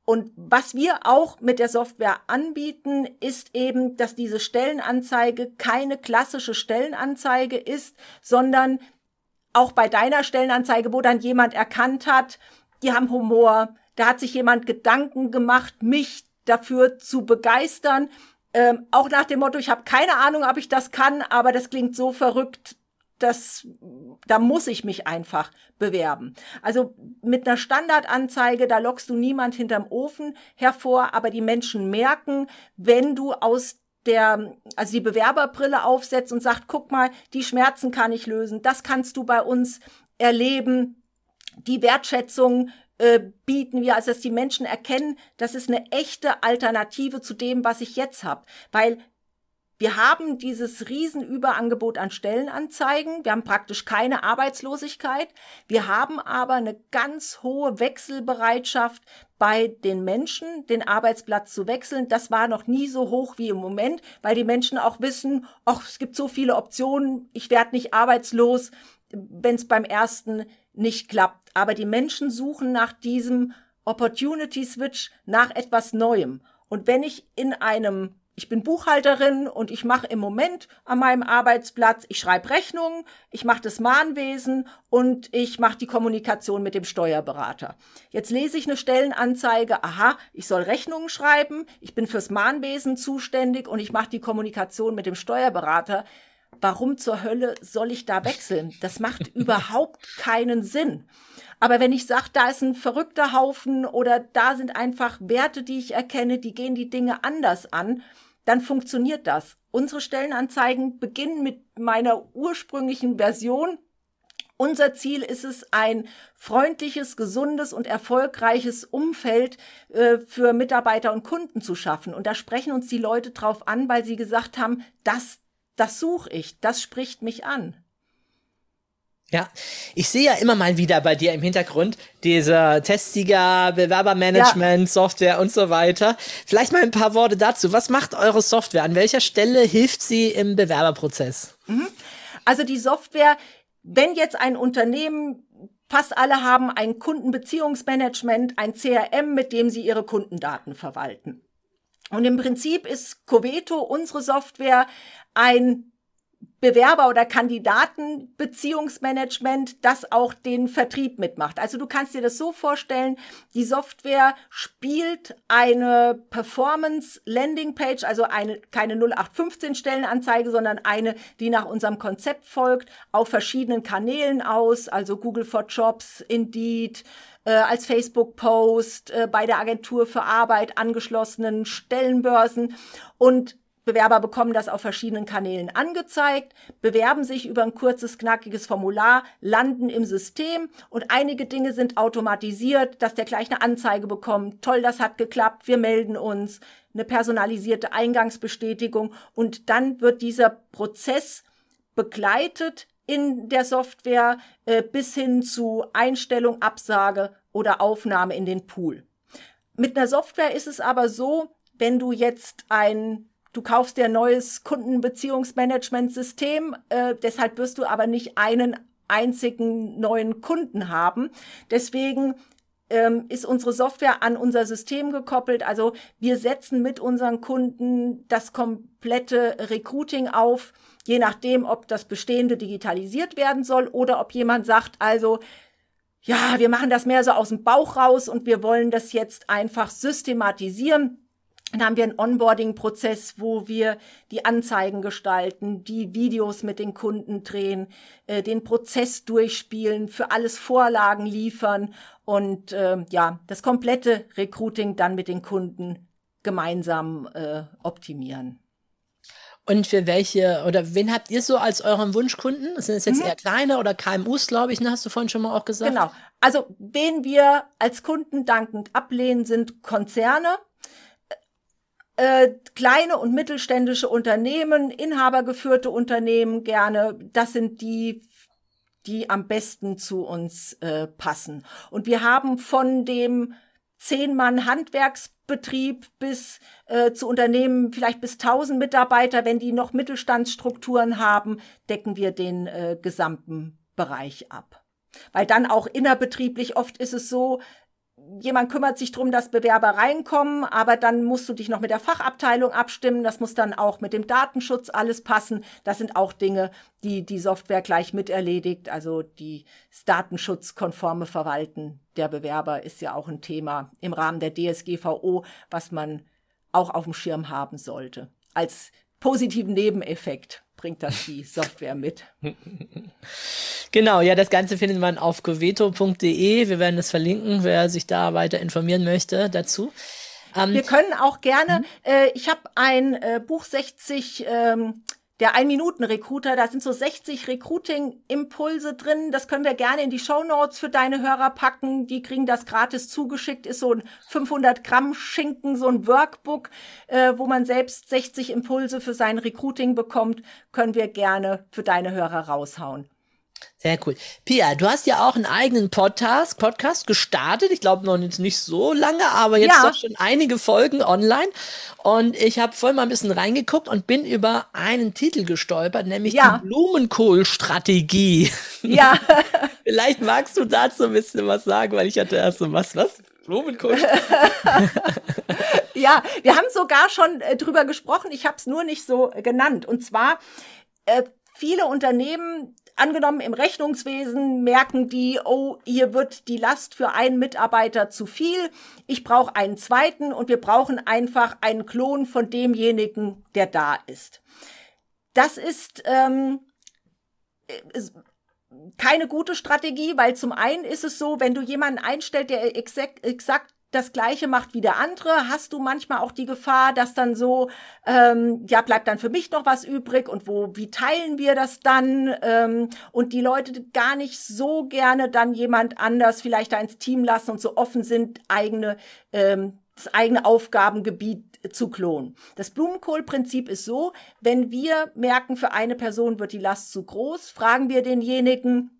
Und 0.04 0.32
was 0.34 0.74
wir 0.74 1.00
auch 1.04 1.40
mit 1.40 1.60
der 1.60 1.68
Software 1.68 2.20
anbieten, 2.26 3.08
ist 3.20 3.54
eben, 3.54 3.96
dass 3.96 4.16
diese 4.16 4.40
Stellenanzeige 4.40 5.52
keine 5.56 5.98
klassische 5.98 6.52
Stellenanzeige 6.52 7.56
ist, 7.56 7.96
sondern 8.20 8.80
auch 9.52 9.72
bei 9.72 9.88
deiner 9.88 10.24
Stellenanzeige, 10.24 10.92
wo 10.92 11.00
dann 11.00 11.20
jemand 11.20 11.54
erkannt 11.54 12.06
hat, 12.06 12.38
die 12.82 12.92
haben 12.92 13.10
Humor, 13.10 13.74
da 13.94 14.06
hat 14.06 14.20
sich 14.20 14.34
jemand 14.34 14.66
Gedanken 14.66 15.30
gemacht, 15.30 15.82
mich 15.82 16.24
dafür 16.44 16.98
zu 16.98 17.24
begeistern. 17.24 18.08
Ähm, 18.52 18.86
auch 18.90 19.10
nach 19.10 19.24
dem 19.24 19.40
Motto, 19.40 19.58
ich 19.58 19.68
habe 19.68 19.82
keine 19.84 20.16
Ahnung, 20.16 20.42
ob 20.42 20.56
ich 20.56 20.68
das 20.68 20.90
kann, 20.90 21.22
aber 21.22 21.52
das 21.52 21.70
klingt 21.70 21.94
so 21.94 22.12
verrückt, 22.12 22.76
das, 23.22 23.66
da 24.26 24.38
muss 24.38 24.66
ich 24.66 24.84
mich 24.84 25.06
einfach 25.06 25.50
bewerben. 25.78 26.34
Also 26.62 26.94
mit 27.22 27.46
einer 27.46 27.56
Standardanzeige, 27.56 28.66
da 28.66 28.78
lockst 28.78 29.10
du 29.10 29.14
niemand 29.14 29.54
hinterm 29.54 29.86
Ofen 29.90 30.36
hervor, 30.56 31.14
aber 31.14 31.30
die 31.30 31.40
Menschen 31.40 31.90
merken, 31.90 32.48
wenn 32.76 33.14
du 33.14 33.32
aus 33.32 33.78
der, 34.06 34.56
also 34.76 34.92
die 34.92 35.00
Bewerberbrille 35.00 35.84
aufsetzt 35.84 36.32
und 36.32 36.42
sagt, 36.42 36.64
guck 36.66 36.90
mal, 36.90 37.10
die 37.34 37.44
Schmerzen 37.44 37.90
kann 37.90 38.12
ich 38.12 38.26
lösen, 38.26 38.62
das 38.62 38.82
kannst 38.82 39.16
du 39.16 39.24
bei 39.24 39.42
uns 39.42 39.80
erleben, 40.18 41.02
die 41.56 41.82
Wertschätzung 41.82 42.70
äh, 42.98 43.20
bieten 43.46 43.82
wir, 43.82 43.96
also 43.96 44.10
dass 44.10 44.20
die 44.20 44.30
Menschen 44.30 44.66
erkennen, 44.66 45.18
das 45.36 45.54
ist 45.54 45.68
eine 45.68 45.90
echte 45.90 46.42
Alternative 46.42 47.20
zu 47.20 47.34
dem, 47.34 47.64
was 47.64 47.80
ich 47.80 47.96
jetzt 47.96 48.24
habe. 48.24 48.44
Weil 48.72 48.98
wir 49.80 49.96
haben 49.96 50.36
dieses 50.36 50.90
Riesenüberangebot 50.90 51.96
an 51.96 52.10
Stellenanzeigen. 52.10 53.24
Wir 53.24 53.32
haben 53.32 53.44
praktisch 53.44 53.86
keine 53.86 54.22
Arbeitslosigkeit. 54.22 55.28
Wir 55.68 55.88
haben 55.88 56.20
aber 56.20 56.52
eine 56.52 56.78
ganz 56.90 57.42
hohe 57.42 57.80
Wechselbereitschaft 57.80 59.02
bei 59.38 59.68
den 59.68 60.04
Menschen, 60.04 60.66
den 60.66 60.86
Arbeitsplatz 60.86 61.54
zu 61.54 61.66
wechseln. 61.66 62.08
Das 62.08 62.30
war 62.30 62.46
noch 62.46 62.66
nie 62.66 62.88
so 62.88 63.08
hoch 63.08 63.38
wie 63.38 63.48
im 63.48 63.56
Moment, 63.56 64.02
weil 64.20 64.34
die 64.34 64.44
Menschen 64.44 64.76
auch 64.76 65.00
wissen, 65.00 65.46
ach, 65.64 65.88
es 65.88 65.98
gibt 65.98 66.14
so 66.14 66.28
viele 66.28 66.56
Optionen, 66.56 67.30
ich 67.32 67.48
werde 67.48 67.70
nicht 67.72 67.94
arbeitslos, 67.94 68.72
wenn 69.10 69.54
es 69.54 69.66
beim 69.66 69.84
ersten 69.84 70.44
nicht 70.74 71.08
klappt. 71.08 71.48
Aber 71.54 71.72
die 71.72 71.86
Menschen 71.86 72.30
suchen 72.30 72.70
nach 72.70 72.92
diesem 72.92 73.54
Opportunity 73.86 74.66
Switch, 74.66 75.10
nach 75.24 75.50
etwas 75.56 75.94
Neuem. 75.94 76.42
Und 76.68 76.86
wenn 76.86 77.02
ich 77.02 77.26
in 77.34 77.54
einem 77.54 78.19
ich 78.34 78.48
bin 78.48 78.62
Buchhalterin 78.62 79.48
und 79.48 79.70
ich 79.70 79.84
mache 79.84 80.06
im 80.06 80.18
Moment 80.18 80.68
an 80.84 80.98
meinem 80.98 81.22
Arbeitsplatz, 81.22 82.04
ich 82.08 82.18
schreibe 82.18 82.50
Rechnungen, 82.50 83.04
ich 83.30 83.44
mache 83.44 83.60
das 83.60 83.80
Mahnwesen 83.80 84.68
und 84.88 85.28
ich 85.32 85.58
mache 85.58 85.78
die 85.78 85.86
Kommunikation 85.86 86.62
mit 86.62 86.74
dem 86.74 86.84
Steuerberater. 86.84 87.76
Jetzt 88.10 88.30
lese 88.30 88.56
ich 88.56 88.66
eine 88.66 88.76
Stellenanzeige, 88.76 89.84
aha, 89.84 90.16
ich 90.32 90.46
soll 90.46 90.62
Rechnungen 90.62 91.08
schreiben, 91.08 91.66
ich 91.80 91.94
bin 91.94 92.06
fürs 92.06 92.30
Mahnwesen 92.30 92.96
zuständig 92.96 93.68
und 93.68 93.78
ich 93.78 93.92
mache 93.92 94.10
die 94.10 94.20
Kommunikation 94.20 94.94
mit 94.94 95.06
dem 95.06 95.16
Steuerberater. 95.16 96.04
Warum 96.60 96.98
zur 96.98 97.22
Hölle 97.22 97.54
soll 97.60 97.92
ich 97.92 98.06
da 98.06 98.24
wechseln? 98.24 98.74
Das 98.80 99.00
macht 99.00 99.28
überhaupt 99.34 100.16
keinen 100.16 100.62
Sinn. 100.62 101.08
Aber 101.60 101.78
wenn 101.78 101.92
ich 101.92 102.06
sage, 102.06 102.30
da 102.32 102.48
ist 102.48 102.62
ein 102.62 102.74
verrückter 102.74 103.32
Haufen 103.32 103.84
oder 103.84 104.18
da 104.18 104.56
sind 104.56 104.76
einfach 104.76 105.18
Werte, 105.20 105.62
die 105.62 105.78
ich 105.78 105.94
erkenne, 105.94 106.38
die 106.38 106.54
gehen 106.54 106.74
die 106.74 106.88
Dinge 106.88 107.22
anders 107.22 107.70
an, 107.70 108.02
dann 108.46 108.62
funktioniert 108.62 109.26
das. 109.26 109.58
Unsere 109.70 110.00
Stellenanzeigen 110.00 110.98
beginnen 110.98 111.42
mit 111.42 111.78
meiner 111.78 112.34
ursprünglichen 112.34 113.18
Version. 113.18 113.78
Unser 114.56 114.94
Ziel 114.94 115.22
ist 115.22 115.44
es, 115.44 115.70
ein 115.70 116.08
freundliches, 116.34 117.16
gesundes 117.16 117.72
und 117.74 117.86
erfolgreiches 117.86 118.84
Umfeld 118.84 119.58
äh, 119.90 120.18
für 120.18 120.54
Mitarbeiter 120.54 121.12
und 121.12 121.24
Kunden 121.24 121.60
zu 121.60 121.74
schaffen. 121.74 122.14
Und 122.14 122.26
da 122.26 122.34
sprechen 122.34 122.72
uns 122.72 122.88
die 122.88 122.98
Leute 122.98 123.30
drauf 123.30 123.68
an, 123.68 123.88
weil 123.88 124.04
sie 124.04 124.16
gesagt 124.16 124.56
haben, 124.58 124.82
das, 125.04 125.38
das 125.76 126.00
suche 126.00 126.30
ich, 126.30 126.58
das 126.60 126.80
spricht 126.82 127.22
mich 127.22 127.44
an. 127.44 127.76
Ja, 129.32 129.48
ich 129.94 130.08
sehe 130.08 130.24
ja 130.24 130.32
immer 130.34 130.56
mal 130.56 130.76
wieder 130.76 131.00
bei 131.00 131.14
dir 131.14 131.32
im 131.32 131.40
Hintergrund 131.40 131.96
diese 132.24 132.82
Testiger, 132.84 133.72
Bewerbermanagement, 133.72 134.80
ja. 134.80 134.86
Software 134.86 135.38
und 135.38 135.52
so 135.52 135.70
weiter. 135.70 136.16
Vielleicht 136.46 136.72
mal 136.72 136.82
ein 136.82 136.90
paar 136.90 137.14
Worte 137.14 137.36
dazu. 137.36 137.72
Was 137.72 137.90
macht 137.90 138.14
eure 138.14 138.42
Software? 138.42 138.82
An 138.82 138.96
welcher 138.96 139.20
Stelle 139.20 139.60
hilft 139.60 140.02
sie 140.02 140.28
im 140.28 140.56
Bewerberprozess? 140.56 141.56
Mhm. 141.68 141.86
Also 142.44 142.64
die 142.64 142.78
Software, 142.78 143.36
wenn 143.84 144.16
jetzt 144.16 144.34
ein 144.34 144.56
Unternehmen 144.56 145.46
Fast 145.90 146.16
alle 146.16 146.44
haben 146.44 146.70
ein 146.70 147.00
Kundenbeziehungsmanagement, 147.00 148.52
ein 148.56 148.74
CRM, 148.74 149.34
mit 149.34 149.52
dem 149.52 149.70
sie 149.70 149.80
ihre 149.80 150.04
Kundendaten 150.04 150.76
verwalten. 150.76 151.42
Und 152.10 152.24
im 152.24 152.36
Prinzip 152.36 152.86
ist 152.86 153.26
Coveto, 153.26 153.80
unsere 153.80 154.22
Software, 154.22 154.86
ein 155.34 155.89
Bewerber- 156.60 157.08
oder 157.08 157.24
Kandidatenbeziehungsmanagement, 157.24 159.82
das 159.82 160.12
auch 160.12 160.34
den 160.34 160.68
Vertrieb 160.68 161.18
mitmacht. 161.18 161.58
Also 161.58 161.78
du 161.78 161.86
kannst 161.86 162.14
dir 162.14 162.20
das 162.20 162.36
so 162.36 162.52
vorstellen, 162.52 163.16
die 163.54 163.64
Software 163.64 164.34
spielt 164.50 165.36
eine 165.48 166.22
Performance 166.28 167.22
Landing 167.24 167.74
Page, 167.74 168.04
also 168.04 168.24
eine, 168.24 168.60
keine 168.70 168.92
0815 168.94 169.74
Stellenanzeige, 169.74 170.50
sondern 170.50 170.80
eine, 170.84 171.14
die 171.40 171.48
nach 171.48 171.64
unserem 171.64 171.98
Konzept 171.98 172.44
folgt, 172.44 172.90
auf 173.10 173.28
verschiedenen 173.28 173.82
Kanälen 173.82 174.42
aus, 174.42 174.88
also 174.88 175.16
Google 175.16 175.46
for 175.46 175.64
Jobs, 175.66 176.20
Indeed, 176.28 177.04
äh, 177.44 177.52
als 177.52 177.86
Facebook-Post, 177.86 179.12
äh, 179.12 179.26
bei 179.30 179.46
der 179.46 179.58
Agentur 179.58 180.06
für 180.06 180.24
Arbeit 180.24 180.76
angeschlossenen 180.76 181.64
Stellenbörsen 181.64 182.76
und 183.16 183.56
Bewerber 183.84 184.20
bekommen 184.20 184.52
das 184.52 184.68
auf 184.68 184.80
verschiedenen 184.82 185.24
Kanälen 185.24 185.74
angezeigt, 185.74 186.54
bewerben 186.82 187.24
sich 187.24 187.46
über 187.46 187.62
ein 187.62 187.74
kurzes, 187.74 188.18
knackiges 188.18 188.66
Formular, 188.66 189.24
landen 189.40 189.88
im 189.88 190.04
System 190.04 190.68
und 190.90 191.10
einige 191.10 191.46
Dinge 191.46 191.72
sind 191.72 191.96
automatisiert, 191.96 193.02
dass 193.02 193.14
der 193.14 193.24
gleich 193.24 193.50
eine 193.50 193.62
Anzeige 193.62 194.06
bekommt. 194.06 194.62
Toll, 194.62 194.82
das 194.82 195.00
hat 195.00 195.18
geklappt, 195.18 195.66
wir 195.66 195.78
melden 195.78 196.16
uns, 196.16 196.60
eine 196.92 197.04
personalisierte 197.04 197.92
Eingangsbestätigung 197.92 199.14
und 199.34 199.70
dann 199.70 200.00
wird 200.00 200.22
dieser 200.22 200.50
Prozess 200.50 201.44
begleitet 201.94 202.86
in 203.06 203.48
der 203.48 203.64
Software 203.64 204.38
äh, 204.66 204.82
bis 204.82 205.14
hin 205.14 205.42
zu 205.42 205.84
Einstellung, 205.92 206.62
Absage 206.62 207.34
oder 207.52 207.80
Aufnahme 207.80 208.36
in 208.36 208.46
den 208.46 208.66
Pool. 208.66 209.04
Mit 209.74 209.96
einer 209.96 210.06
Software 210.06 210.54
ist 210.54 210.66
es 210.66 210.80
aber 210.80 211.08
so, 211.08 211.56
wenn 211.74 211.98
du 211.98 212.12
jetzt 212.12 212.64
ein 212.68 213.30
Du 213.52 213.62
kaufst 213.62 213.96
dir 213.96 214.04
ein 214.04 214.12
neues 214.12 214.62
Kundenbeziehungsmanagementsystem, 214.62 216.76
äh, 216.88 217.16
deshalb 217.20 217.58
wirst 217.58 217.78
du 217.78 217.84
aber 217.84 218.06
nicht 218.06 218.38
einen 218.38 218.78
einzigen 219.08 219.98
neuen 219.98 220.40
Kunden 220.40 220.88
haben. 220.88 221.30
Deswegen 221.70 222.36
ähm, 222.90 223.24
ist 223.28 223.44
unsere 223.44 223.72
Software 223.72 224.22
an 224.22 224.36
unser 224.36 224.66
System 224.66 225.10
gekoppelt. 225.10 225.66
Also 225.66 225.94
wir 226.20 226.36
setzen 226.36 226.80
mit 226.82 227.00
unseren 227.00 227.40
Kunden 227.40 228.28
das 228.28 228.52
komplette 228.52 229.56
Recruiting 229.70 230.28
auf, 230.28 230.72
je 231.06 231.18
nachdem, 231.18 231.64
ob 231.64 231.88
das 231.88 232.04
Bestehende 232.04 232.56
digitalisiert 232.56 233.36
werden 233.36 233.64
soll 233.64 233.88
oder 233.88 234.20
ob 234.20 234.32
jemand 234.32 234.64
sagt, 234.64 234.94
also 235.00 235.40
ja, 236.22 236.58
wir 236.58 236.68
machen 236.68 236.90
das 236.90 237.06
mehr 237.06 237.24
so 237.24 237.30
aus 237.30 237.48
dem 237.48 237.64
Bauch 237.64 237.96
raus 237.96 238.28
und 238.28 238.46
wir 238.46 238.62
wollen 238.62 238.90
das 238.90 239.12
jetzt 239.12 239.48
einfach 239.48 239.90
systematisieren 239.90 241.29
dann 241.72 241.84
haben 241.84 241.96
wir 241.96 242.04
einen 242.04 242.18
Onboarding-Prozess, 242.18 243.34
wo 243.38 243.68
wir 243.68 243.98
die 244.30 244.44
Anzeigen 244.44 245.02
gestalten, 245.02 245.84
die 245.84 246.14
Videos 246.14 246.62
mit 246.62 246.78
den 246.78 246.94
Kunden 246.94 247.44
drehen, 247.44 247.86
äh, 248.26 248.42
den 248.42 248.64
Prozess 248.64 249.24
durchspielen, 249.24 250.08
für 250.08 250.30
alles 250.32 250.58
Vorlagen 250.58 251.26
liefern 251.26 251.94
und 252.24 252.72
äh, 252.72 253.04
ja, 253.10 253.40
das 253.46 253.62
komplette 253.62 254.26
Recruiting 254.36 254.96
dann 254.96 255.14
mit 255.14 255.28
den 255.28 255.42
Kunden 255.42 256.08
gemeinsam 256.42 257.28
äh, 257.34 257.64
optimieren. 257.82 258.58
Und 259.66 259.86
für 259.86 260.06
welche 260.06 260.64
oder 260.66 260.94
wen 260.94 261.12
habt 261.12 261.30
ihr 261.30 261.42
so 261.42 261.56
als 261.56 261.80
euren 261.80 262.14
Wunschkunden? 262.14 262.80
Sind 262.80 262.96
es 262.96 263.04
jetzt 263.04 263.20
mhm. 263.20 263.26
eher 263.26 263.36
kleine 263.36 263.78
oder 263.78 263.94
KMUs, 263.94 264.48
glaube 264.48 264.72
ich, 264.72 264.80
ne? 264.80 264.90
hast 264.90 265.06
du 265.06 265.10
vorhin 265.10 265.28
schon 265.28 265.42
mal 265.42 265.56
auch 265.56 265.64
gesagt? 265.64 265.92
Genau. 265.92 266.10
Also, 266.40 266.74
wen 266.78 267.22
wir 267.22 267.64
als 267.78 268.02
Kunden 268.02 268.46
dankend 268.46 268.90
ablehnen, 268.94 269.44
sind 269.44 269.82
Konzerne 269.82 270.48
äh, 272.20 272.58
kleine 272.74 273.16
und 273.16 273.32
mittelständische 273.32 274.06
Unternehmen, 274.06 274.90
inhabergeführte 274.90 275.88
Unternehmen 275.88 276.64
gerne. 276.64 277.18
Das 277.32 277.54
sind 277.54 277.80
die, 277.80 278.20
die 279.06 279.30
am 279.30 279.48
besten 279.48 279.96
zu 279.96 280.26
uns 280.26 280.74
äh, 280.82 281.06
passen. 281.06 281.64
Und 281.90 282.04
wir 282.04 282.22
haben 282.22 282.58
von 282.58 283.06
dem 283.06 283.54
zehn 283.96 284.36
Mann 284.36 284.66
Handwerksbetrieb 284.66 286.08
bis 286.18 286.60
äh, 286.84 287.12
zu 287.12 287.26
Unternehmen 287.26 287.90
vielleicht 287.90 288.20
bis 288.20 288.32
1000 288.32 288.78
Mitarbeiter, 288.78 289.46
wenn 289.46 289.58
die 289.58 289.72
noch 289.72 289.94
Mittelstandsstrukturen 289.94 291.16
haben, 291.16 291.62
decken 291.88 292.16
wir 292.16 292.32
den 292.32 292.66
äh, 292.66 292.98
gesamten 293.00 293.78
Bereich 293.96 294.52
ab. 294.52 294.84
Weil 295.32 295.46
dann 295.46 295.64
auch 295.64 295.86
innerbetrieblich 295.86 296.76
oft 296.76 296.98
ist 296.98 297.14
es 297.14 297.30
so, 297.30 297.62
jemand 298.40 298.70
kümmert 298.70 298.98
sich 298.98 299.12
drum, 299.12 299.30
dass 299.30 299.50
Bewerber 299.50 299.88
reinkommen, 299.88 300.64
aber 300.64 300.96
dann 300.96 301.24
musst 301.24 301.48
du 301.48 301.52
dich 301.52 301.68
noch 301.68 301.80
mit 301.80 301.90
der 301.90 302.00
Fachabteilung 302.00 302.72
abstimmen. 302.72 303.22
Das 303.24 303.40
muss 303.40 303.54
dann 303.54 303.74
auch 303.74 304.00
mit 304.00 304.12
dem 304.12 304.26
Datenschutz 304.26 304.90
alles 304.90 305.22
passen. 305.24 305.64
Das 305.84 305.98
sind 305.98 306.16
auch 306.16 306.32
Dinge, 306.32 306.70
die 307.02 307.24
die 307.24 307.38
Software 307.38 307.82
gleich 307.82 308.12
mit 308.12 308.30
erledigt. 308.30 308.88
Also 308.88 309.22
die 309.22 309.64
datenschutzkonforme 310.06 311.26
Verwalten 311.26 312.00
der 312.16 312.28
Bewerber 312.28 312.82
ist 312.84 313.00
ja 313.00 313.14
auch 313.14 313.28
ein 313.28 313.40
Thema 313.40 313.90
im 314.00 314.12
Rahmen 314.12 314.40
der 314.40 314.54
DSGVO, 314.54 315.44
was 315.70 315.90
man 315.90 316.22
auch 316.72 316.90
auf 316.90 317.04
dem 317.04 317.14
Schirm 317.14 317.48
haben 317.48 317.78
sollte. 317.78 318.30
Als 318.54 318.92
positiven 319.18 319.74
Nebeneffekt 319.74 320.62
bringt 320.80 321.02
das 321.02 321.26
die 321.26 321.44
Software 321.44 321.94
mit. 321.94 322.24
Genau, 323.92 324.20
ja, 324.20 324.36
das 324.36 324.50
Ganze 324.50 324.78
findet 324.78 325.00
man 325.00 325.18
auf 325.18 325.42
goveto.de. 325.42 326.68
Wir 326.68 326.78
werden 326.78 326.96
es 326.96 327.10
verlinken, 327.10 327.64
wer 327.64 327.88
sich 327.88 328.06
da 328.06 328.34
weiter 328.34 328.60
informieren 328.60 329.02
möchte 329.02 329.50
dazu. 329.50 329.92
Ähm, 330.54 330.72
Wir 330.72 330.84
können 330.84 331.12
auch 331.12 331.40
gerne, 331.40 331.80
mhm. 331.80 331.84
äh, 332.04 332.28
ich 332.34 332.48
habe 332.48 332.60
ein 332.76 333.14
äh, 333.14 333.40
Buch 333.44 333.64
60 333.64 334.46
ähm, 334.48 335.02
der 335.40 335.54
Ein-Minuten-Recruiter, 335.54 336.54
da 336.54 336.68
sind 336.68 336.82
so 336.82 336.92
60 336.92 337.48
Recruiting-Impulse 337.48 338.94
drin. 338.94 339.32
Das 339.32 339.48
können 339.48 339.64
wir 339.64 339.74
gerne 339.74 340.02
in 340.02 340.10
die 340.10 340.18
Show 340.18 340.44
Notes 340.44 340.78
für 340.78 340.90
deine 340.90 341.22
Hörer 341.22 341.50
packen. 341.50 342.06
Die 342.06 342.20
kriegen 342.20 342.44
das 342.44 342.66
gratis 342.66 343.08
zugeschickt. 343.08 343.66
Ist 343.66 343.80
so 343.80 343.94
ein 343.94 344.02
500 344.28 344.84
Gramm 344.84 345.14
Schinken, 345.14 345.76
so 345.76 345.88
ein 345.88 346.06
Workbook, 346.06 346.70
äh, 347.06 347.32
wo 347.36 347.46
man 347.46 347.64
selbst 347.64 348.10
60 348.10 348.50
Impulse 348.50 349.00
für 349.00 349.14
sein 349.14 349.38
Recruiting 349.38 349.94
bekommt. 349.94 350.42
Können 350.72 350.94
wir 350.94 351.08
gerne 351.08 351.64
für 351.70 351.82
deine 351.82 352.12
Hörer 352.12 352.48
raushauen. 352.48 353.08
Sehr 353.82 353.98
cool. 354.06 354.14
Pia, 354.44 354.74
du 354.74 354.86
hast 354.86 355.06
ja 355.06 355.26
auch 355.26 355.36
einen 355.36 355.46
eigenen 355.46 355.88
Podcast, 355.88 356.58
Podcast 356.58 357.06
gestartet. 357.06 357.70
Ich 357.70 357.80
glaube 357.80 358.04
noch 358.04 358.18
nicht 358.18 358.58
so 358.58 358.92
lange, 358.92 359.26
aber 359.32 359.56
jetzt 359.56 359.74
ja. 359.74 359.88
doch 359.88 359.96
schon 359.96 360.14
einige 360.16 360.58
Folgen 360.58 361.02
online. 361.02 361.48
Und 362.02 362.36
ich 362.36 362.58
habe 362.58 362.74
vorhin 362.74 362.96
mal 362.96 363.04
ein 363.04 363.08
bisschen 363.08 363.32
reingeguckt 363.32 363.88
und 363.88 364.06
bin 364.06 364.26
über 364.26 364.66
einen 364.74 365.14
Titel 365.14 365.44
gestolpert, 365.44 366.06
nämlich 366.06 366.34
ja. 366.34 366.58
die 366.58 366.68
Blumenkohlstrategie. 366.68 368.52
Ja. 368.82 369.14
Vielleicht 369.84 370.20
magst 370.20 370.58
du 370.58 370.66
dazu 370.66 371.04
ein 371.04 371.12
bisschen 371.14 371.46
was 371.46 371.64
sagen, 371.64 371.96
weil 371.96 372.06
ich 372.06 372.18
hatte 372.18 372.36
erst 372.36 372.58
so 372.58 372.70
was, 372.70 372.94
was? 372.96 373.22
Blumenkohl. 373.46 373.96
ja, 375.94 376.22
wir 376.42 376.56
haben 376.56 376.66
sogar 376.72 377.08
schon 377.08 377.40
äh, 377.40 377.56
drüber 377.56 377.84
gesprochen. 377.84 378.30
Ich 378.30 378.46
habe 378.46 378.56
es 378.58 378.66
nur 378.66 378.84
nicht 378.84 379.06
so 379.06 379.32
genannt. 379.42 379.86
Und 379.86 380.04
zwar 380.04 380.38
äh, 381.06 381.22
viele 381.56 381.86
Unternehmen 381.86 382.76
Angenommen 383.00 383.40
im 383.40 383.54
Rechnungswesen 383.54 384.62
merken 384.62 385.08
die, 385.08 385.40
oh, 385.42 385.78
hier 385.86 386.12
wird 386.12 386.48
die 386.48 386.58
Last 386.58 386.94
für 386.94 387.12
einen 387.12 387.38
Mitarbeiter 387.38 388.10
zu 388.10 388.26
viel. 388.26 388.70
Ich 389.06 389.24
brauche 389.24 389.56
einen 389.56 389.78
zweiten 389.78 390.34
und 390.34 390.50
wir 390.50 390.60
brauchen 390.60 390.98
einfach 391.06 391.56
einen 391.62 391.86
Klon 391.86 392.26
von 392.26 392.50
demjenigen, 392.50 393.42
der 393.54 393.64
da 393.68 393.96
ist. 394.06 394.42
Das 395.32 395.56
ist 395.56 396.02
ähm, 396.04 396.60
keine 398.98 399.28
gute 399.28 399.54
Strategie, 399.54 400.18
weil 400.18 400.36
zum 400.36 400.52
einen 400.52 400.84
ist 400.84 401.04
es 401.04 401.18
so, 401.18 401.40
wenn 401.40 401.54
du 401.54 401.62
jemanden 401.62 402.00
einstellst, 402.00 402.50
der 402.50 402.76
exakt, 402.76 403.24
exakt 403.24 403.72
das 403.90 404.12
Gleiche 404.12 404.46
macht 404.46 404.74
wie 404.74 404.80
der 404.80 404.98
andere, 404.98 405.48
hast 405.48 405.72
du 405.72 405.80
manchmal 405.80 406.18
auch 406.18 406.32
die 406.32 406.46
Gefahr, 406.46 406.92
dass 406.92 407.14
dann 407.14 407.34
so, 407.34 407.70
ähm, 408.06 408.64
ja, 408.68 408.82
bleibt 408.82 409.08
dann 409.08 409.18
für 409.18 409.30
mich 409.30 409.50
noch 409.50 409.66
was 409.66 409.84
übrig 409.84 410.28
und 410.28 410.46
wo, 410.46 410.70
wie 410.74 410.90
teilen 410.90 411.38
wir 411.38 411.54
das 411.54 411.80
dann? 411.80 412.34
Ähm, 412.42 412.88
und 413.12 413.32
die 413.32 413.40
Leute 413.40 413.84
gar 413.92 414.16
nicht 414.16 414.40
so 414.40 414.84
gerne 414.84 415.28
dann 415.28 415.54
jemand 415.54 415.98
anders 415.98 416.40
vielleicht 416.40 416.72
da 416.72 416.80
ins 416.80 416.98
Team 416.98 417.24
lassen 417.24 417.50
und 417.50 417.60
so 417.60 417.76
offen 417.76 418.04
sind, 418.04 418.40
eigene, 418.48 418.96
ähm, 419.32 419.78
das 419.96 420.14
eigene 420.14 420.44
Aufgabengebiet 420.44 421.44
zu 421.72 421.90
klonen. 421.90 422.36
Das 422.56 422.70
Blumenkohlprinzip 422.70 423.68
ist 423.68 423.84
so, 423.84 424.12
wenn 424.40 424.70
wir 424.70 425.10
merken, 425.14 425.56
für 425.56 425.72
eine 425.72 425.94
Person 425.94 426.38
wird 426.38 426.52
die 426.52 426.58
Last 426.58 426.92
zu 426.92 427.04
groß, 427.04 427.50
fragen 427.50 427.88
wir 427.88 428.02
denjenigen, 428.02 428.99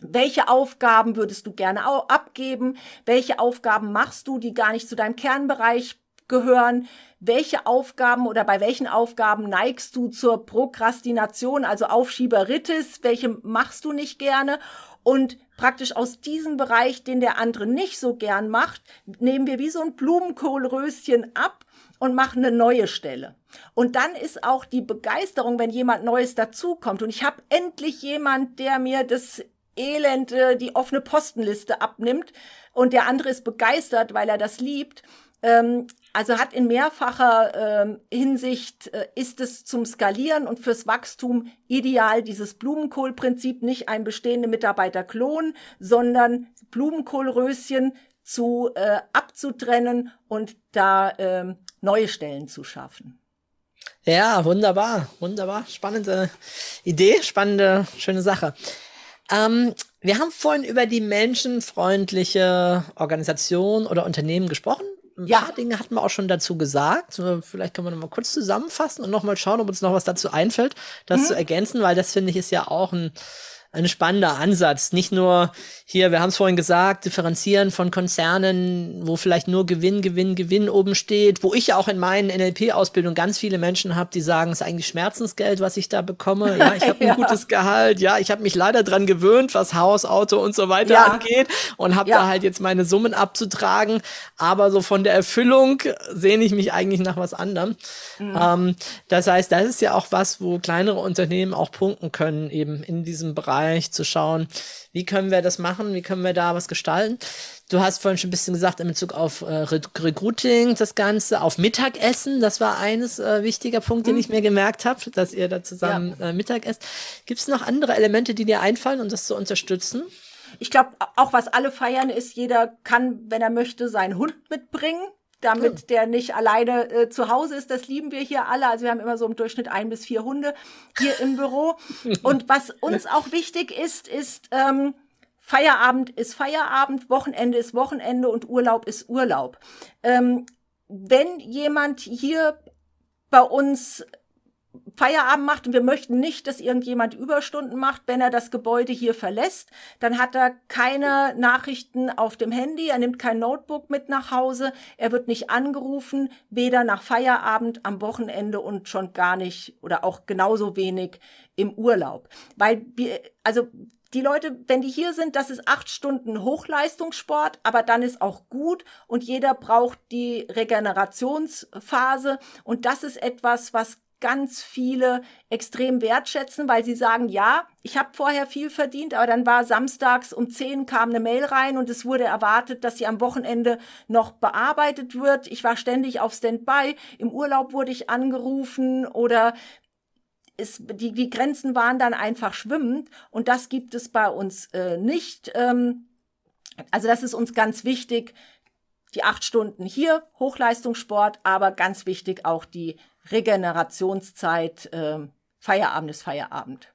welche 0.00 0.48
Aufgaben 0.48 1.16
würdest 1.16 1.46
du 1.46 1.52
gerne 1.52 1.84
abgeben? 1.84 2.76
Welche 3.04 3.38
Aufgaben 3.38 3.92
machst 3.92 4.26
du, 4.28 4.38
die 4.38 4.54
gar 4.54 4.72
nicht 4.72 4.88
zu 4.88 4.96
deinem 4.96 5.16
Kernbereich 5.16 6.00
gehören? 6.26 6.88
Welche 7.18 7.66
Aufgaben 7.66 8.26
oder 8.26 8.44
bei 8.44 8.60
welchen 8.60 8.86
Aufgaben 8.86 9.48
neigst 9.48 9.94
du 9.94 10.08
zur 10.08 10.46
Prokrastination, 10.46 11.66
also 11.66 11.86
Aufschieberitis? 11.86 13.00
Welche 13.02 13.28
machst 13.42 13.84
du 13.84 13.92
nicht 13.92 14.18
gerne? 14.18 14.58
Und 15.02 15.38
praktisch 15.56 15.94
aus 15.96 16.20
diesem 16.20 16.56
Bereich, 16.56 17.04
den 17.04 17.20
der 17.20 17.38
andere 17.38 17.66
nicht 17.66 17.98
so 17.98 18.16
gern 18.16 18.48
macht, 18.48 18.82
nehmen 19.18 19.46
wir 19.46 19.58
wie 19.58 19.70
so 19.70 19.80
ein 19.80 19.96
Blumenkohlröschen 19.96 21.34
ab 21.34 21.64
und 21.98 22.14
machen 22.14 22.44
eine 22.44 22.56
neue 22.56 22.86
Stelle. 22.86 23.36
Und 23.74 23.96
dann 23.96 24.14
ist 24.14 24.44
auch 24.44 24.64
die 24.64 24.82
Begeisterung, 24.82 25.58
wenn 25.58 25.70
jemand 25.70 26.04
Neues 26.04 26.34
dazukommt. 26.34 27.02
Und 27.02 27.10
ich 27.10 27.24
habe 27.24 27.42
endlich 27.48 28.02
jemand, 28.02 28.58
der 28.58 28.78
mir 28.78 29.04
das 29.04 29.42
Elend, 29.76 30.32
äh, 30.32 30.56
die 30.56 30.74
offene 30.74 31.00
Postenliste 31.00 31.80
abnimmt. 31.80 32.32
Und 32.72 32.92
der 32.92 33.06
andere 33.06 33.30
ist 33.30 33.44
begeistert, 33.44 34.14
weil 34.14 34.28
er 34.28 34.38
das 34.38 34.60
liebt. 34.60 35.02
Ähm, 35.42 35.86
also 36.12 36.38
hat 36.38 36.52
in 36.52 36.66
mehrfacher 36.66 37.82
ähm, 37.82 38.00
Hinsicht 38.12 38.92
äh, 38.92 39.08
ist 39.14 39.40
es 39.40 39.64
zum 39.64 39.86
Skalieren 39.86 40.46
und 40.46 40.58
fürs 40.58 40.86
Wachstum 40.86 41.50
ideal, 41.68 42.22
dieses 42.22 42.54
Blumenkohlprinzip 42.54 43.62
nicht 43.62 43.88
ein 43.88 44.04
bestehende 44.04 44.48
Mitarbeiter 44.48 45.04
klonen, 45.04 45.56
sondern 45.78 46.48
Blumenkohlröschen 46.70 47.94
zu 48.22 48.70
äh, 48.74 48.98
abzutrennen 49.12 50.12
und 50.28 50.56
da 50.72 51.12
ähm, 51.18 51.58
neue 51.80 52.08
Stellen 52.08 52.48
zu 52.48 52.64
schaffen. 52.64 53.18
Ja, 54.04 54.44
wunderbar, 54.44 55.08
wunderbar. 55.20 55.64
Spannende 55.68 56.30
Idee, 56.84 57.22
spannende, 57.22 57.86
schöne 57.98 58.22
Sache. 58.22 58.54
Ähm, 59.30 59.74
wir 60.00 60.18
haben 60.18 60.30
vorhin 60.30 60.64
über 60.64 60.86
die 60.86 61.00
menschenfreundliche 61.00 62.84
Organisation 62.96 63.86
oder 63.86 64.04
Unternehmen 64.06 64.48
gesprochen. 64.48 64.84
Ein 65.16 65.26
ja. 65.26 65.40
paar 65.40 65.54
Dinge 65.54 65.78
hatten 65.78 65.94
wir 65.94 66.02
auch 66.02 66.10
schon 66.10 66.28
dazu 66.28 66.56
gesagt. 66.56 67.20
Vielleicht 67.42 67.74
können 67.74 67.86
wir 67.86 67.90
noch 67.90 68.00
mal 68.00 68.08
kurz 68.08 68.32
zusammenfassen 68.32 69.04
und 69.04 69.10
noch 69.10 69.22
mal 69.22 69.36
schauen, 69.36 69.60
ob 69.60 69.68
uns 69.68 69.82
noch 69.82 69.92
was 69.92 70.04
dazu 70.04 70.32
einfällt, 70.32 70.74
das 71.06 71.20
mhm. 71.20 71.24
zu 71.26 71.36
ergänzen, 71.36 71.82
weil 71.82 71.94
das 71.94 72.12
finde 72.12 72.30
ich 72.30 72.36
ist 72.36 72.50
ja 72.50 72.66
auch 72.66 72.92
ein 72.92 73.12
ein 73.72 73.86
spannender 73.86 74.36
Ansatz. 74.36 74.92
Nicht 74.92 75.12
nur 75.12 75.52
hier, 75.84 76.10
wir 76.10 76.20
haben 76.20 76.30
es 76.30 76.36
vorhin 76.36 76.56
gesagt, 76.56 77.04
differenzieren 77.04 77.70
von 77.70 77.92
Konzernen, 77.92 79.06
wo 79.06 79.14
vielleicht 79.14 79.46
nur 79.46 79.64
Gewinn, 79.64 80.02
Gewinn, 80.02 80.34
Gewinn 80.34 80.68
oben 80.68 80.96
steht, 80.96 81.44
wo 81.44 81.54
ich 81.54 81.68
ja 81.68 81.76
auch 81.76 81.86
in 81.86 81.98
meinen 81.98 82.28
NLP-Ausbildungen 82.28 83.14
ganz 83.14 83.38
viele 83.38 83.58
Menschen 83.58 83.94
habe, 83.94 84.10
die 84.12 84.22
sagen, 84.22 84.50
es 84.50 84.60
ist 84.60 84.66
eigentlich 84.66 84.88
Schmerzensgeld, 84.88 85.60
was 85.60 85.76
ich 85.76 85.88
da 85.88 86.02
bekomme. 86.02 86.58
Ja, 86.58 86.74
ich 86.74 86.88
habe 86.88 87.00
ein 87.00 87.06
ja. 87.06 87.14
gutes 87.14 87.46
Gehalt. 87.46 88.00
Ja, 88.00 88.18
ich 88.18 88.32
habe 88.32 88.42
mich 88.42 88.56
leider 88.56 88.82
dran 88.82 89.06
gewöhnt, 89.06 89.54
was 89.54 89.72
Haus, 89.74 90.04
Auto 90.04 90.38
und 90.38 90.54
so 90.54 90.68
weiter 90.68 90.94
ja. 90.94 91.04
angeht 91.04 91.46
und 91.76 91.94
habe 91.94 92.10
ja. 92.10 92.22
da 92.22 92.26
halt 92.26 92.42
jetzt 92.42 92.60
meine 92.60 92.84
Summen 92.84 93.14
abzutragen. 93.14 94.02
Aber 94.36 94.72
so 94.72 94.82
von 94.82 95.04
der 95.04 95.14
Erfüllung 95.14 95.80
sehne 96.12 96.42
ich 96.42 96.52
mich 96.52 96.72
eigentlich 96.72 97.00
nach 97.00 97.16
was 97.16 97.34
anderem. 97.34 97.76
Mhm. 98.18 98.36
Ähm, 98.40 98.76
das 99.06 99.28
heißt, 99.28 99.52
das 99.52 99.66
ist 99.66 99.80
ja 99.80 99.94
auch 99.94 100.08
was, 100.10 100.40
wo 100.40 100.58
kleinere 100.58 100.98
Unternehmen 100.98 101.54
auch 101.54 101.70
punkten 101.70 102.10
können, 102.10 102.50
eben 102.50 102.82
in 102.82 103.04
diesem 103.04 103.36
Bereich 103.36 103.59
Bereich 103.60 103.92
zu 103.92 104.04
schauen, 104.04 104.48
wie 104.92 105.04
können 105.04 105.30
wir 105.30 105.42
das 105.42 105.58
machen, 105.58 105.94
wie 105.94 106.02
können 106.02 106.22
wir 106.22 106.32
da 106.32 106.54
was 106.54 106.66
gestalten. 106.66 107.18
Du 107.70 107.80
hast 107.80 108.02
vorhin 108.02 108.18
schon 108.18 108.28
ein 108.28 108.32
bisschen 108.32 108.54
gesagt 108.54 108.80
in 108.80 108.88
Bezug 108.88 109.12
auf 109.12 109.42
äh, 109.42 109.66
Recruiting, 110.00 110.74
das 110.74 110.94
Ganze, 110.94 111.40
auf 111.40 111.58
Mittagessen, 111.58 112.40
das 112.40 112.60
war 112.60 112.78
eines 112.78 113.18
äh, 113.18 113.42
wichtiger 113.42 113.80
Punkt, 113.80 114.06
den 114.06 114.14
mhm. 114.14 114.20
ich 114.20 114.28
mir 114.28 114.40
gemerkt 114.40 114.84
habe, 114.84 115.10
dass 115.10 115.32
ihr 115.32 115.48
da 115.48 115.62
zusammen 115.62 116.16
ja. 116.18 116.30
äh, 116.30 116.32
Mittag 116.32 116.66
esst. 116.66 116.84
Gibt 117.26 117.40
es 117.40 117.48
noch 117.48 117.62
andere 117.66 117.94
Elemente, 117.94 118.34
die 118.34 118.44
dir 118.44 118.60
einfallen, 118.60 119.00
um 119.00 119.08
das 119.08 119.26
zu 119.26 119.36
unterstützen? 119.36 120.02
Ich 120.58 120.70
glaube, 120.70 120.90
auch 121.16 121.32
was 121.32 121.46
alle 121.46 121.70
feiern, 121.70 122.10
ist, 122.10 122.34
jeder 122.34 122.76
kann, 122.82 123.20
wenn 123.28 123.42
er 123.42 123.50
möchte, 123.50 123.88
seinen 123.88 124.16
Hund 124.18 124.34
mitbringen 124.50 125.02
damit 125.40 125.90
der 125.90 126.06
nicht 126.06 126.34
alleine 126.34 126.90
äh, 126.90 127.08
zu 127.08 127.28
Hause 127.28 127.56
ist. 127.56 127.70
Das 127.70 127.88
lieben 127.88 128.12
wir 128.12 128.20
hier 128.20 128.46
alle. 128.46 128.68
Also 128.68 128.84
wir 128.84 128.90
haben 128.90 129.00
immer 129.00 129.18
so 129.18 129.26
im 129.26 129.36
Durchschnitt 129.36 129.68
ein 129.68 129.88
bis 129.88 130.04
vier 130.04 130.24
Hunde 130.24 130.54
hier 130.98 131.18
im 131.20 131.36
Büro. 131.36 131.76
Und 132.22 132.48
was 132.48 132.70
uns 132.80 133.06
auch 133.06 133.32
wichtig 133.32 133.76
ist, 133.76 134.08
ist, 134.08 134.48
ähm, 134.50 134.94
Feierabend 135.38 136.10
ist 136.10 136.34
Feierabend, 136.34 137.10
Wochenende 137.10 137.58
ist 137.58 137.74
Wochenende 137.74 138.28
und 138.28 138.48
Urlaub 138.48 138.86
ist 138.86 139.08
Urlaub. 139.08 139.58
Ähm, 140.04 140.46
wenn 140.86 141.40
jemand 141.40 141.98
hier 141.98 142.60
bei 143.30 143.40
uns 143.40 144.04
Feierabend 144.96 145.46
macht 145.46 145.66
und 145.66 145.72
wir 145.72 145.82
möchten 145.82 146.20
nicht, 146.20 146.46
dass 146.46 146.60
irgendjemand 146.60 147.14
Überstunden 147.14 147.78
macht, 147.78 148.02
wenn 148.06 148.20
er 148.20 148.30
das 148.30 148.50
Gebäude 148.50 148.92
hier 148.92 149.14
verlässt, 149.14 149.70
dann 149.98 150.18
hat 150.18 150.34
er 150.34 150.50
keine 150.68 151.34
Nachrichten 151.36 152.10
auf 152.10 152.36
dem 152.36 152.52
Handy, 152.52 152.88
er 152.88 152.98
nimmt 152.98 153.18
kein 153.18 153.38
Notebook 153.38 153.90
mit 153.90 154.08
nach 154.08 154.30
Hause, 154.30 154.72
er 154.96 155.10
wird 155.10 155.26
nicht 155.26 155.50
angerufen, 155.50 156.30
weder 156.50 156.84
nach 156.84 157.02
Feierabend 157.02 157.84
am 157.84 158.00
Wochenende 158.00 158.60
und 158.60 158.88
schon 158.88 159.12
gar 159.12 159.36
nicht 159.36 159.76
oder 159.82 160.04
auch 160.04 160.26
genauso 160.26 160.76
wenig 160.76 161.18
im 161.56 161.72
Urlaub. 161.72 162.28
Weil 162.56 162.84
wir, 162.94 163.20
also 163.42 163.68
die 164.12 164.22
Leute, 164.22 164.58
wenn 164.66 164.82
die 164.82 164.88
hier 164.88 165.12
sind, 165.14 165.36
das 165.36 165.50
ist 165.50 165.68
acht 165.68 165.88
Stunden 165.88 166.42
Hochleistungssport, 166.42 167.60
aber 167.62 167.82
dann 167.82 168.02
ist 168.02 168.20
auch 168.20 168.48
gut 168.48 168.84
und 169.06 169.24
jeder 169.24 169.54
braucht 169.54 169.98
die 170.10 170.46
Regenerationsphase 170.50 172.38
und 172.64 172.86
das 172.86 173.02
ist 173.04 173.22
etwas, 173.22 173.72
was 173.72 173.98
ganz 174.20 174.62
viele 174.62 175.22
extrem 175.48 176.02
wertschätzen, 176.02 176.68
weil 176.68 176.84
sie 176.84 176.94
sagen, 176.94 177.28
ja, 177.28 177.66
ich 177.82 177.96
habe 177.96 178.10
vorher 178.12 178.46
viel 178.46 178.70
verdient, 178.70 179.14
aber 179.14 179.26
dann 179.26 179.46
war 179.46 179.64
samstags 179.64 180.32
um 180.32 180.50
10 180.50 180.86
kam 180.86 181.10
eine 181.10 181.20
Mail 181.20 181.44
rein 181.44 181.78
und 181.78 181.88
es 181.90 182.04
wurde 182.04 182.24
erwartet, 182.24 182.84
dass 182.84 182.98
sie 182.98 183.06
am 183.06 183.20
Wochenende 183.20 183.78
noch 184.08 184.32
bearbeitet 184.32 185.18
wird. 185.18 185.46
Ich 185.46 185.64
war 185.64 185.76
ständig 185.76 186.20
auf 186.20 186.34
Standby, 186.34 186.96
im 187.18 187.30
Urlaub 187.30 187.72
wurde 187.72 187.90
ich 187.90 188.10
angerufen 188.10 189.06
oder 189.06 189.54
es, 190.56 190.78
die, 190.80 191.12
die 191.12 191.30
Grenzen 191.30 191.74
waren 191.74 191.98
dann 191.98 192.14
einfach 192.14 192.54
schwimmend 192.54 193.08
und 193.30 193.48
das 193.48 193.68
gibt 193.68 193.94
es 193.94 194.10
bei 194.10 194.28
uns 194.28 194.66
äh, 194.72 194.98
nicht. 194.98 195.50
Ähm, 195.54 196.06
also 196.90 197.08
das 197.08 197.22
ist 197.22 197.34
uns 197.34 197.54
ganz 197.54 197.84
wichtig, 197.84 198.34
die 199.14 199.24
acht 199.24 199.44
Stunden 199.44 199.84
hier, 199.84 200.22
Hochleistungssport, 200.38 201.40
aber 201.42 201.72
ganz 201.72 202.06
wichtig 202.06 202.44
auch 202.44 202.64
die 202.64 202.96
Regenerationszeit, 203.30 204.92
äh, 204.92 205.18
Feierabend 205.58 206.10
ist 206.10 206.22
Feierabend. 206.22 206.88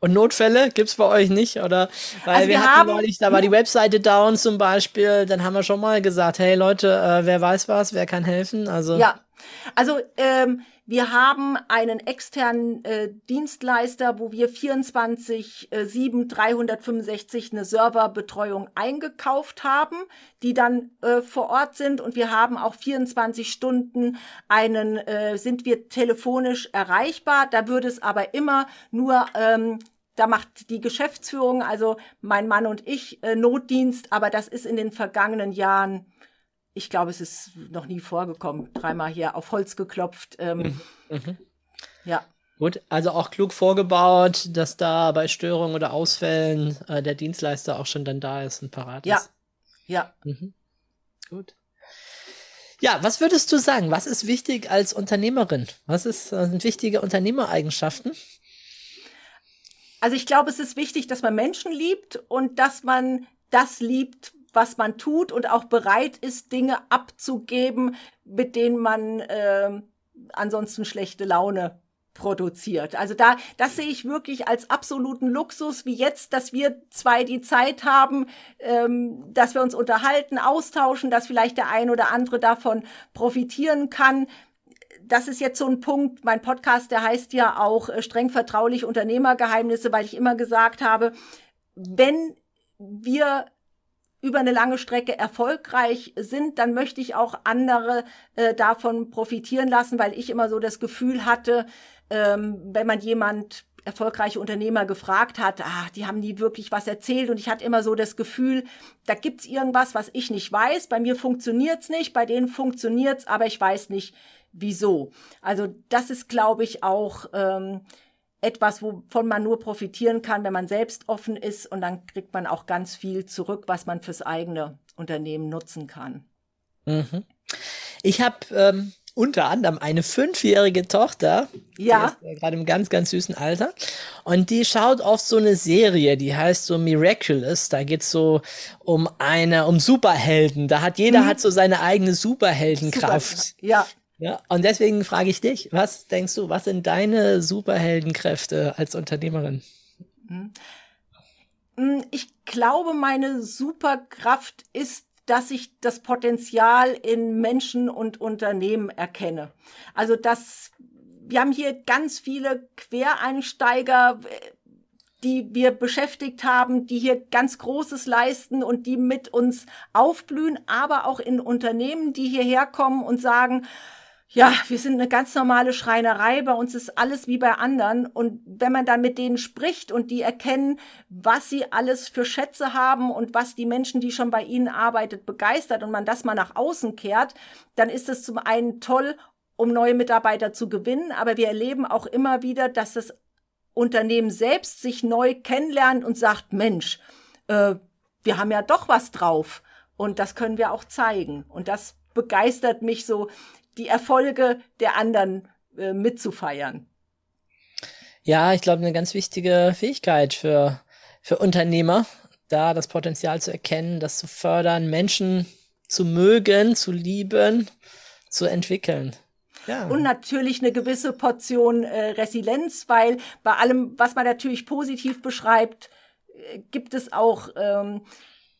Und 0.00 0.12
Notfälle 0.12 0.70
gibt's 0.70 0.94
bei 0.94 1.04
euch 1.04 1.28
nicht, 1.28 1.58
oder? 1.58 1.88
Weil 2.24 2.36
also 2.36 2.48
wir, 2.48 2.54
wir 2.54 2.76
hatten 2.76 2.88
neulich, 2.88 3.18
da 3.18 3.32
war 3.32 3.42
die 3.42 3.50
Webseite 3.50 4.00
down 4.00 4.36
zum 4.36 4.56
Beispiel, 4.56 5.26
dann 5.26 5.44
haben 5.44 5.54
wir 5.54 5.62
schon 5.62 5.80
mal 5.80 6.00
gesagt, 6.00 6.38
hey 6.38 6.54
Leute, 6.54 6.88
äh, 6.88 7.26
wer 7.26 7.40
weiß 7.40 7.68
was, 7.68 7.92
wer 7.92 8.06
kann 8.06 8.24
helfen? 8.24 8.68
Also 8.68 8.96
ja, 8.96 9.20
also 9.74 9.98
ähm, 10.16 10.62
wir 10.88 11.12
haben 11.12 11.58
einen 11.68 12.00
externen 12.00 12.82
äh, 12.86 13.10
Dienstleister, 13.28 14.18
wo 14.18 14.32
wir 14.32 14.48
24 14.48 15.68
äh, 15.70 15.84
7 15.84 16.28
365 16.28 17.52
eine 17.52 17.66
Serverbetreuung 17.66 18.70
eingekauft 18.74 19.64
haben, 19.64 19.96
die 20.42 20.54
dann 20.54 20.92
äh, 21.02 21.20
vor 21.20 21.50
Ort 21.50 21.76
sind 21.76 22.00
und 22.00 22.16
wir 22.16 22.30
haben 22.30 22.56
auch 22.56 22.74
24 22.74 23.52
Stunden 23.52 24.16
einen 24.48 24.96
äh, 24.96 25.36
sind 25.36 25.66
wir 25.66 25.90
telefonisch 25.90 26.70
erreichbar. 26.72 27.48
Da 27.50 27.68
würde 27.68 27.86
es 27.86 28.02
aber 28.02 28.32
immer 28.32 28.66
nur 28.90 29.26
ähm, 29.34 29.80
da 30.16 30.26
macht 30.26 30.70
die 30.70 30.80
Geschäftsführung, 30.80 31.62
also 31.62 31.98
mein 32.22 32.48
Mann 32.48 32.66
und 32.66 32.88
ich, 32.88 33.22
äh, 33.22 33.36
Notdienst, 33.36 34.10
aber 34.10 34.30
das 34.30 34.48
ist 34.48 34.64
in 34.64 34.76
den 34.76 34.90
vergangenen 34.90 35.52
Jahren 35.52 36.06
ich 36.78 36.88
glaube, 36.88 37.10
es 37.10 37.20
ist 37.20 37.50
noch 37.56 37.86
nie 37.86 38.00
vorgekommen. 38.00 38.72
Dreimal 38.72 39.10
hier 39.10 39.36
auf 39.36 39.52
Holz 39.52 39.76
geklopft. 39.76 40.36
Ähm, 40.38 40.58
mhm. 40.58 40.80
mhm. 41.10 41.38
Ja. 42.04 42.24
Gut, 42.58 42.80
also 42.88 43.10
auch 43.10 43.30
klug 43.30 43.52
vorgebaut, 43.52 44.48
dass 44.50 44.76
da 44.76 45.12
bei 45.12 45.28
Störungen 45.28 45.76
oder 45.76 45.92
Ausfällen 45.92 46.76
äh, 46.88 47.02
der 47.02 47.14
Dienstleister 47.14 47.78
auch 47.78 47.86
schon 47.86 48.04
dann 48.04 48.20
da 48.20 48.42
ist 48.42 48.62
und 48.62 48.70
parat 48.70 49.06
ja. 49.06 49.18
ist. 49.18 49.30
Ja. 49.86 50.14
Mhm. 50.24 50.54
Gut. 51.28 51.54
Ja, 52.80 52.98
was 53.02 53.20
würdest 53.20 53.52
du 53.52 53.58
sagen? 53.58 53.90
Was 53.90 54.06
ist 54.06 54.26
wichtig 54.26 54.70
als 54.70 54.92
Unternehmerin? 54.92 55.66
Was 55.86 56.06
ist, 56.06 56.32
äh, 56.32 56.46
sind 56.46 56.64
wichtige 56.64 57.00
Unternehmereigenschaften? 57.00 58.12
Also 60.00 60.14
ich 60.14 60.26
glaube, 60.26 60.50
es 60.50 60.60
ist 60.60 60.76
wichtig, 60.76 61.08
dass 61.08 61.22
man 61.22 61.34
Menschen 61.34 61.72
liebt 61.72 62.16
und 62.28 62.58
dass 62.58 62.84
man 62.84 63.26
das 63.50 63.80
liebt, 63.80 64.32
was 64.58 64.76
man 64.76 64.98
tut 64.98 65.30
und 65.30 65.48
auch 65.48 65.66
bereit 65.66 66.16
ist, 66.16 66.50
Dinge 66.50 66.78
abzugeben, 66.90 67.94
mit 68.24 68.56
denen 68.56 68.76
man 68.76 69.20
äh, 69.20 69.80
ansonsten 70.32 70.84
schlechte 70.84 71.24
Laune 71.24 71.78
produziert. 72.12 72.96
Also 72.96 73.14
da, 73.14 73.36
das 73.56 73.76
sehe 73.76 73.86
ich 73.86 74.04
wirklich 74.04 74.48
als 74.48 74.68
absoluten 74.68 75.28
Luxus, 75.28 75.86
wie 75.86 75.94
jetzt, 75.94 76.32
dass 76.32 76.52
wir 76.52 76.82
zwei 76.90 77.22
die 77.22 77.40
Zeit 77.40 77.84
haben, 77.84 78.26
ähm, 78.58 79.32
dass 79.32 79.54
wir 79.54 79.62
uns 79.62 79.76
unterhalten, 79.76 80.38
austauschen, 80.38 81.08
dass 81.08 81.28
vielleicht 81.28 81.56
der 81.56 81.70
ein 81.70 81.88
oder 81.88 82.10
andere 82.10 82.40
davon 82.40 82.82
profitieren 83.14 83.90
kann. 83.90 84.26
Das 85.04 85.28
ist 85.28 85.40
jetzt 85.40 85.60
so 85.60 85.68
ein 85.68 85.78
Punkt. 85.78 86.24
Mein 86.24 86.42
Podcast, 86.42 86.90
der 86.90 87.04
heißt 87.04 87.32
ja 87.32 87.60
auch 87.60 87.90
äh, 87.90 88.02
streng 88.02 88.28
vertraulich 88.28 88.84
Unternehmergeheimnisse, 88.84 89.92
weil 89.92 90.04
ich 90.04 90.16
immer 90.16 90.34
gesagt 90.34 90.82
habe, 90.82 91.12
wenn 91.76 92.34
wir 92.80 93.46
über 94.20 94.40
eine 94.40 94.52
lange 94.52 94.78
Strecke 94.78 95.18
erfolgreich 95.18 96.12
sind, 96.16 96.58
dann 96.58 96.74
möchte 96.74 97.00
ich 97.00 97.14
auch 97.14 97.40
andere 97.44 98.04
äh, 98.36 98.54
davon 98.54 99.10
profitieren 99.10 99.68
lassen, 99.68 99.98
weil 99.98 100.18
ich 100.18 100.30
immer 100.30 100.48
so 100.48 100.58
das 100.58 100.80
Gefühl 100.80 101.24
hatte, 101.24 101.66
ähm, 102.10 102.60
wenn 102.72 102.86
man 102.86 103.00
jemand 103.00 103.64
erfolgreiche 103.84 104.40
Unternehmer 104.40 104.84
gefragt 104.84 105.38
hat, 105.38 105.62
ah, 105.62 105.86
die 105.96 106.06
haben 106.06 106.20
nie 106.20 106.38
wirklich 106.38 106.70
was 106.70 106.86
erzählt 106.86 107.30
und 107.30 107.38
ich 107.38 107.48
hatte 107.48 107.64
immer 107.64 107.82
so 107.82 107.94
das 107.94 108.16
Gefühl, 108.16 108.64
da 109.06 109.14
gibt's 109.14 109.46
irgendwas, 109.46 109.94
was 109.94 110.10
ich 110.12 110.30
nicht 110.30 110.52
weiß. 110.52 110.88
Bei 110.88 111.00
mir 111.00 111.16
funktioniert's 111.16 111.88
nicht, 111.88 112.12
bei 112.12 112.26
denen 112.26 112.48
funktioniert's, 112.48 113.26
aber 113.26 113.46
ich 113.46 113.58
weiß 113.58 113.88
nicht 113.88 114.14
wieso. 114.52 115.10
Also 115.40 115.74
das 115.88 116.10
ist, 116.10 116.28
glaube 116.28 116.64
ich, 116.64 116.82
auch 116.82 117.26
ähm, 117.32 117.80
etwas, 118.40 118.82
wovon 118.82 119.26
man 119.26 119.42
nur 119.42 119.58
profitieren 119.58 120.22
kann, 120.22 120.44
wenn 120.44 120.52
man 120.52 120.68
selbst 120.68 121.08
offen 121.08 121.36
ist 121.36 121.66
und 121.66 121.80
dann 121.80 122.06
kriegt 122.06 122.32
man 122.32 122.46
auch 122.46 122.66
ganz 122.66 122.94
viel 122.94 123.26
zurück, 123.26 123.64
was 123.66 123.86
man 123.86 124.00
fürs 124.00 124.22
eigene 124.22 124.78
Unternehmen 124.96 125.48
nutzen 125.48 125.86
kann. 125.86 126.24
Mhm. 126.86 127.24
Ich 128.02 128.20
habe 128.20 128.36
ähm, 128.54 128.92
unter 129.14 129.46
anderem 129.46 129.78
eine 129.78 130.04
fünfjährige 130.04 130.86
Tochter, 130.86 131.48
ja, 131.76 132.16
die 132.22 132.28
ist 132.28 132.40
gerade 132.40 132.56
im 132.56 132.64
ganz, 132.64 132.88
ganz 132.88 133.10
süßen 133.10 133.34
Alter, 133.34 133.74
und 134.22 134.50
die 134.50 134.64
schaut 134.64 135.00
oft 135.00 135.26
so 135.26 135.38
eine 135.38 135.56
Serie, 135.56 136.16
die 136.16 136.36
heißt 136.36 136.66
so 136.66 136.78
Miraculous. 136.78 137.68
Da 137.68 137.82
geht's 137.82 138.12
so 138.12 138.42
um 138.78 139.08
eine, 139.18 139.66
um 139.66 139.80
Superhelden. 139.80 140.68
Da 140.68 140.82
hat 140.82 140.98
jeder 140.98 141.22
mhm. 141.22 141.26
hat 141.26 141.40
so 141.40 141.50
seine 141.50 141.80
eigene 141.80 142.14
Superheldenkraft. 142.14 143.38
Super, 143.38 143.66
ja. 143.66 143.86
Ja, 144.18 144.40
und 144.48 144.64
deswegen 144.64 145.04
frage 145.04 145.30
ich 145.30 145.40
dich, 145.40 145.68
was 145.72 146.06
denkst 146.08 146.34
du, 146.34 146.48
was 146.48 146.64
sind 146.64 146.86
deine 146.86 147.40
Superheldenkräfte 147.40 148.74
als 148.76 148.96
Unternehmerin? 148.96 149.62
Mhm. 150.28 150.52
Mm, 151.76 152.02
ich 152.10 152.44
glaube, 152.44 152.94
meine 152.94 153.42
Superkraft 153.42 154.64
ist, 154.72 155.06
dass 155.26 155.50
ich 155.52 155.78
das 155.80 156.00
Potenzial 156.00 156.92
in 156.94 157.40
Menschen 157.40 157.88
und 157.88 158.20
Unternehmen 158.20 158.90
erkenne. 158.90 159.52
Also, 159.94 160.16
dass 160.16 160.72
wir 161.28 161.40
haben 161.40 161.52
hier 161.52 161.74
ganz 161.74 162.18
viele 162.18 162.68
Quereinsteiger, 162.76 164.18
die 165.22 165.54
wir 165.54 165.72
beschäftigt 165.72 166.42
haben, 166.42 166.86
die 166.86 166.98
hier 166.98 167.20
ganz 167.30 167.58
Großes 167.58 168.06
leisten 168.06 168.62
und 168.64 168.86
die 168.86 168.96
mit 168.96 169.28
uns 169.28 169.66
aufblühen, 169.92 170.58
aber 170.66 171.06
auch 171.06 171.20
in 171.20 171.38
Unternehmen, 171.38 172.12
die 172.12 172.28
hierher 172.28 172.66
kommen 172.66 173.04
und 173.04 173.20
sagen, 173.20 173.66
ja, 174.30 174.52
wir 174.68 174.78
sind 174.78 174.94
eine 174.94 175.08
ganz 175.08 175.34
normale 175.34 175.72
Schreinerei, 175.72 176.42
bei 176.42 176.52
uns 176.52 176.74
ist 176.74 176.98
alles 176.98 177.26
wie 177.28 177.38
bei 177.38 177.52
anderen. 177.52 178.04
Und 178.04 178.42
wenn 178.44 178.72
man 178.72 178.84
dann 178.84 179.00
mit 179.00 179.16
denen 179.16 179.38
spricht 179.38 179.90
und 179.90 180.10
die 180.10 180.20
erkennen, 180.20 180.78
was 181.08 181.48
sie 181.48 181.72
alles 181.72 182.08
für 182.08 182.26
Schätze 182.26 182.74
haben 182.74 183.10
und 183.10 183.32
was 183.32 183.54
die 183.54 183.64
Menschen, 183.64 184.02
die 184.02 184.12
schon 184.12 184.30
bei 184.30 184.42
ihnen 184.42 184.68
arbeitet, 184.68 185.24
begeistert 185.24 185.82
und 185.82 185.90
man 185.90 186.04
das 186.04 186.24
mal 186.24 186.34
nach 186.34 186.56
außen 186.56 186.94
kehrt, 186.94 187.32
dann 187.74 187.88
ist 187.88 188.10
es 188.10 188.22
zum 188.22 188.36
einen 188.36 188.80
toll, 188.80 189.16
um 189.56 189.72
neue 189.72 189.94
Mitarbeiter 189.94 190.52
zu 190.52 190.68
gewinnen. 190.68 191.10
Aber 191.10 191.38
wir 191.38 191.48
erleben 191.48 191.86
auch 191.86 192.04
immer 192.04 192.42
wieder, 192.42 192.68
dass 192.68 192.92
das 192.92 193.14
Unternehmen 193.72 194.30
selbst 194.30 194.82
sich 194.82 195.02
neu 195.02 195.36
kennenlernt 195.36 196.04
und 196.04 196.18
sagt, 196.18 196.52
Mensch, 196.52 197.00
äh, 197.46 197.76
wir 198.24 198.36
haben 198.36 198.50
ja 198.50 198.60
doch 198.60 198.88
was 198.88 199.10
drauf. 199.10 199.62
Und 199.96 200.18
das 200.18 200.34
können 200.34 200.58
wir 200.58 200.70
auch 200.70 200.84
zeigen. 200.84 201.46
Und 201.48 201.66
das 201.66 201.96
begeistert 202.12 202.82
mich 202.82 203.06
so 203.06 203.28
die 203.78 203.88
Erfolge 203.88 204.60
der 204.80 204.96
anderen 204.96 205.48
äh, 205.76 205.92
mitzufeiern. 205.92 206.86
Ja, 208.22 208.52
ich 208.52 208.60
glaube, 208.60 208.82
eine 208.82 208.92
ganz 208.92 209.14
wichtige 209.14 209.74
Fähigkeit 209.74 210.34
für, 210.34 210.80
für 211.22 211.38
Unternehmer, 211.38 212.04
da 212.48 212.74
das 212.74 212.88
Potenzial 212.88 213.40
zu 213.40 213.52
erkennen, 213.52 214.00
das 214.00 214.18
zu 214.18 214.26
fördern, 214.26 214.90
Menschen 214.90 215.46
zu 215.88 216.04
mögen, 216.04 216.76
zu 216.76 216.92
lieben, 216.92 217.68
zu 218.28 218.44
entwickeln. 218.44 219.16
Ja. 219.66 219.86
Und 219.86 220.02
natürlich 220.02 220.60
eine 220.60 220.72
gewisse 220.72 221.12
Portion 221.12 221.84
äh, 221.84 222.10
Resilienz, 222.10 222.88
weil 222.88 223.18
bei 223.42 223.54
allem, 223.54 223.98
was 223.98 224.14
man 224.14 224.24
natürlich 224.24 224.66
positiv 224.66 225.22
beschreibt, 225.22 225.90
äh, 226.52 226.60
gibt 226.70 226.94
es 226.94 227.12
auch 227.12 227.50
ähm, 227.56 228.02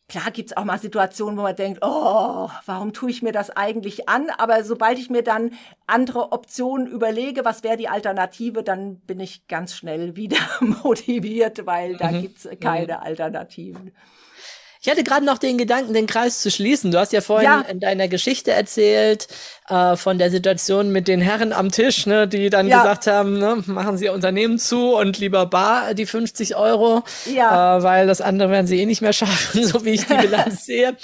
Klar 0.09 0.31
gibt's 0.31 0.57
auch 0.57 0.65
mal 0.65 0.79
Situationen, 0.79 1.37
wo 1.37 1.43
man 1.43 1.55
denkt, 1.55 1.79
oh, 1.83 2.49
warum 2.65 2.93
tue 2.93 3.11
ich 3.11 3.21
mir 3.21 3.31
das 3.31 3.51
eigentlich 3.51 4.09
an? 4.09 4.31
Aber 4.37 4.63
sobald 4.63 4.97
ich 4.97 5.11
mir 5.11 5.23
dann 5.23 5.51
andere 5.85 6.31
Optionen 6.31 6.87
überlege, 6.87 7.45
was 7.45 7.63
wäre 7.63 7.77
die 7.77 7.87
Alternative, 7.87 8.63
dann 8.63 8.99
bin 9.01 9.19
ich 9.19 9.47
ganz 9.47 9.75
schnell 9.75 10.15
wieder 10.15 10.39
motiviert, 10.59 11.65
weil 11.67 11.95
da 11.97 12.11
mhm. 12.11 12.21
gibt's 12.23 12.49
keine 12.59 12.97
mhm. 12.97 13.03
Alternativen. 13.03 13.91
Ich 14.81 14.89
hatte 14.89 15.03
gerade 15.03 15.25
noch 15.25 15.39
den 15.39 15.57
Gedanken, 15.57 15.93
den 15.93 16.07
Kreis 16.07 16.39
zu 16.39 16.49
schließen. 16.49 16.91
Du 16.91 16.99
hast 16.99 17.11
ja 17.11 17.19
vorhin 17.19 17.49
ja. 17.49 17.61
in 17.61 17.81
deiner 17.81 18.07
Geschichte 18.07 18.51
erzählt 18.51 19.27
äh, 19.67 19.97
von 19.97 20.17
der 20.17 20.31
Situation 20.31 20.93
mit 20.93 21.09
den 21.09 21.19
Herren 21.19 21.51
am 21.51 21.69
Tisch, 21.69 22.05
ne, 22.05 22.29
die 22.29 22.49
dann 22.49 22.69
ja. 22.69 22.77
gesagt 22.81 23.05
haben, 23.05 23.39
ne, 23.39 23.61
machen 23.65 23.97
Sie 23.97 24.05
Ihr 24.05 24.13
Unternehmen 24.13 24.57
zu 24.57 24.95
und 24.95 25.19
lieber 25.19 25.45
bar 25.47 25.93
die 25.95 26.05
50 26.05 26.55
Euro, 26.55 27.03
ja. 27.25 27.77
äh, 27.77 27.83
weil 27.83 28.07
das 28.07 28.21
andere 28.21 28.51
werden 28.51 28.67
Sie 28.67 28.79
eh 28.79 28.85
nicht 28.85 29.01
mehr 29.01 29.11
schaffen, 29.11 29.63
so 29.67 29.83
wie 29.83 29.91
ich 29.91 30.05
die 30.05 30.13
Bilanz 30.21 30.65
sehe. 30.65 30.95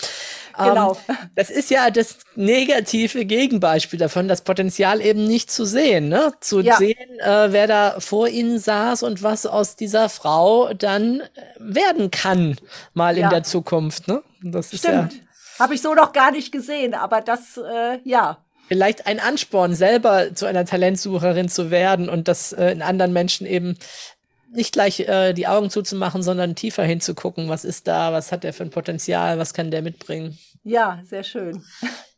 Genau. 0.57 0.97
Ähm, 1.07 1.15
das 1.35 1.49
ist 1.49 1.69
ja 1.69 1.89
das 1.91 2.17
negative 2.35 3.25
Gegenbeispiel 3.25 3.99
davon, 3.99 4.27
das 4.27 4.41
Potenzial 4.41 5.01
eben 5.01 5.25
nicht 5.25 5.51
zu 5.51 5.65
sehen, 5.65 6.09
ne? 6.09 6.33
Zu 6.39 6.61
ja. 6.61 6.77
sehen, 6.77 7.19
äh, 7.19 7.51
wer 7.51 7.67
da 7.67 7.95
vor 7.99 8.27
ihnen 8.27 8.59
saß 8.59 9.03
und 9.03 9.23
was 9.23 9.45
aus 9.45 9.75
dieser 9.75 10.09
Frau 10.09 10.73
dann 10.73 11.21
äh, 11.21 11.25
werden 11.59 12.11
kann, 12.11 12.57
mal 12.93 13.17
ja. 13.17 13.25
in 13.25 13.29
der 13.29 13.43
Zukunft, 13.43 14.07
ne? 14.07 14.23
Das 14.41 14.73
ist 14.73 14.79
Stimmt. 14.79 15.13
ja. 15.13 15.19
Habe 15.59 15.75
ich 15.75 15.81
so 15.81 15.93
noch 15.93 16.11
gar 16.11 16.31
nicht 16.31 16.51
gesehen, 16.51 16.93
aber 16.93 17.21
das, 17.21 17.57
äh, 17.57 17.99
ja. 18.03 18.37
Vielleicht 18.67 19.05
ein 19.05 19.19
Ansporn, 19.19 19.75
selber 19.75 20.33
zu 20.33 20.47
einer 20.47 20.65
Talentsucherin 20.65 21.49
zu 21.49 21.69
werden 21.69 22.09
und 22.09 22.27
das 22.27 22.51
äh, 22.51 22.71
in 22.71 22.81
anderen 22.81 23.13
Menschen 23.13 23.45
eben 23.45 23.77
nicht 24.51 24.73
gleich 24.73 25.01
äh, 25.01 25.33
die 25.33 25.47
Augen 25.47 25.69
zuzumachen, 25.69 26.23
sondern 26.23 26.55
tiefer 26.55 26.83
hinzugucken, 26.83 27.49
was 27.49 27.65
ist 27.65 27.87
da, 27.87 28.13
was 28.13 28.31
hat 28.31 28.43
der 28.43 28.53
für 28.53 28.63
ein 28.63 28.69
Potenzial, 28.69 29.37
was 29.37 29.53
kann 29.53 29.71
der 29.71 29.81
mitbringen. 29.81 30.37
Ja, 30.63 31.01
sehr 31.03 31.23
schön. 31.23 31.63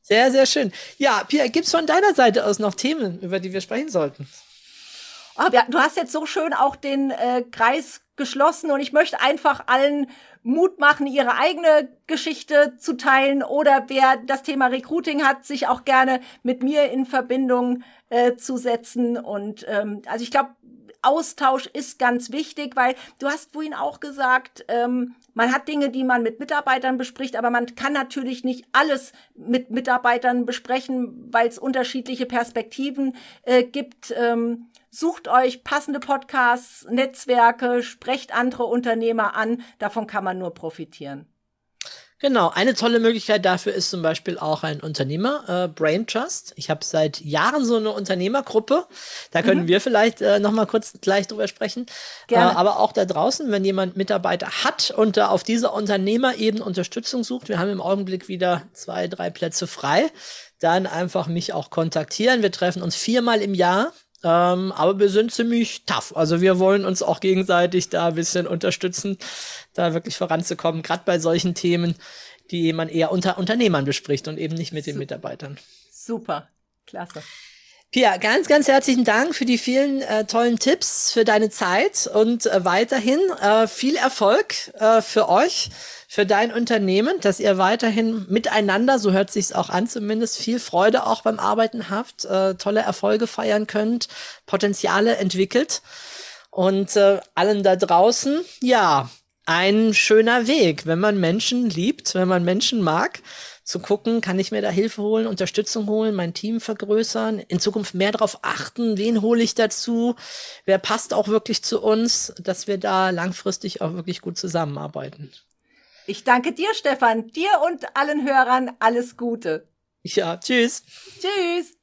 Sehr, 0.01 0.32
sehr 0.32 0.45
schön. 0.45 0.71
Ja, 0.97 1.25
Pia, 1.28 1.47
gibt 1.47 1.65
es 1.65 1.71
von 1.71 1.86
deiner 1.86 2.13
Seite 2.13 2.45
aus 2.45 2.59
noch 2.59 2.75
Themen, 2.75 3.19
über 3.19 3.41
die 3.41 3.51
wir 3.51 3.59
sprechen 3.59 3.89
sollten? 3.89 4.25
Oh, 5.38 5.49
ja, 5.51 5.65
du 5.67 5.78
hast 5.80 5.97
jetzt 5.97 6.13
so 6.13 6.25
schön 6.25 6.53
auch 6.53 6.78
den 6.78 7.11
äh, 7.11 7.43
Kreis 7.51 8.01
geschlossen 8.15 8.71
und 8.71 8.80
ich 8.80 8.93
möchte 8.93 9.19
einfach 9.19 9.67
allen 9.67 10.07
Mut 10.43 10.80
machen, 10.80 11.07
ihre 11.07 11.36
eigene 11.36 11.89
Geschichte 12.07 12.78
zu 12.78 12.95
teilen 12.95 13.43
oder 13.43 13.84
wer 13.88 14.15
das 14.25 14.43
Thema 14.43 14.67
Recruiting 14.67 15.23
hat, 15.23 15.45
sich 15.45 15.67
auch 15.67 15.84
gerne 15.84 16.21
mit 16.41 16.63
mir 16.63 16.89
in 16.89 17.05
Verbindung 17.05 17.84
äh, 18.09 18.36
zu 18.38 18.55
setzen. 18.55 19.17
Und 19.17 19.65
ähm, 19.67 20.01
also 20.05 20.23
ich 20.23 20.32
glaube, 20.32 20.51
Austausch 21.01 21.67
ist 21.67 21.99
ganz 21.99 22.31
wichtig, 22.31 22.75
weil 22.75 22.95
du 23.19 23.27
hast 23.27 23.53
vorhin 23.53 23.73
auch 23.73 23.99
gesagt, 23.99 24.65
ähm, 24.67 25.15
man 25.33 25.53
hat 25.53 25.67
Dinge, 25.67 25.89
die 25.89 26.03
man 26.03 26.23
mit 26.23 26.39
Mitarbeitern 26.39 26.97
bespricht, 26.97 27.35
aber 27.35 27.49
man 27.49 27.75
kann 27.75 27.93
natürlich 27.93 28.43
nicht 28.43 28.65
alles 28.71 29.11
mit 29.35 29.69
Mitarbeitern 29.69 30.45
besprechen, 30.45 31.31
weil 31.31 31.47
es 31.47 31.59
unterschiedliche 31.59 32.25
Perspektiven 32.25 33.15
äh, 33.43 33.63
gibt. 33.63 34.13
Ähm, 34.17 34.69
sucht 34.89 35.27
euch 35.27 35.63
passende 35.63 35.99
Podcasts, 35.99 36.85
Netzwerke, 36.89 37.83
sprecht 37.83 38.33
andere 38.33 38.65
Unternehmer 38.65 39.35
an. 39.35 39.61
Davon 39.77 40.07
kann 40.07 40.23
man 40.23 40.39
nur 40.39 40.53
profitieren. 40.53 41.27
Genau, 42.20 42.49
eine 42.49 42.74
tolle 42.74 42.99
Möglichkeit 42.99 43.45
dafür 43.45 43.74
ist 43.74 43.91
zum 43.91 44.01
Beispiel 44.01 44.39
auch 44.39 44.63
ein 44.63 44.82
Unternehmer, 44.82 45.43
äh, 45.47 45.68
Brain 45.68 46.07
Trust. 46.07 46.53
Ich 46.55 46.72
habe 46.72 46.84
seit 46.84 47.22
Jahren 47.22 47.63
so 47.63 47.76
eine 47.76 47.91
Unternehmergruppe. 47.91 48.88
Da 49.32 49.43
können 49.43 49.63
mhm. 49.63 49.68
wir 49.68 49.82
vielleicht 49.82 50.22
äh, 50.22 50.39
noch 50.39 50.51
mal 50.51 50.65
kurz 50.65 50.93
gleich 50.99 51.28
drüber 51.28 51.47
sprechen. 51.47 51.86
Gerne. 52.28 52.53
Äh, 52.53 52.55
aber 52.55 52.80
auch 52.80 52.91
da 52.91 53.05
draußen, 53.05 53.51
wenn 53.51 53.63
jemand 53.63 53.97
Mitarbeiter 53.97 54.63
hat 54.63 54.89
und 54.89 55.15
da 55.15 55.28
auf 55.28 55.43
dieser 55.43 55.74
Unternehmerebene 55.74 56.63
Unterstützung 56.63 57.24
sucht, 57.24 57.49
wir 57.49 57.59
haben 57.59 57.70
im 57.70 57.82
Augenblick 57.82 58.28
wieder 58.28 58.63
zwei, 58.74 59.07
drei 59.07 59.30
Plätze 59.30 59.68
frei, 59.68 60.09
dann 60.59 60.88
einfach 60.88 61.28
mich 61.28 61.53
auch 61.53 61.70
kontaktieren. 61.70 62.41
Wir 62.41 62.51
treffen 62.51 62.82
uns 62.82 62.95
viermal 62.95 63.43
im 63.43 63.53
Jahr 63.53 63.93
ähm, 64.24 64.72
aber 64.72 64.99
wir 64.99 65.09
sind 65.09 65.32
ziemlich 65.32 65.86
tough. 65.86 66.15
Also 66.15 66.41
wir 66.41 66.59
wollen 66.59 66.86
uns 66.86 67.03
auch 67.03 67.20
gegenseitig 67.20 67.89
da 67.89 68.07
ein 68.07 68.15
bisschen 68.15 68.47
unterstützen, 68.47 69.18
da 69.74 69.93
wirklich 69.93 70.18
voranzukommen, 70.18 70.82
gerade 70.82 71.03
bei 71.05 71.20
solchen 71.20 71.53
Themen, 71.53 71.95
die 72.51 72.74
man 72.74 72.89
eher 72.89 73.11
unter 73.11 73.38
Unternehmern 73.38 73.86
bespricht 73.86 74.28
und 74.28 74.38
eben 74.38 74.55
nicht 74.55 74.74
mit 74.74 74.88
den 74.88 74.97
Mitarbeitern. 74.97 75.57
Super, 75.91 76.49
klasse. 76.86 77.22
Pia, 77.89 78.17
ganz, 78.17 78.49
ganz 78.49 78.67
herzlichen 78.67 79.05
Dank 79.05 79.33
für 79.33 79.45
die 79.45 79.57
vielen 79.57 80.01
äh, 80.01 80.25
tollen 80.25 80.59
Tipps, 80.59 81.13
für 81.13 81.23
deine 81.23 81.49
Zeit 81.49 82.05
und 82.13 82.45
äh, 82.45 82.65
weiterhin 82.65 83.19
äh, 83.41 83.65
viel 83.65 83.95
Erfolg 83.95 84.55
äh, 84.77 85.01
für 85.01 85.29
euch 85.29 85.69
für 86.09 86.25
dein 86.25 86.51
Unternehmen, 86.51 87.21
dass 87.21 87.39
ihr 87.39 87.57
weiterhin 87.57 88.25
miteinander, 88.27 88.99
so 88.99 89.13
hört 89.13 89.31
sich's 89.31 89.53
auch 89.53 89.69
an 89.69 89.88
zumindest, 89.88 90.38
viel 90.38 90.59
Freude 90.59 91.05
auch 91.05 91.21
beim 91.21 91.39
Arbeiten 91.39 91.89
habt, 91.89 92.25
äh, 92.25 92.55
tolle 92.55 92.81
Erfolge 92.81 93.25
feiern 93.25 93.67
könnt, 93.67 94.09
Potenziale 94.45 95.15
entwickelt. 95.15 95.81
Und 96.49 96.93
äh, 96.97 97.21
allen 97.35 97.63
da 97.63 97.77
draußen, 97.77 98.41
ja, 98.61 99.09
ein 99.45 99.93
schöner 99.93 100.47
Weg, 100.47 100.85
wenn 100.88 100.99
man 100.99 101.21
Menschen 101.21 101.69
liebt, 101.69 102.15
wenn 102.15 102.27
man 102.27 102.43
Menschen 102.43 102.81
mag, 102.81 103.21
zu 103.68 103.80
gucken, 103.80 104.22
kann 104.22 104.39
ich 104.39 104.51
mir 104.51 104.61
da 104.61 104.70
Hilfe 104.70 105.01
holen, 105.01 105.28
Unterstützung 105.28 105.88
holen, 105.88 106.15
mein 106.15 106.34
Team 106.34 106.61
vergrößern, 106.61 107.39
in 107.39 107.59
Zukunft 107.59 107.93
mehr 107.93 108.13
darauf 108.13 108.39
achten, 108.41 108.97
wen 108.97 109.22
hole 109.22 109.43
ich 109.43 109.55
dazu, 109.55 110.15
wer 110.63 110.78
passt 110.78 111.13
auch 111.13 111.28
wirklich 111.28 111.63
zu 111.63 111.82
uns, 111.82 112.34
dass 112.39 112.68
wir 112.68 112.78
da 112.78 113.09
langfristig 113.09 113.82
auch 113.82 113.93
wirklich 113.93 114.22
gut 114.22 114.38
zusammenarbeiten. 114.38 115.34
Ich 116.05 116.24
danke 116.24 116.53
dir, 116.53 116.74
Stefan, 116.76 117.28
dir 117.28 117.49
und 117.65 117.97
allen 117.97 118.26
Hörern 118.26 118.72
alles 118.80 119.18
Gute. 119.18 119.68
Ja, 120.01 120.38
tschüss. 120.38 120.84
Tschüss. 121.20 121.76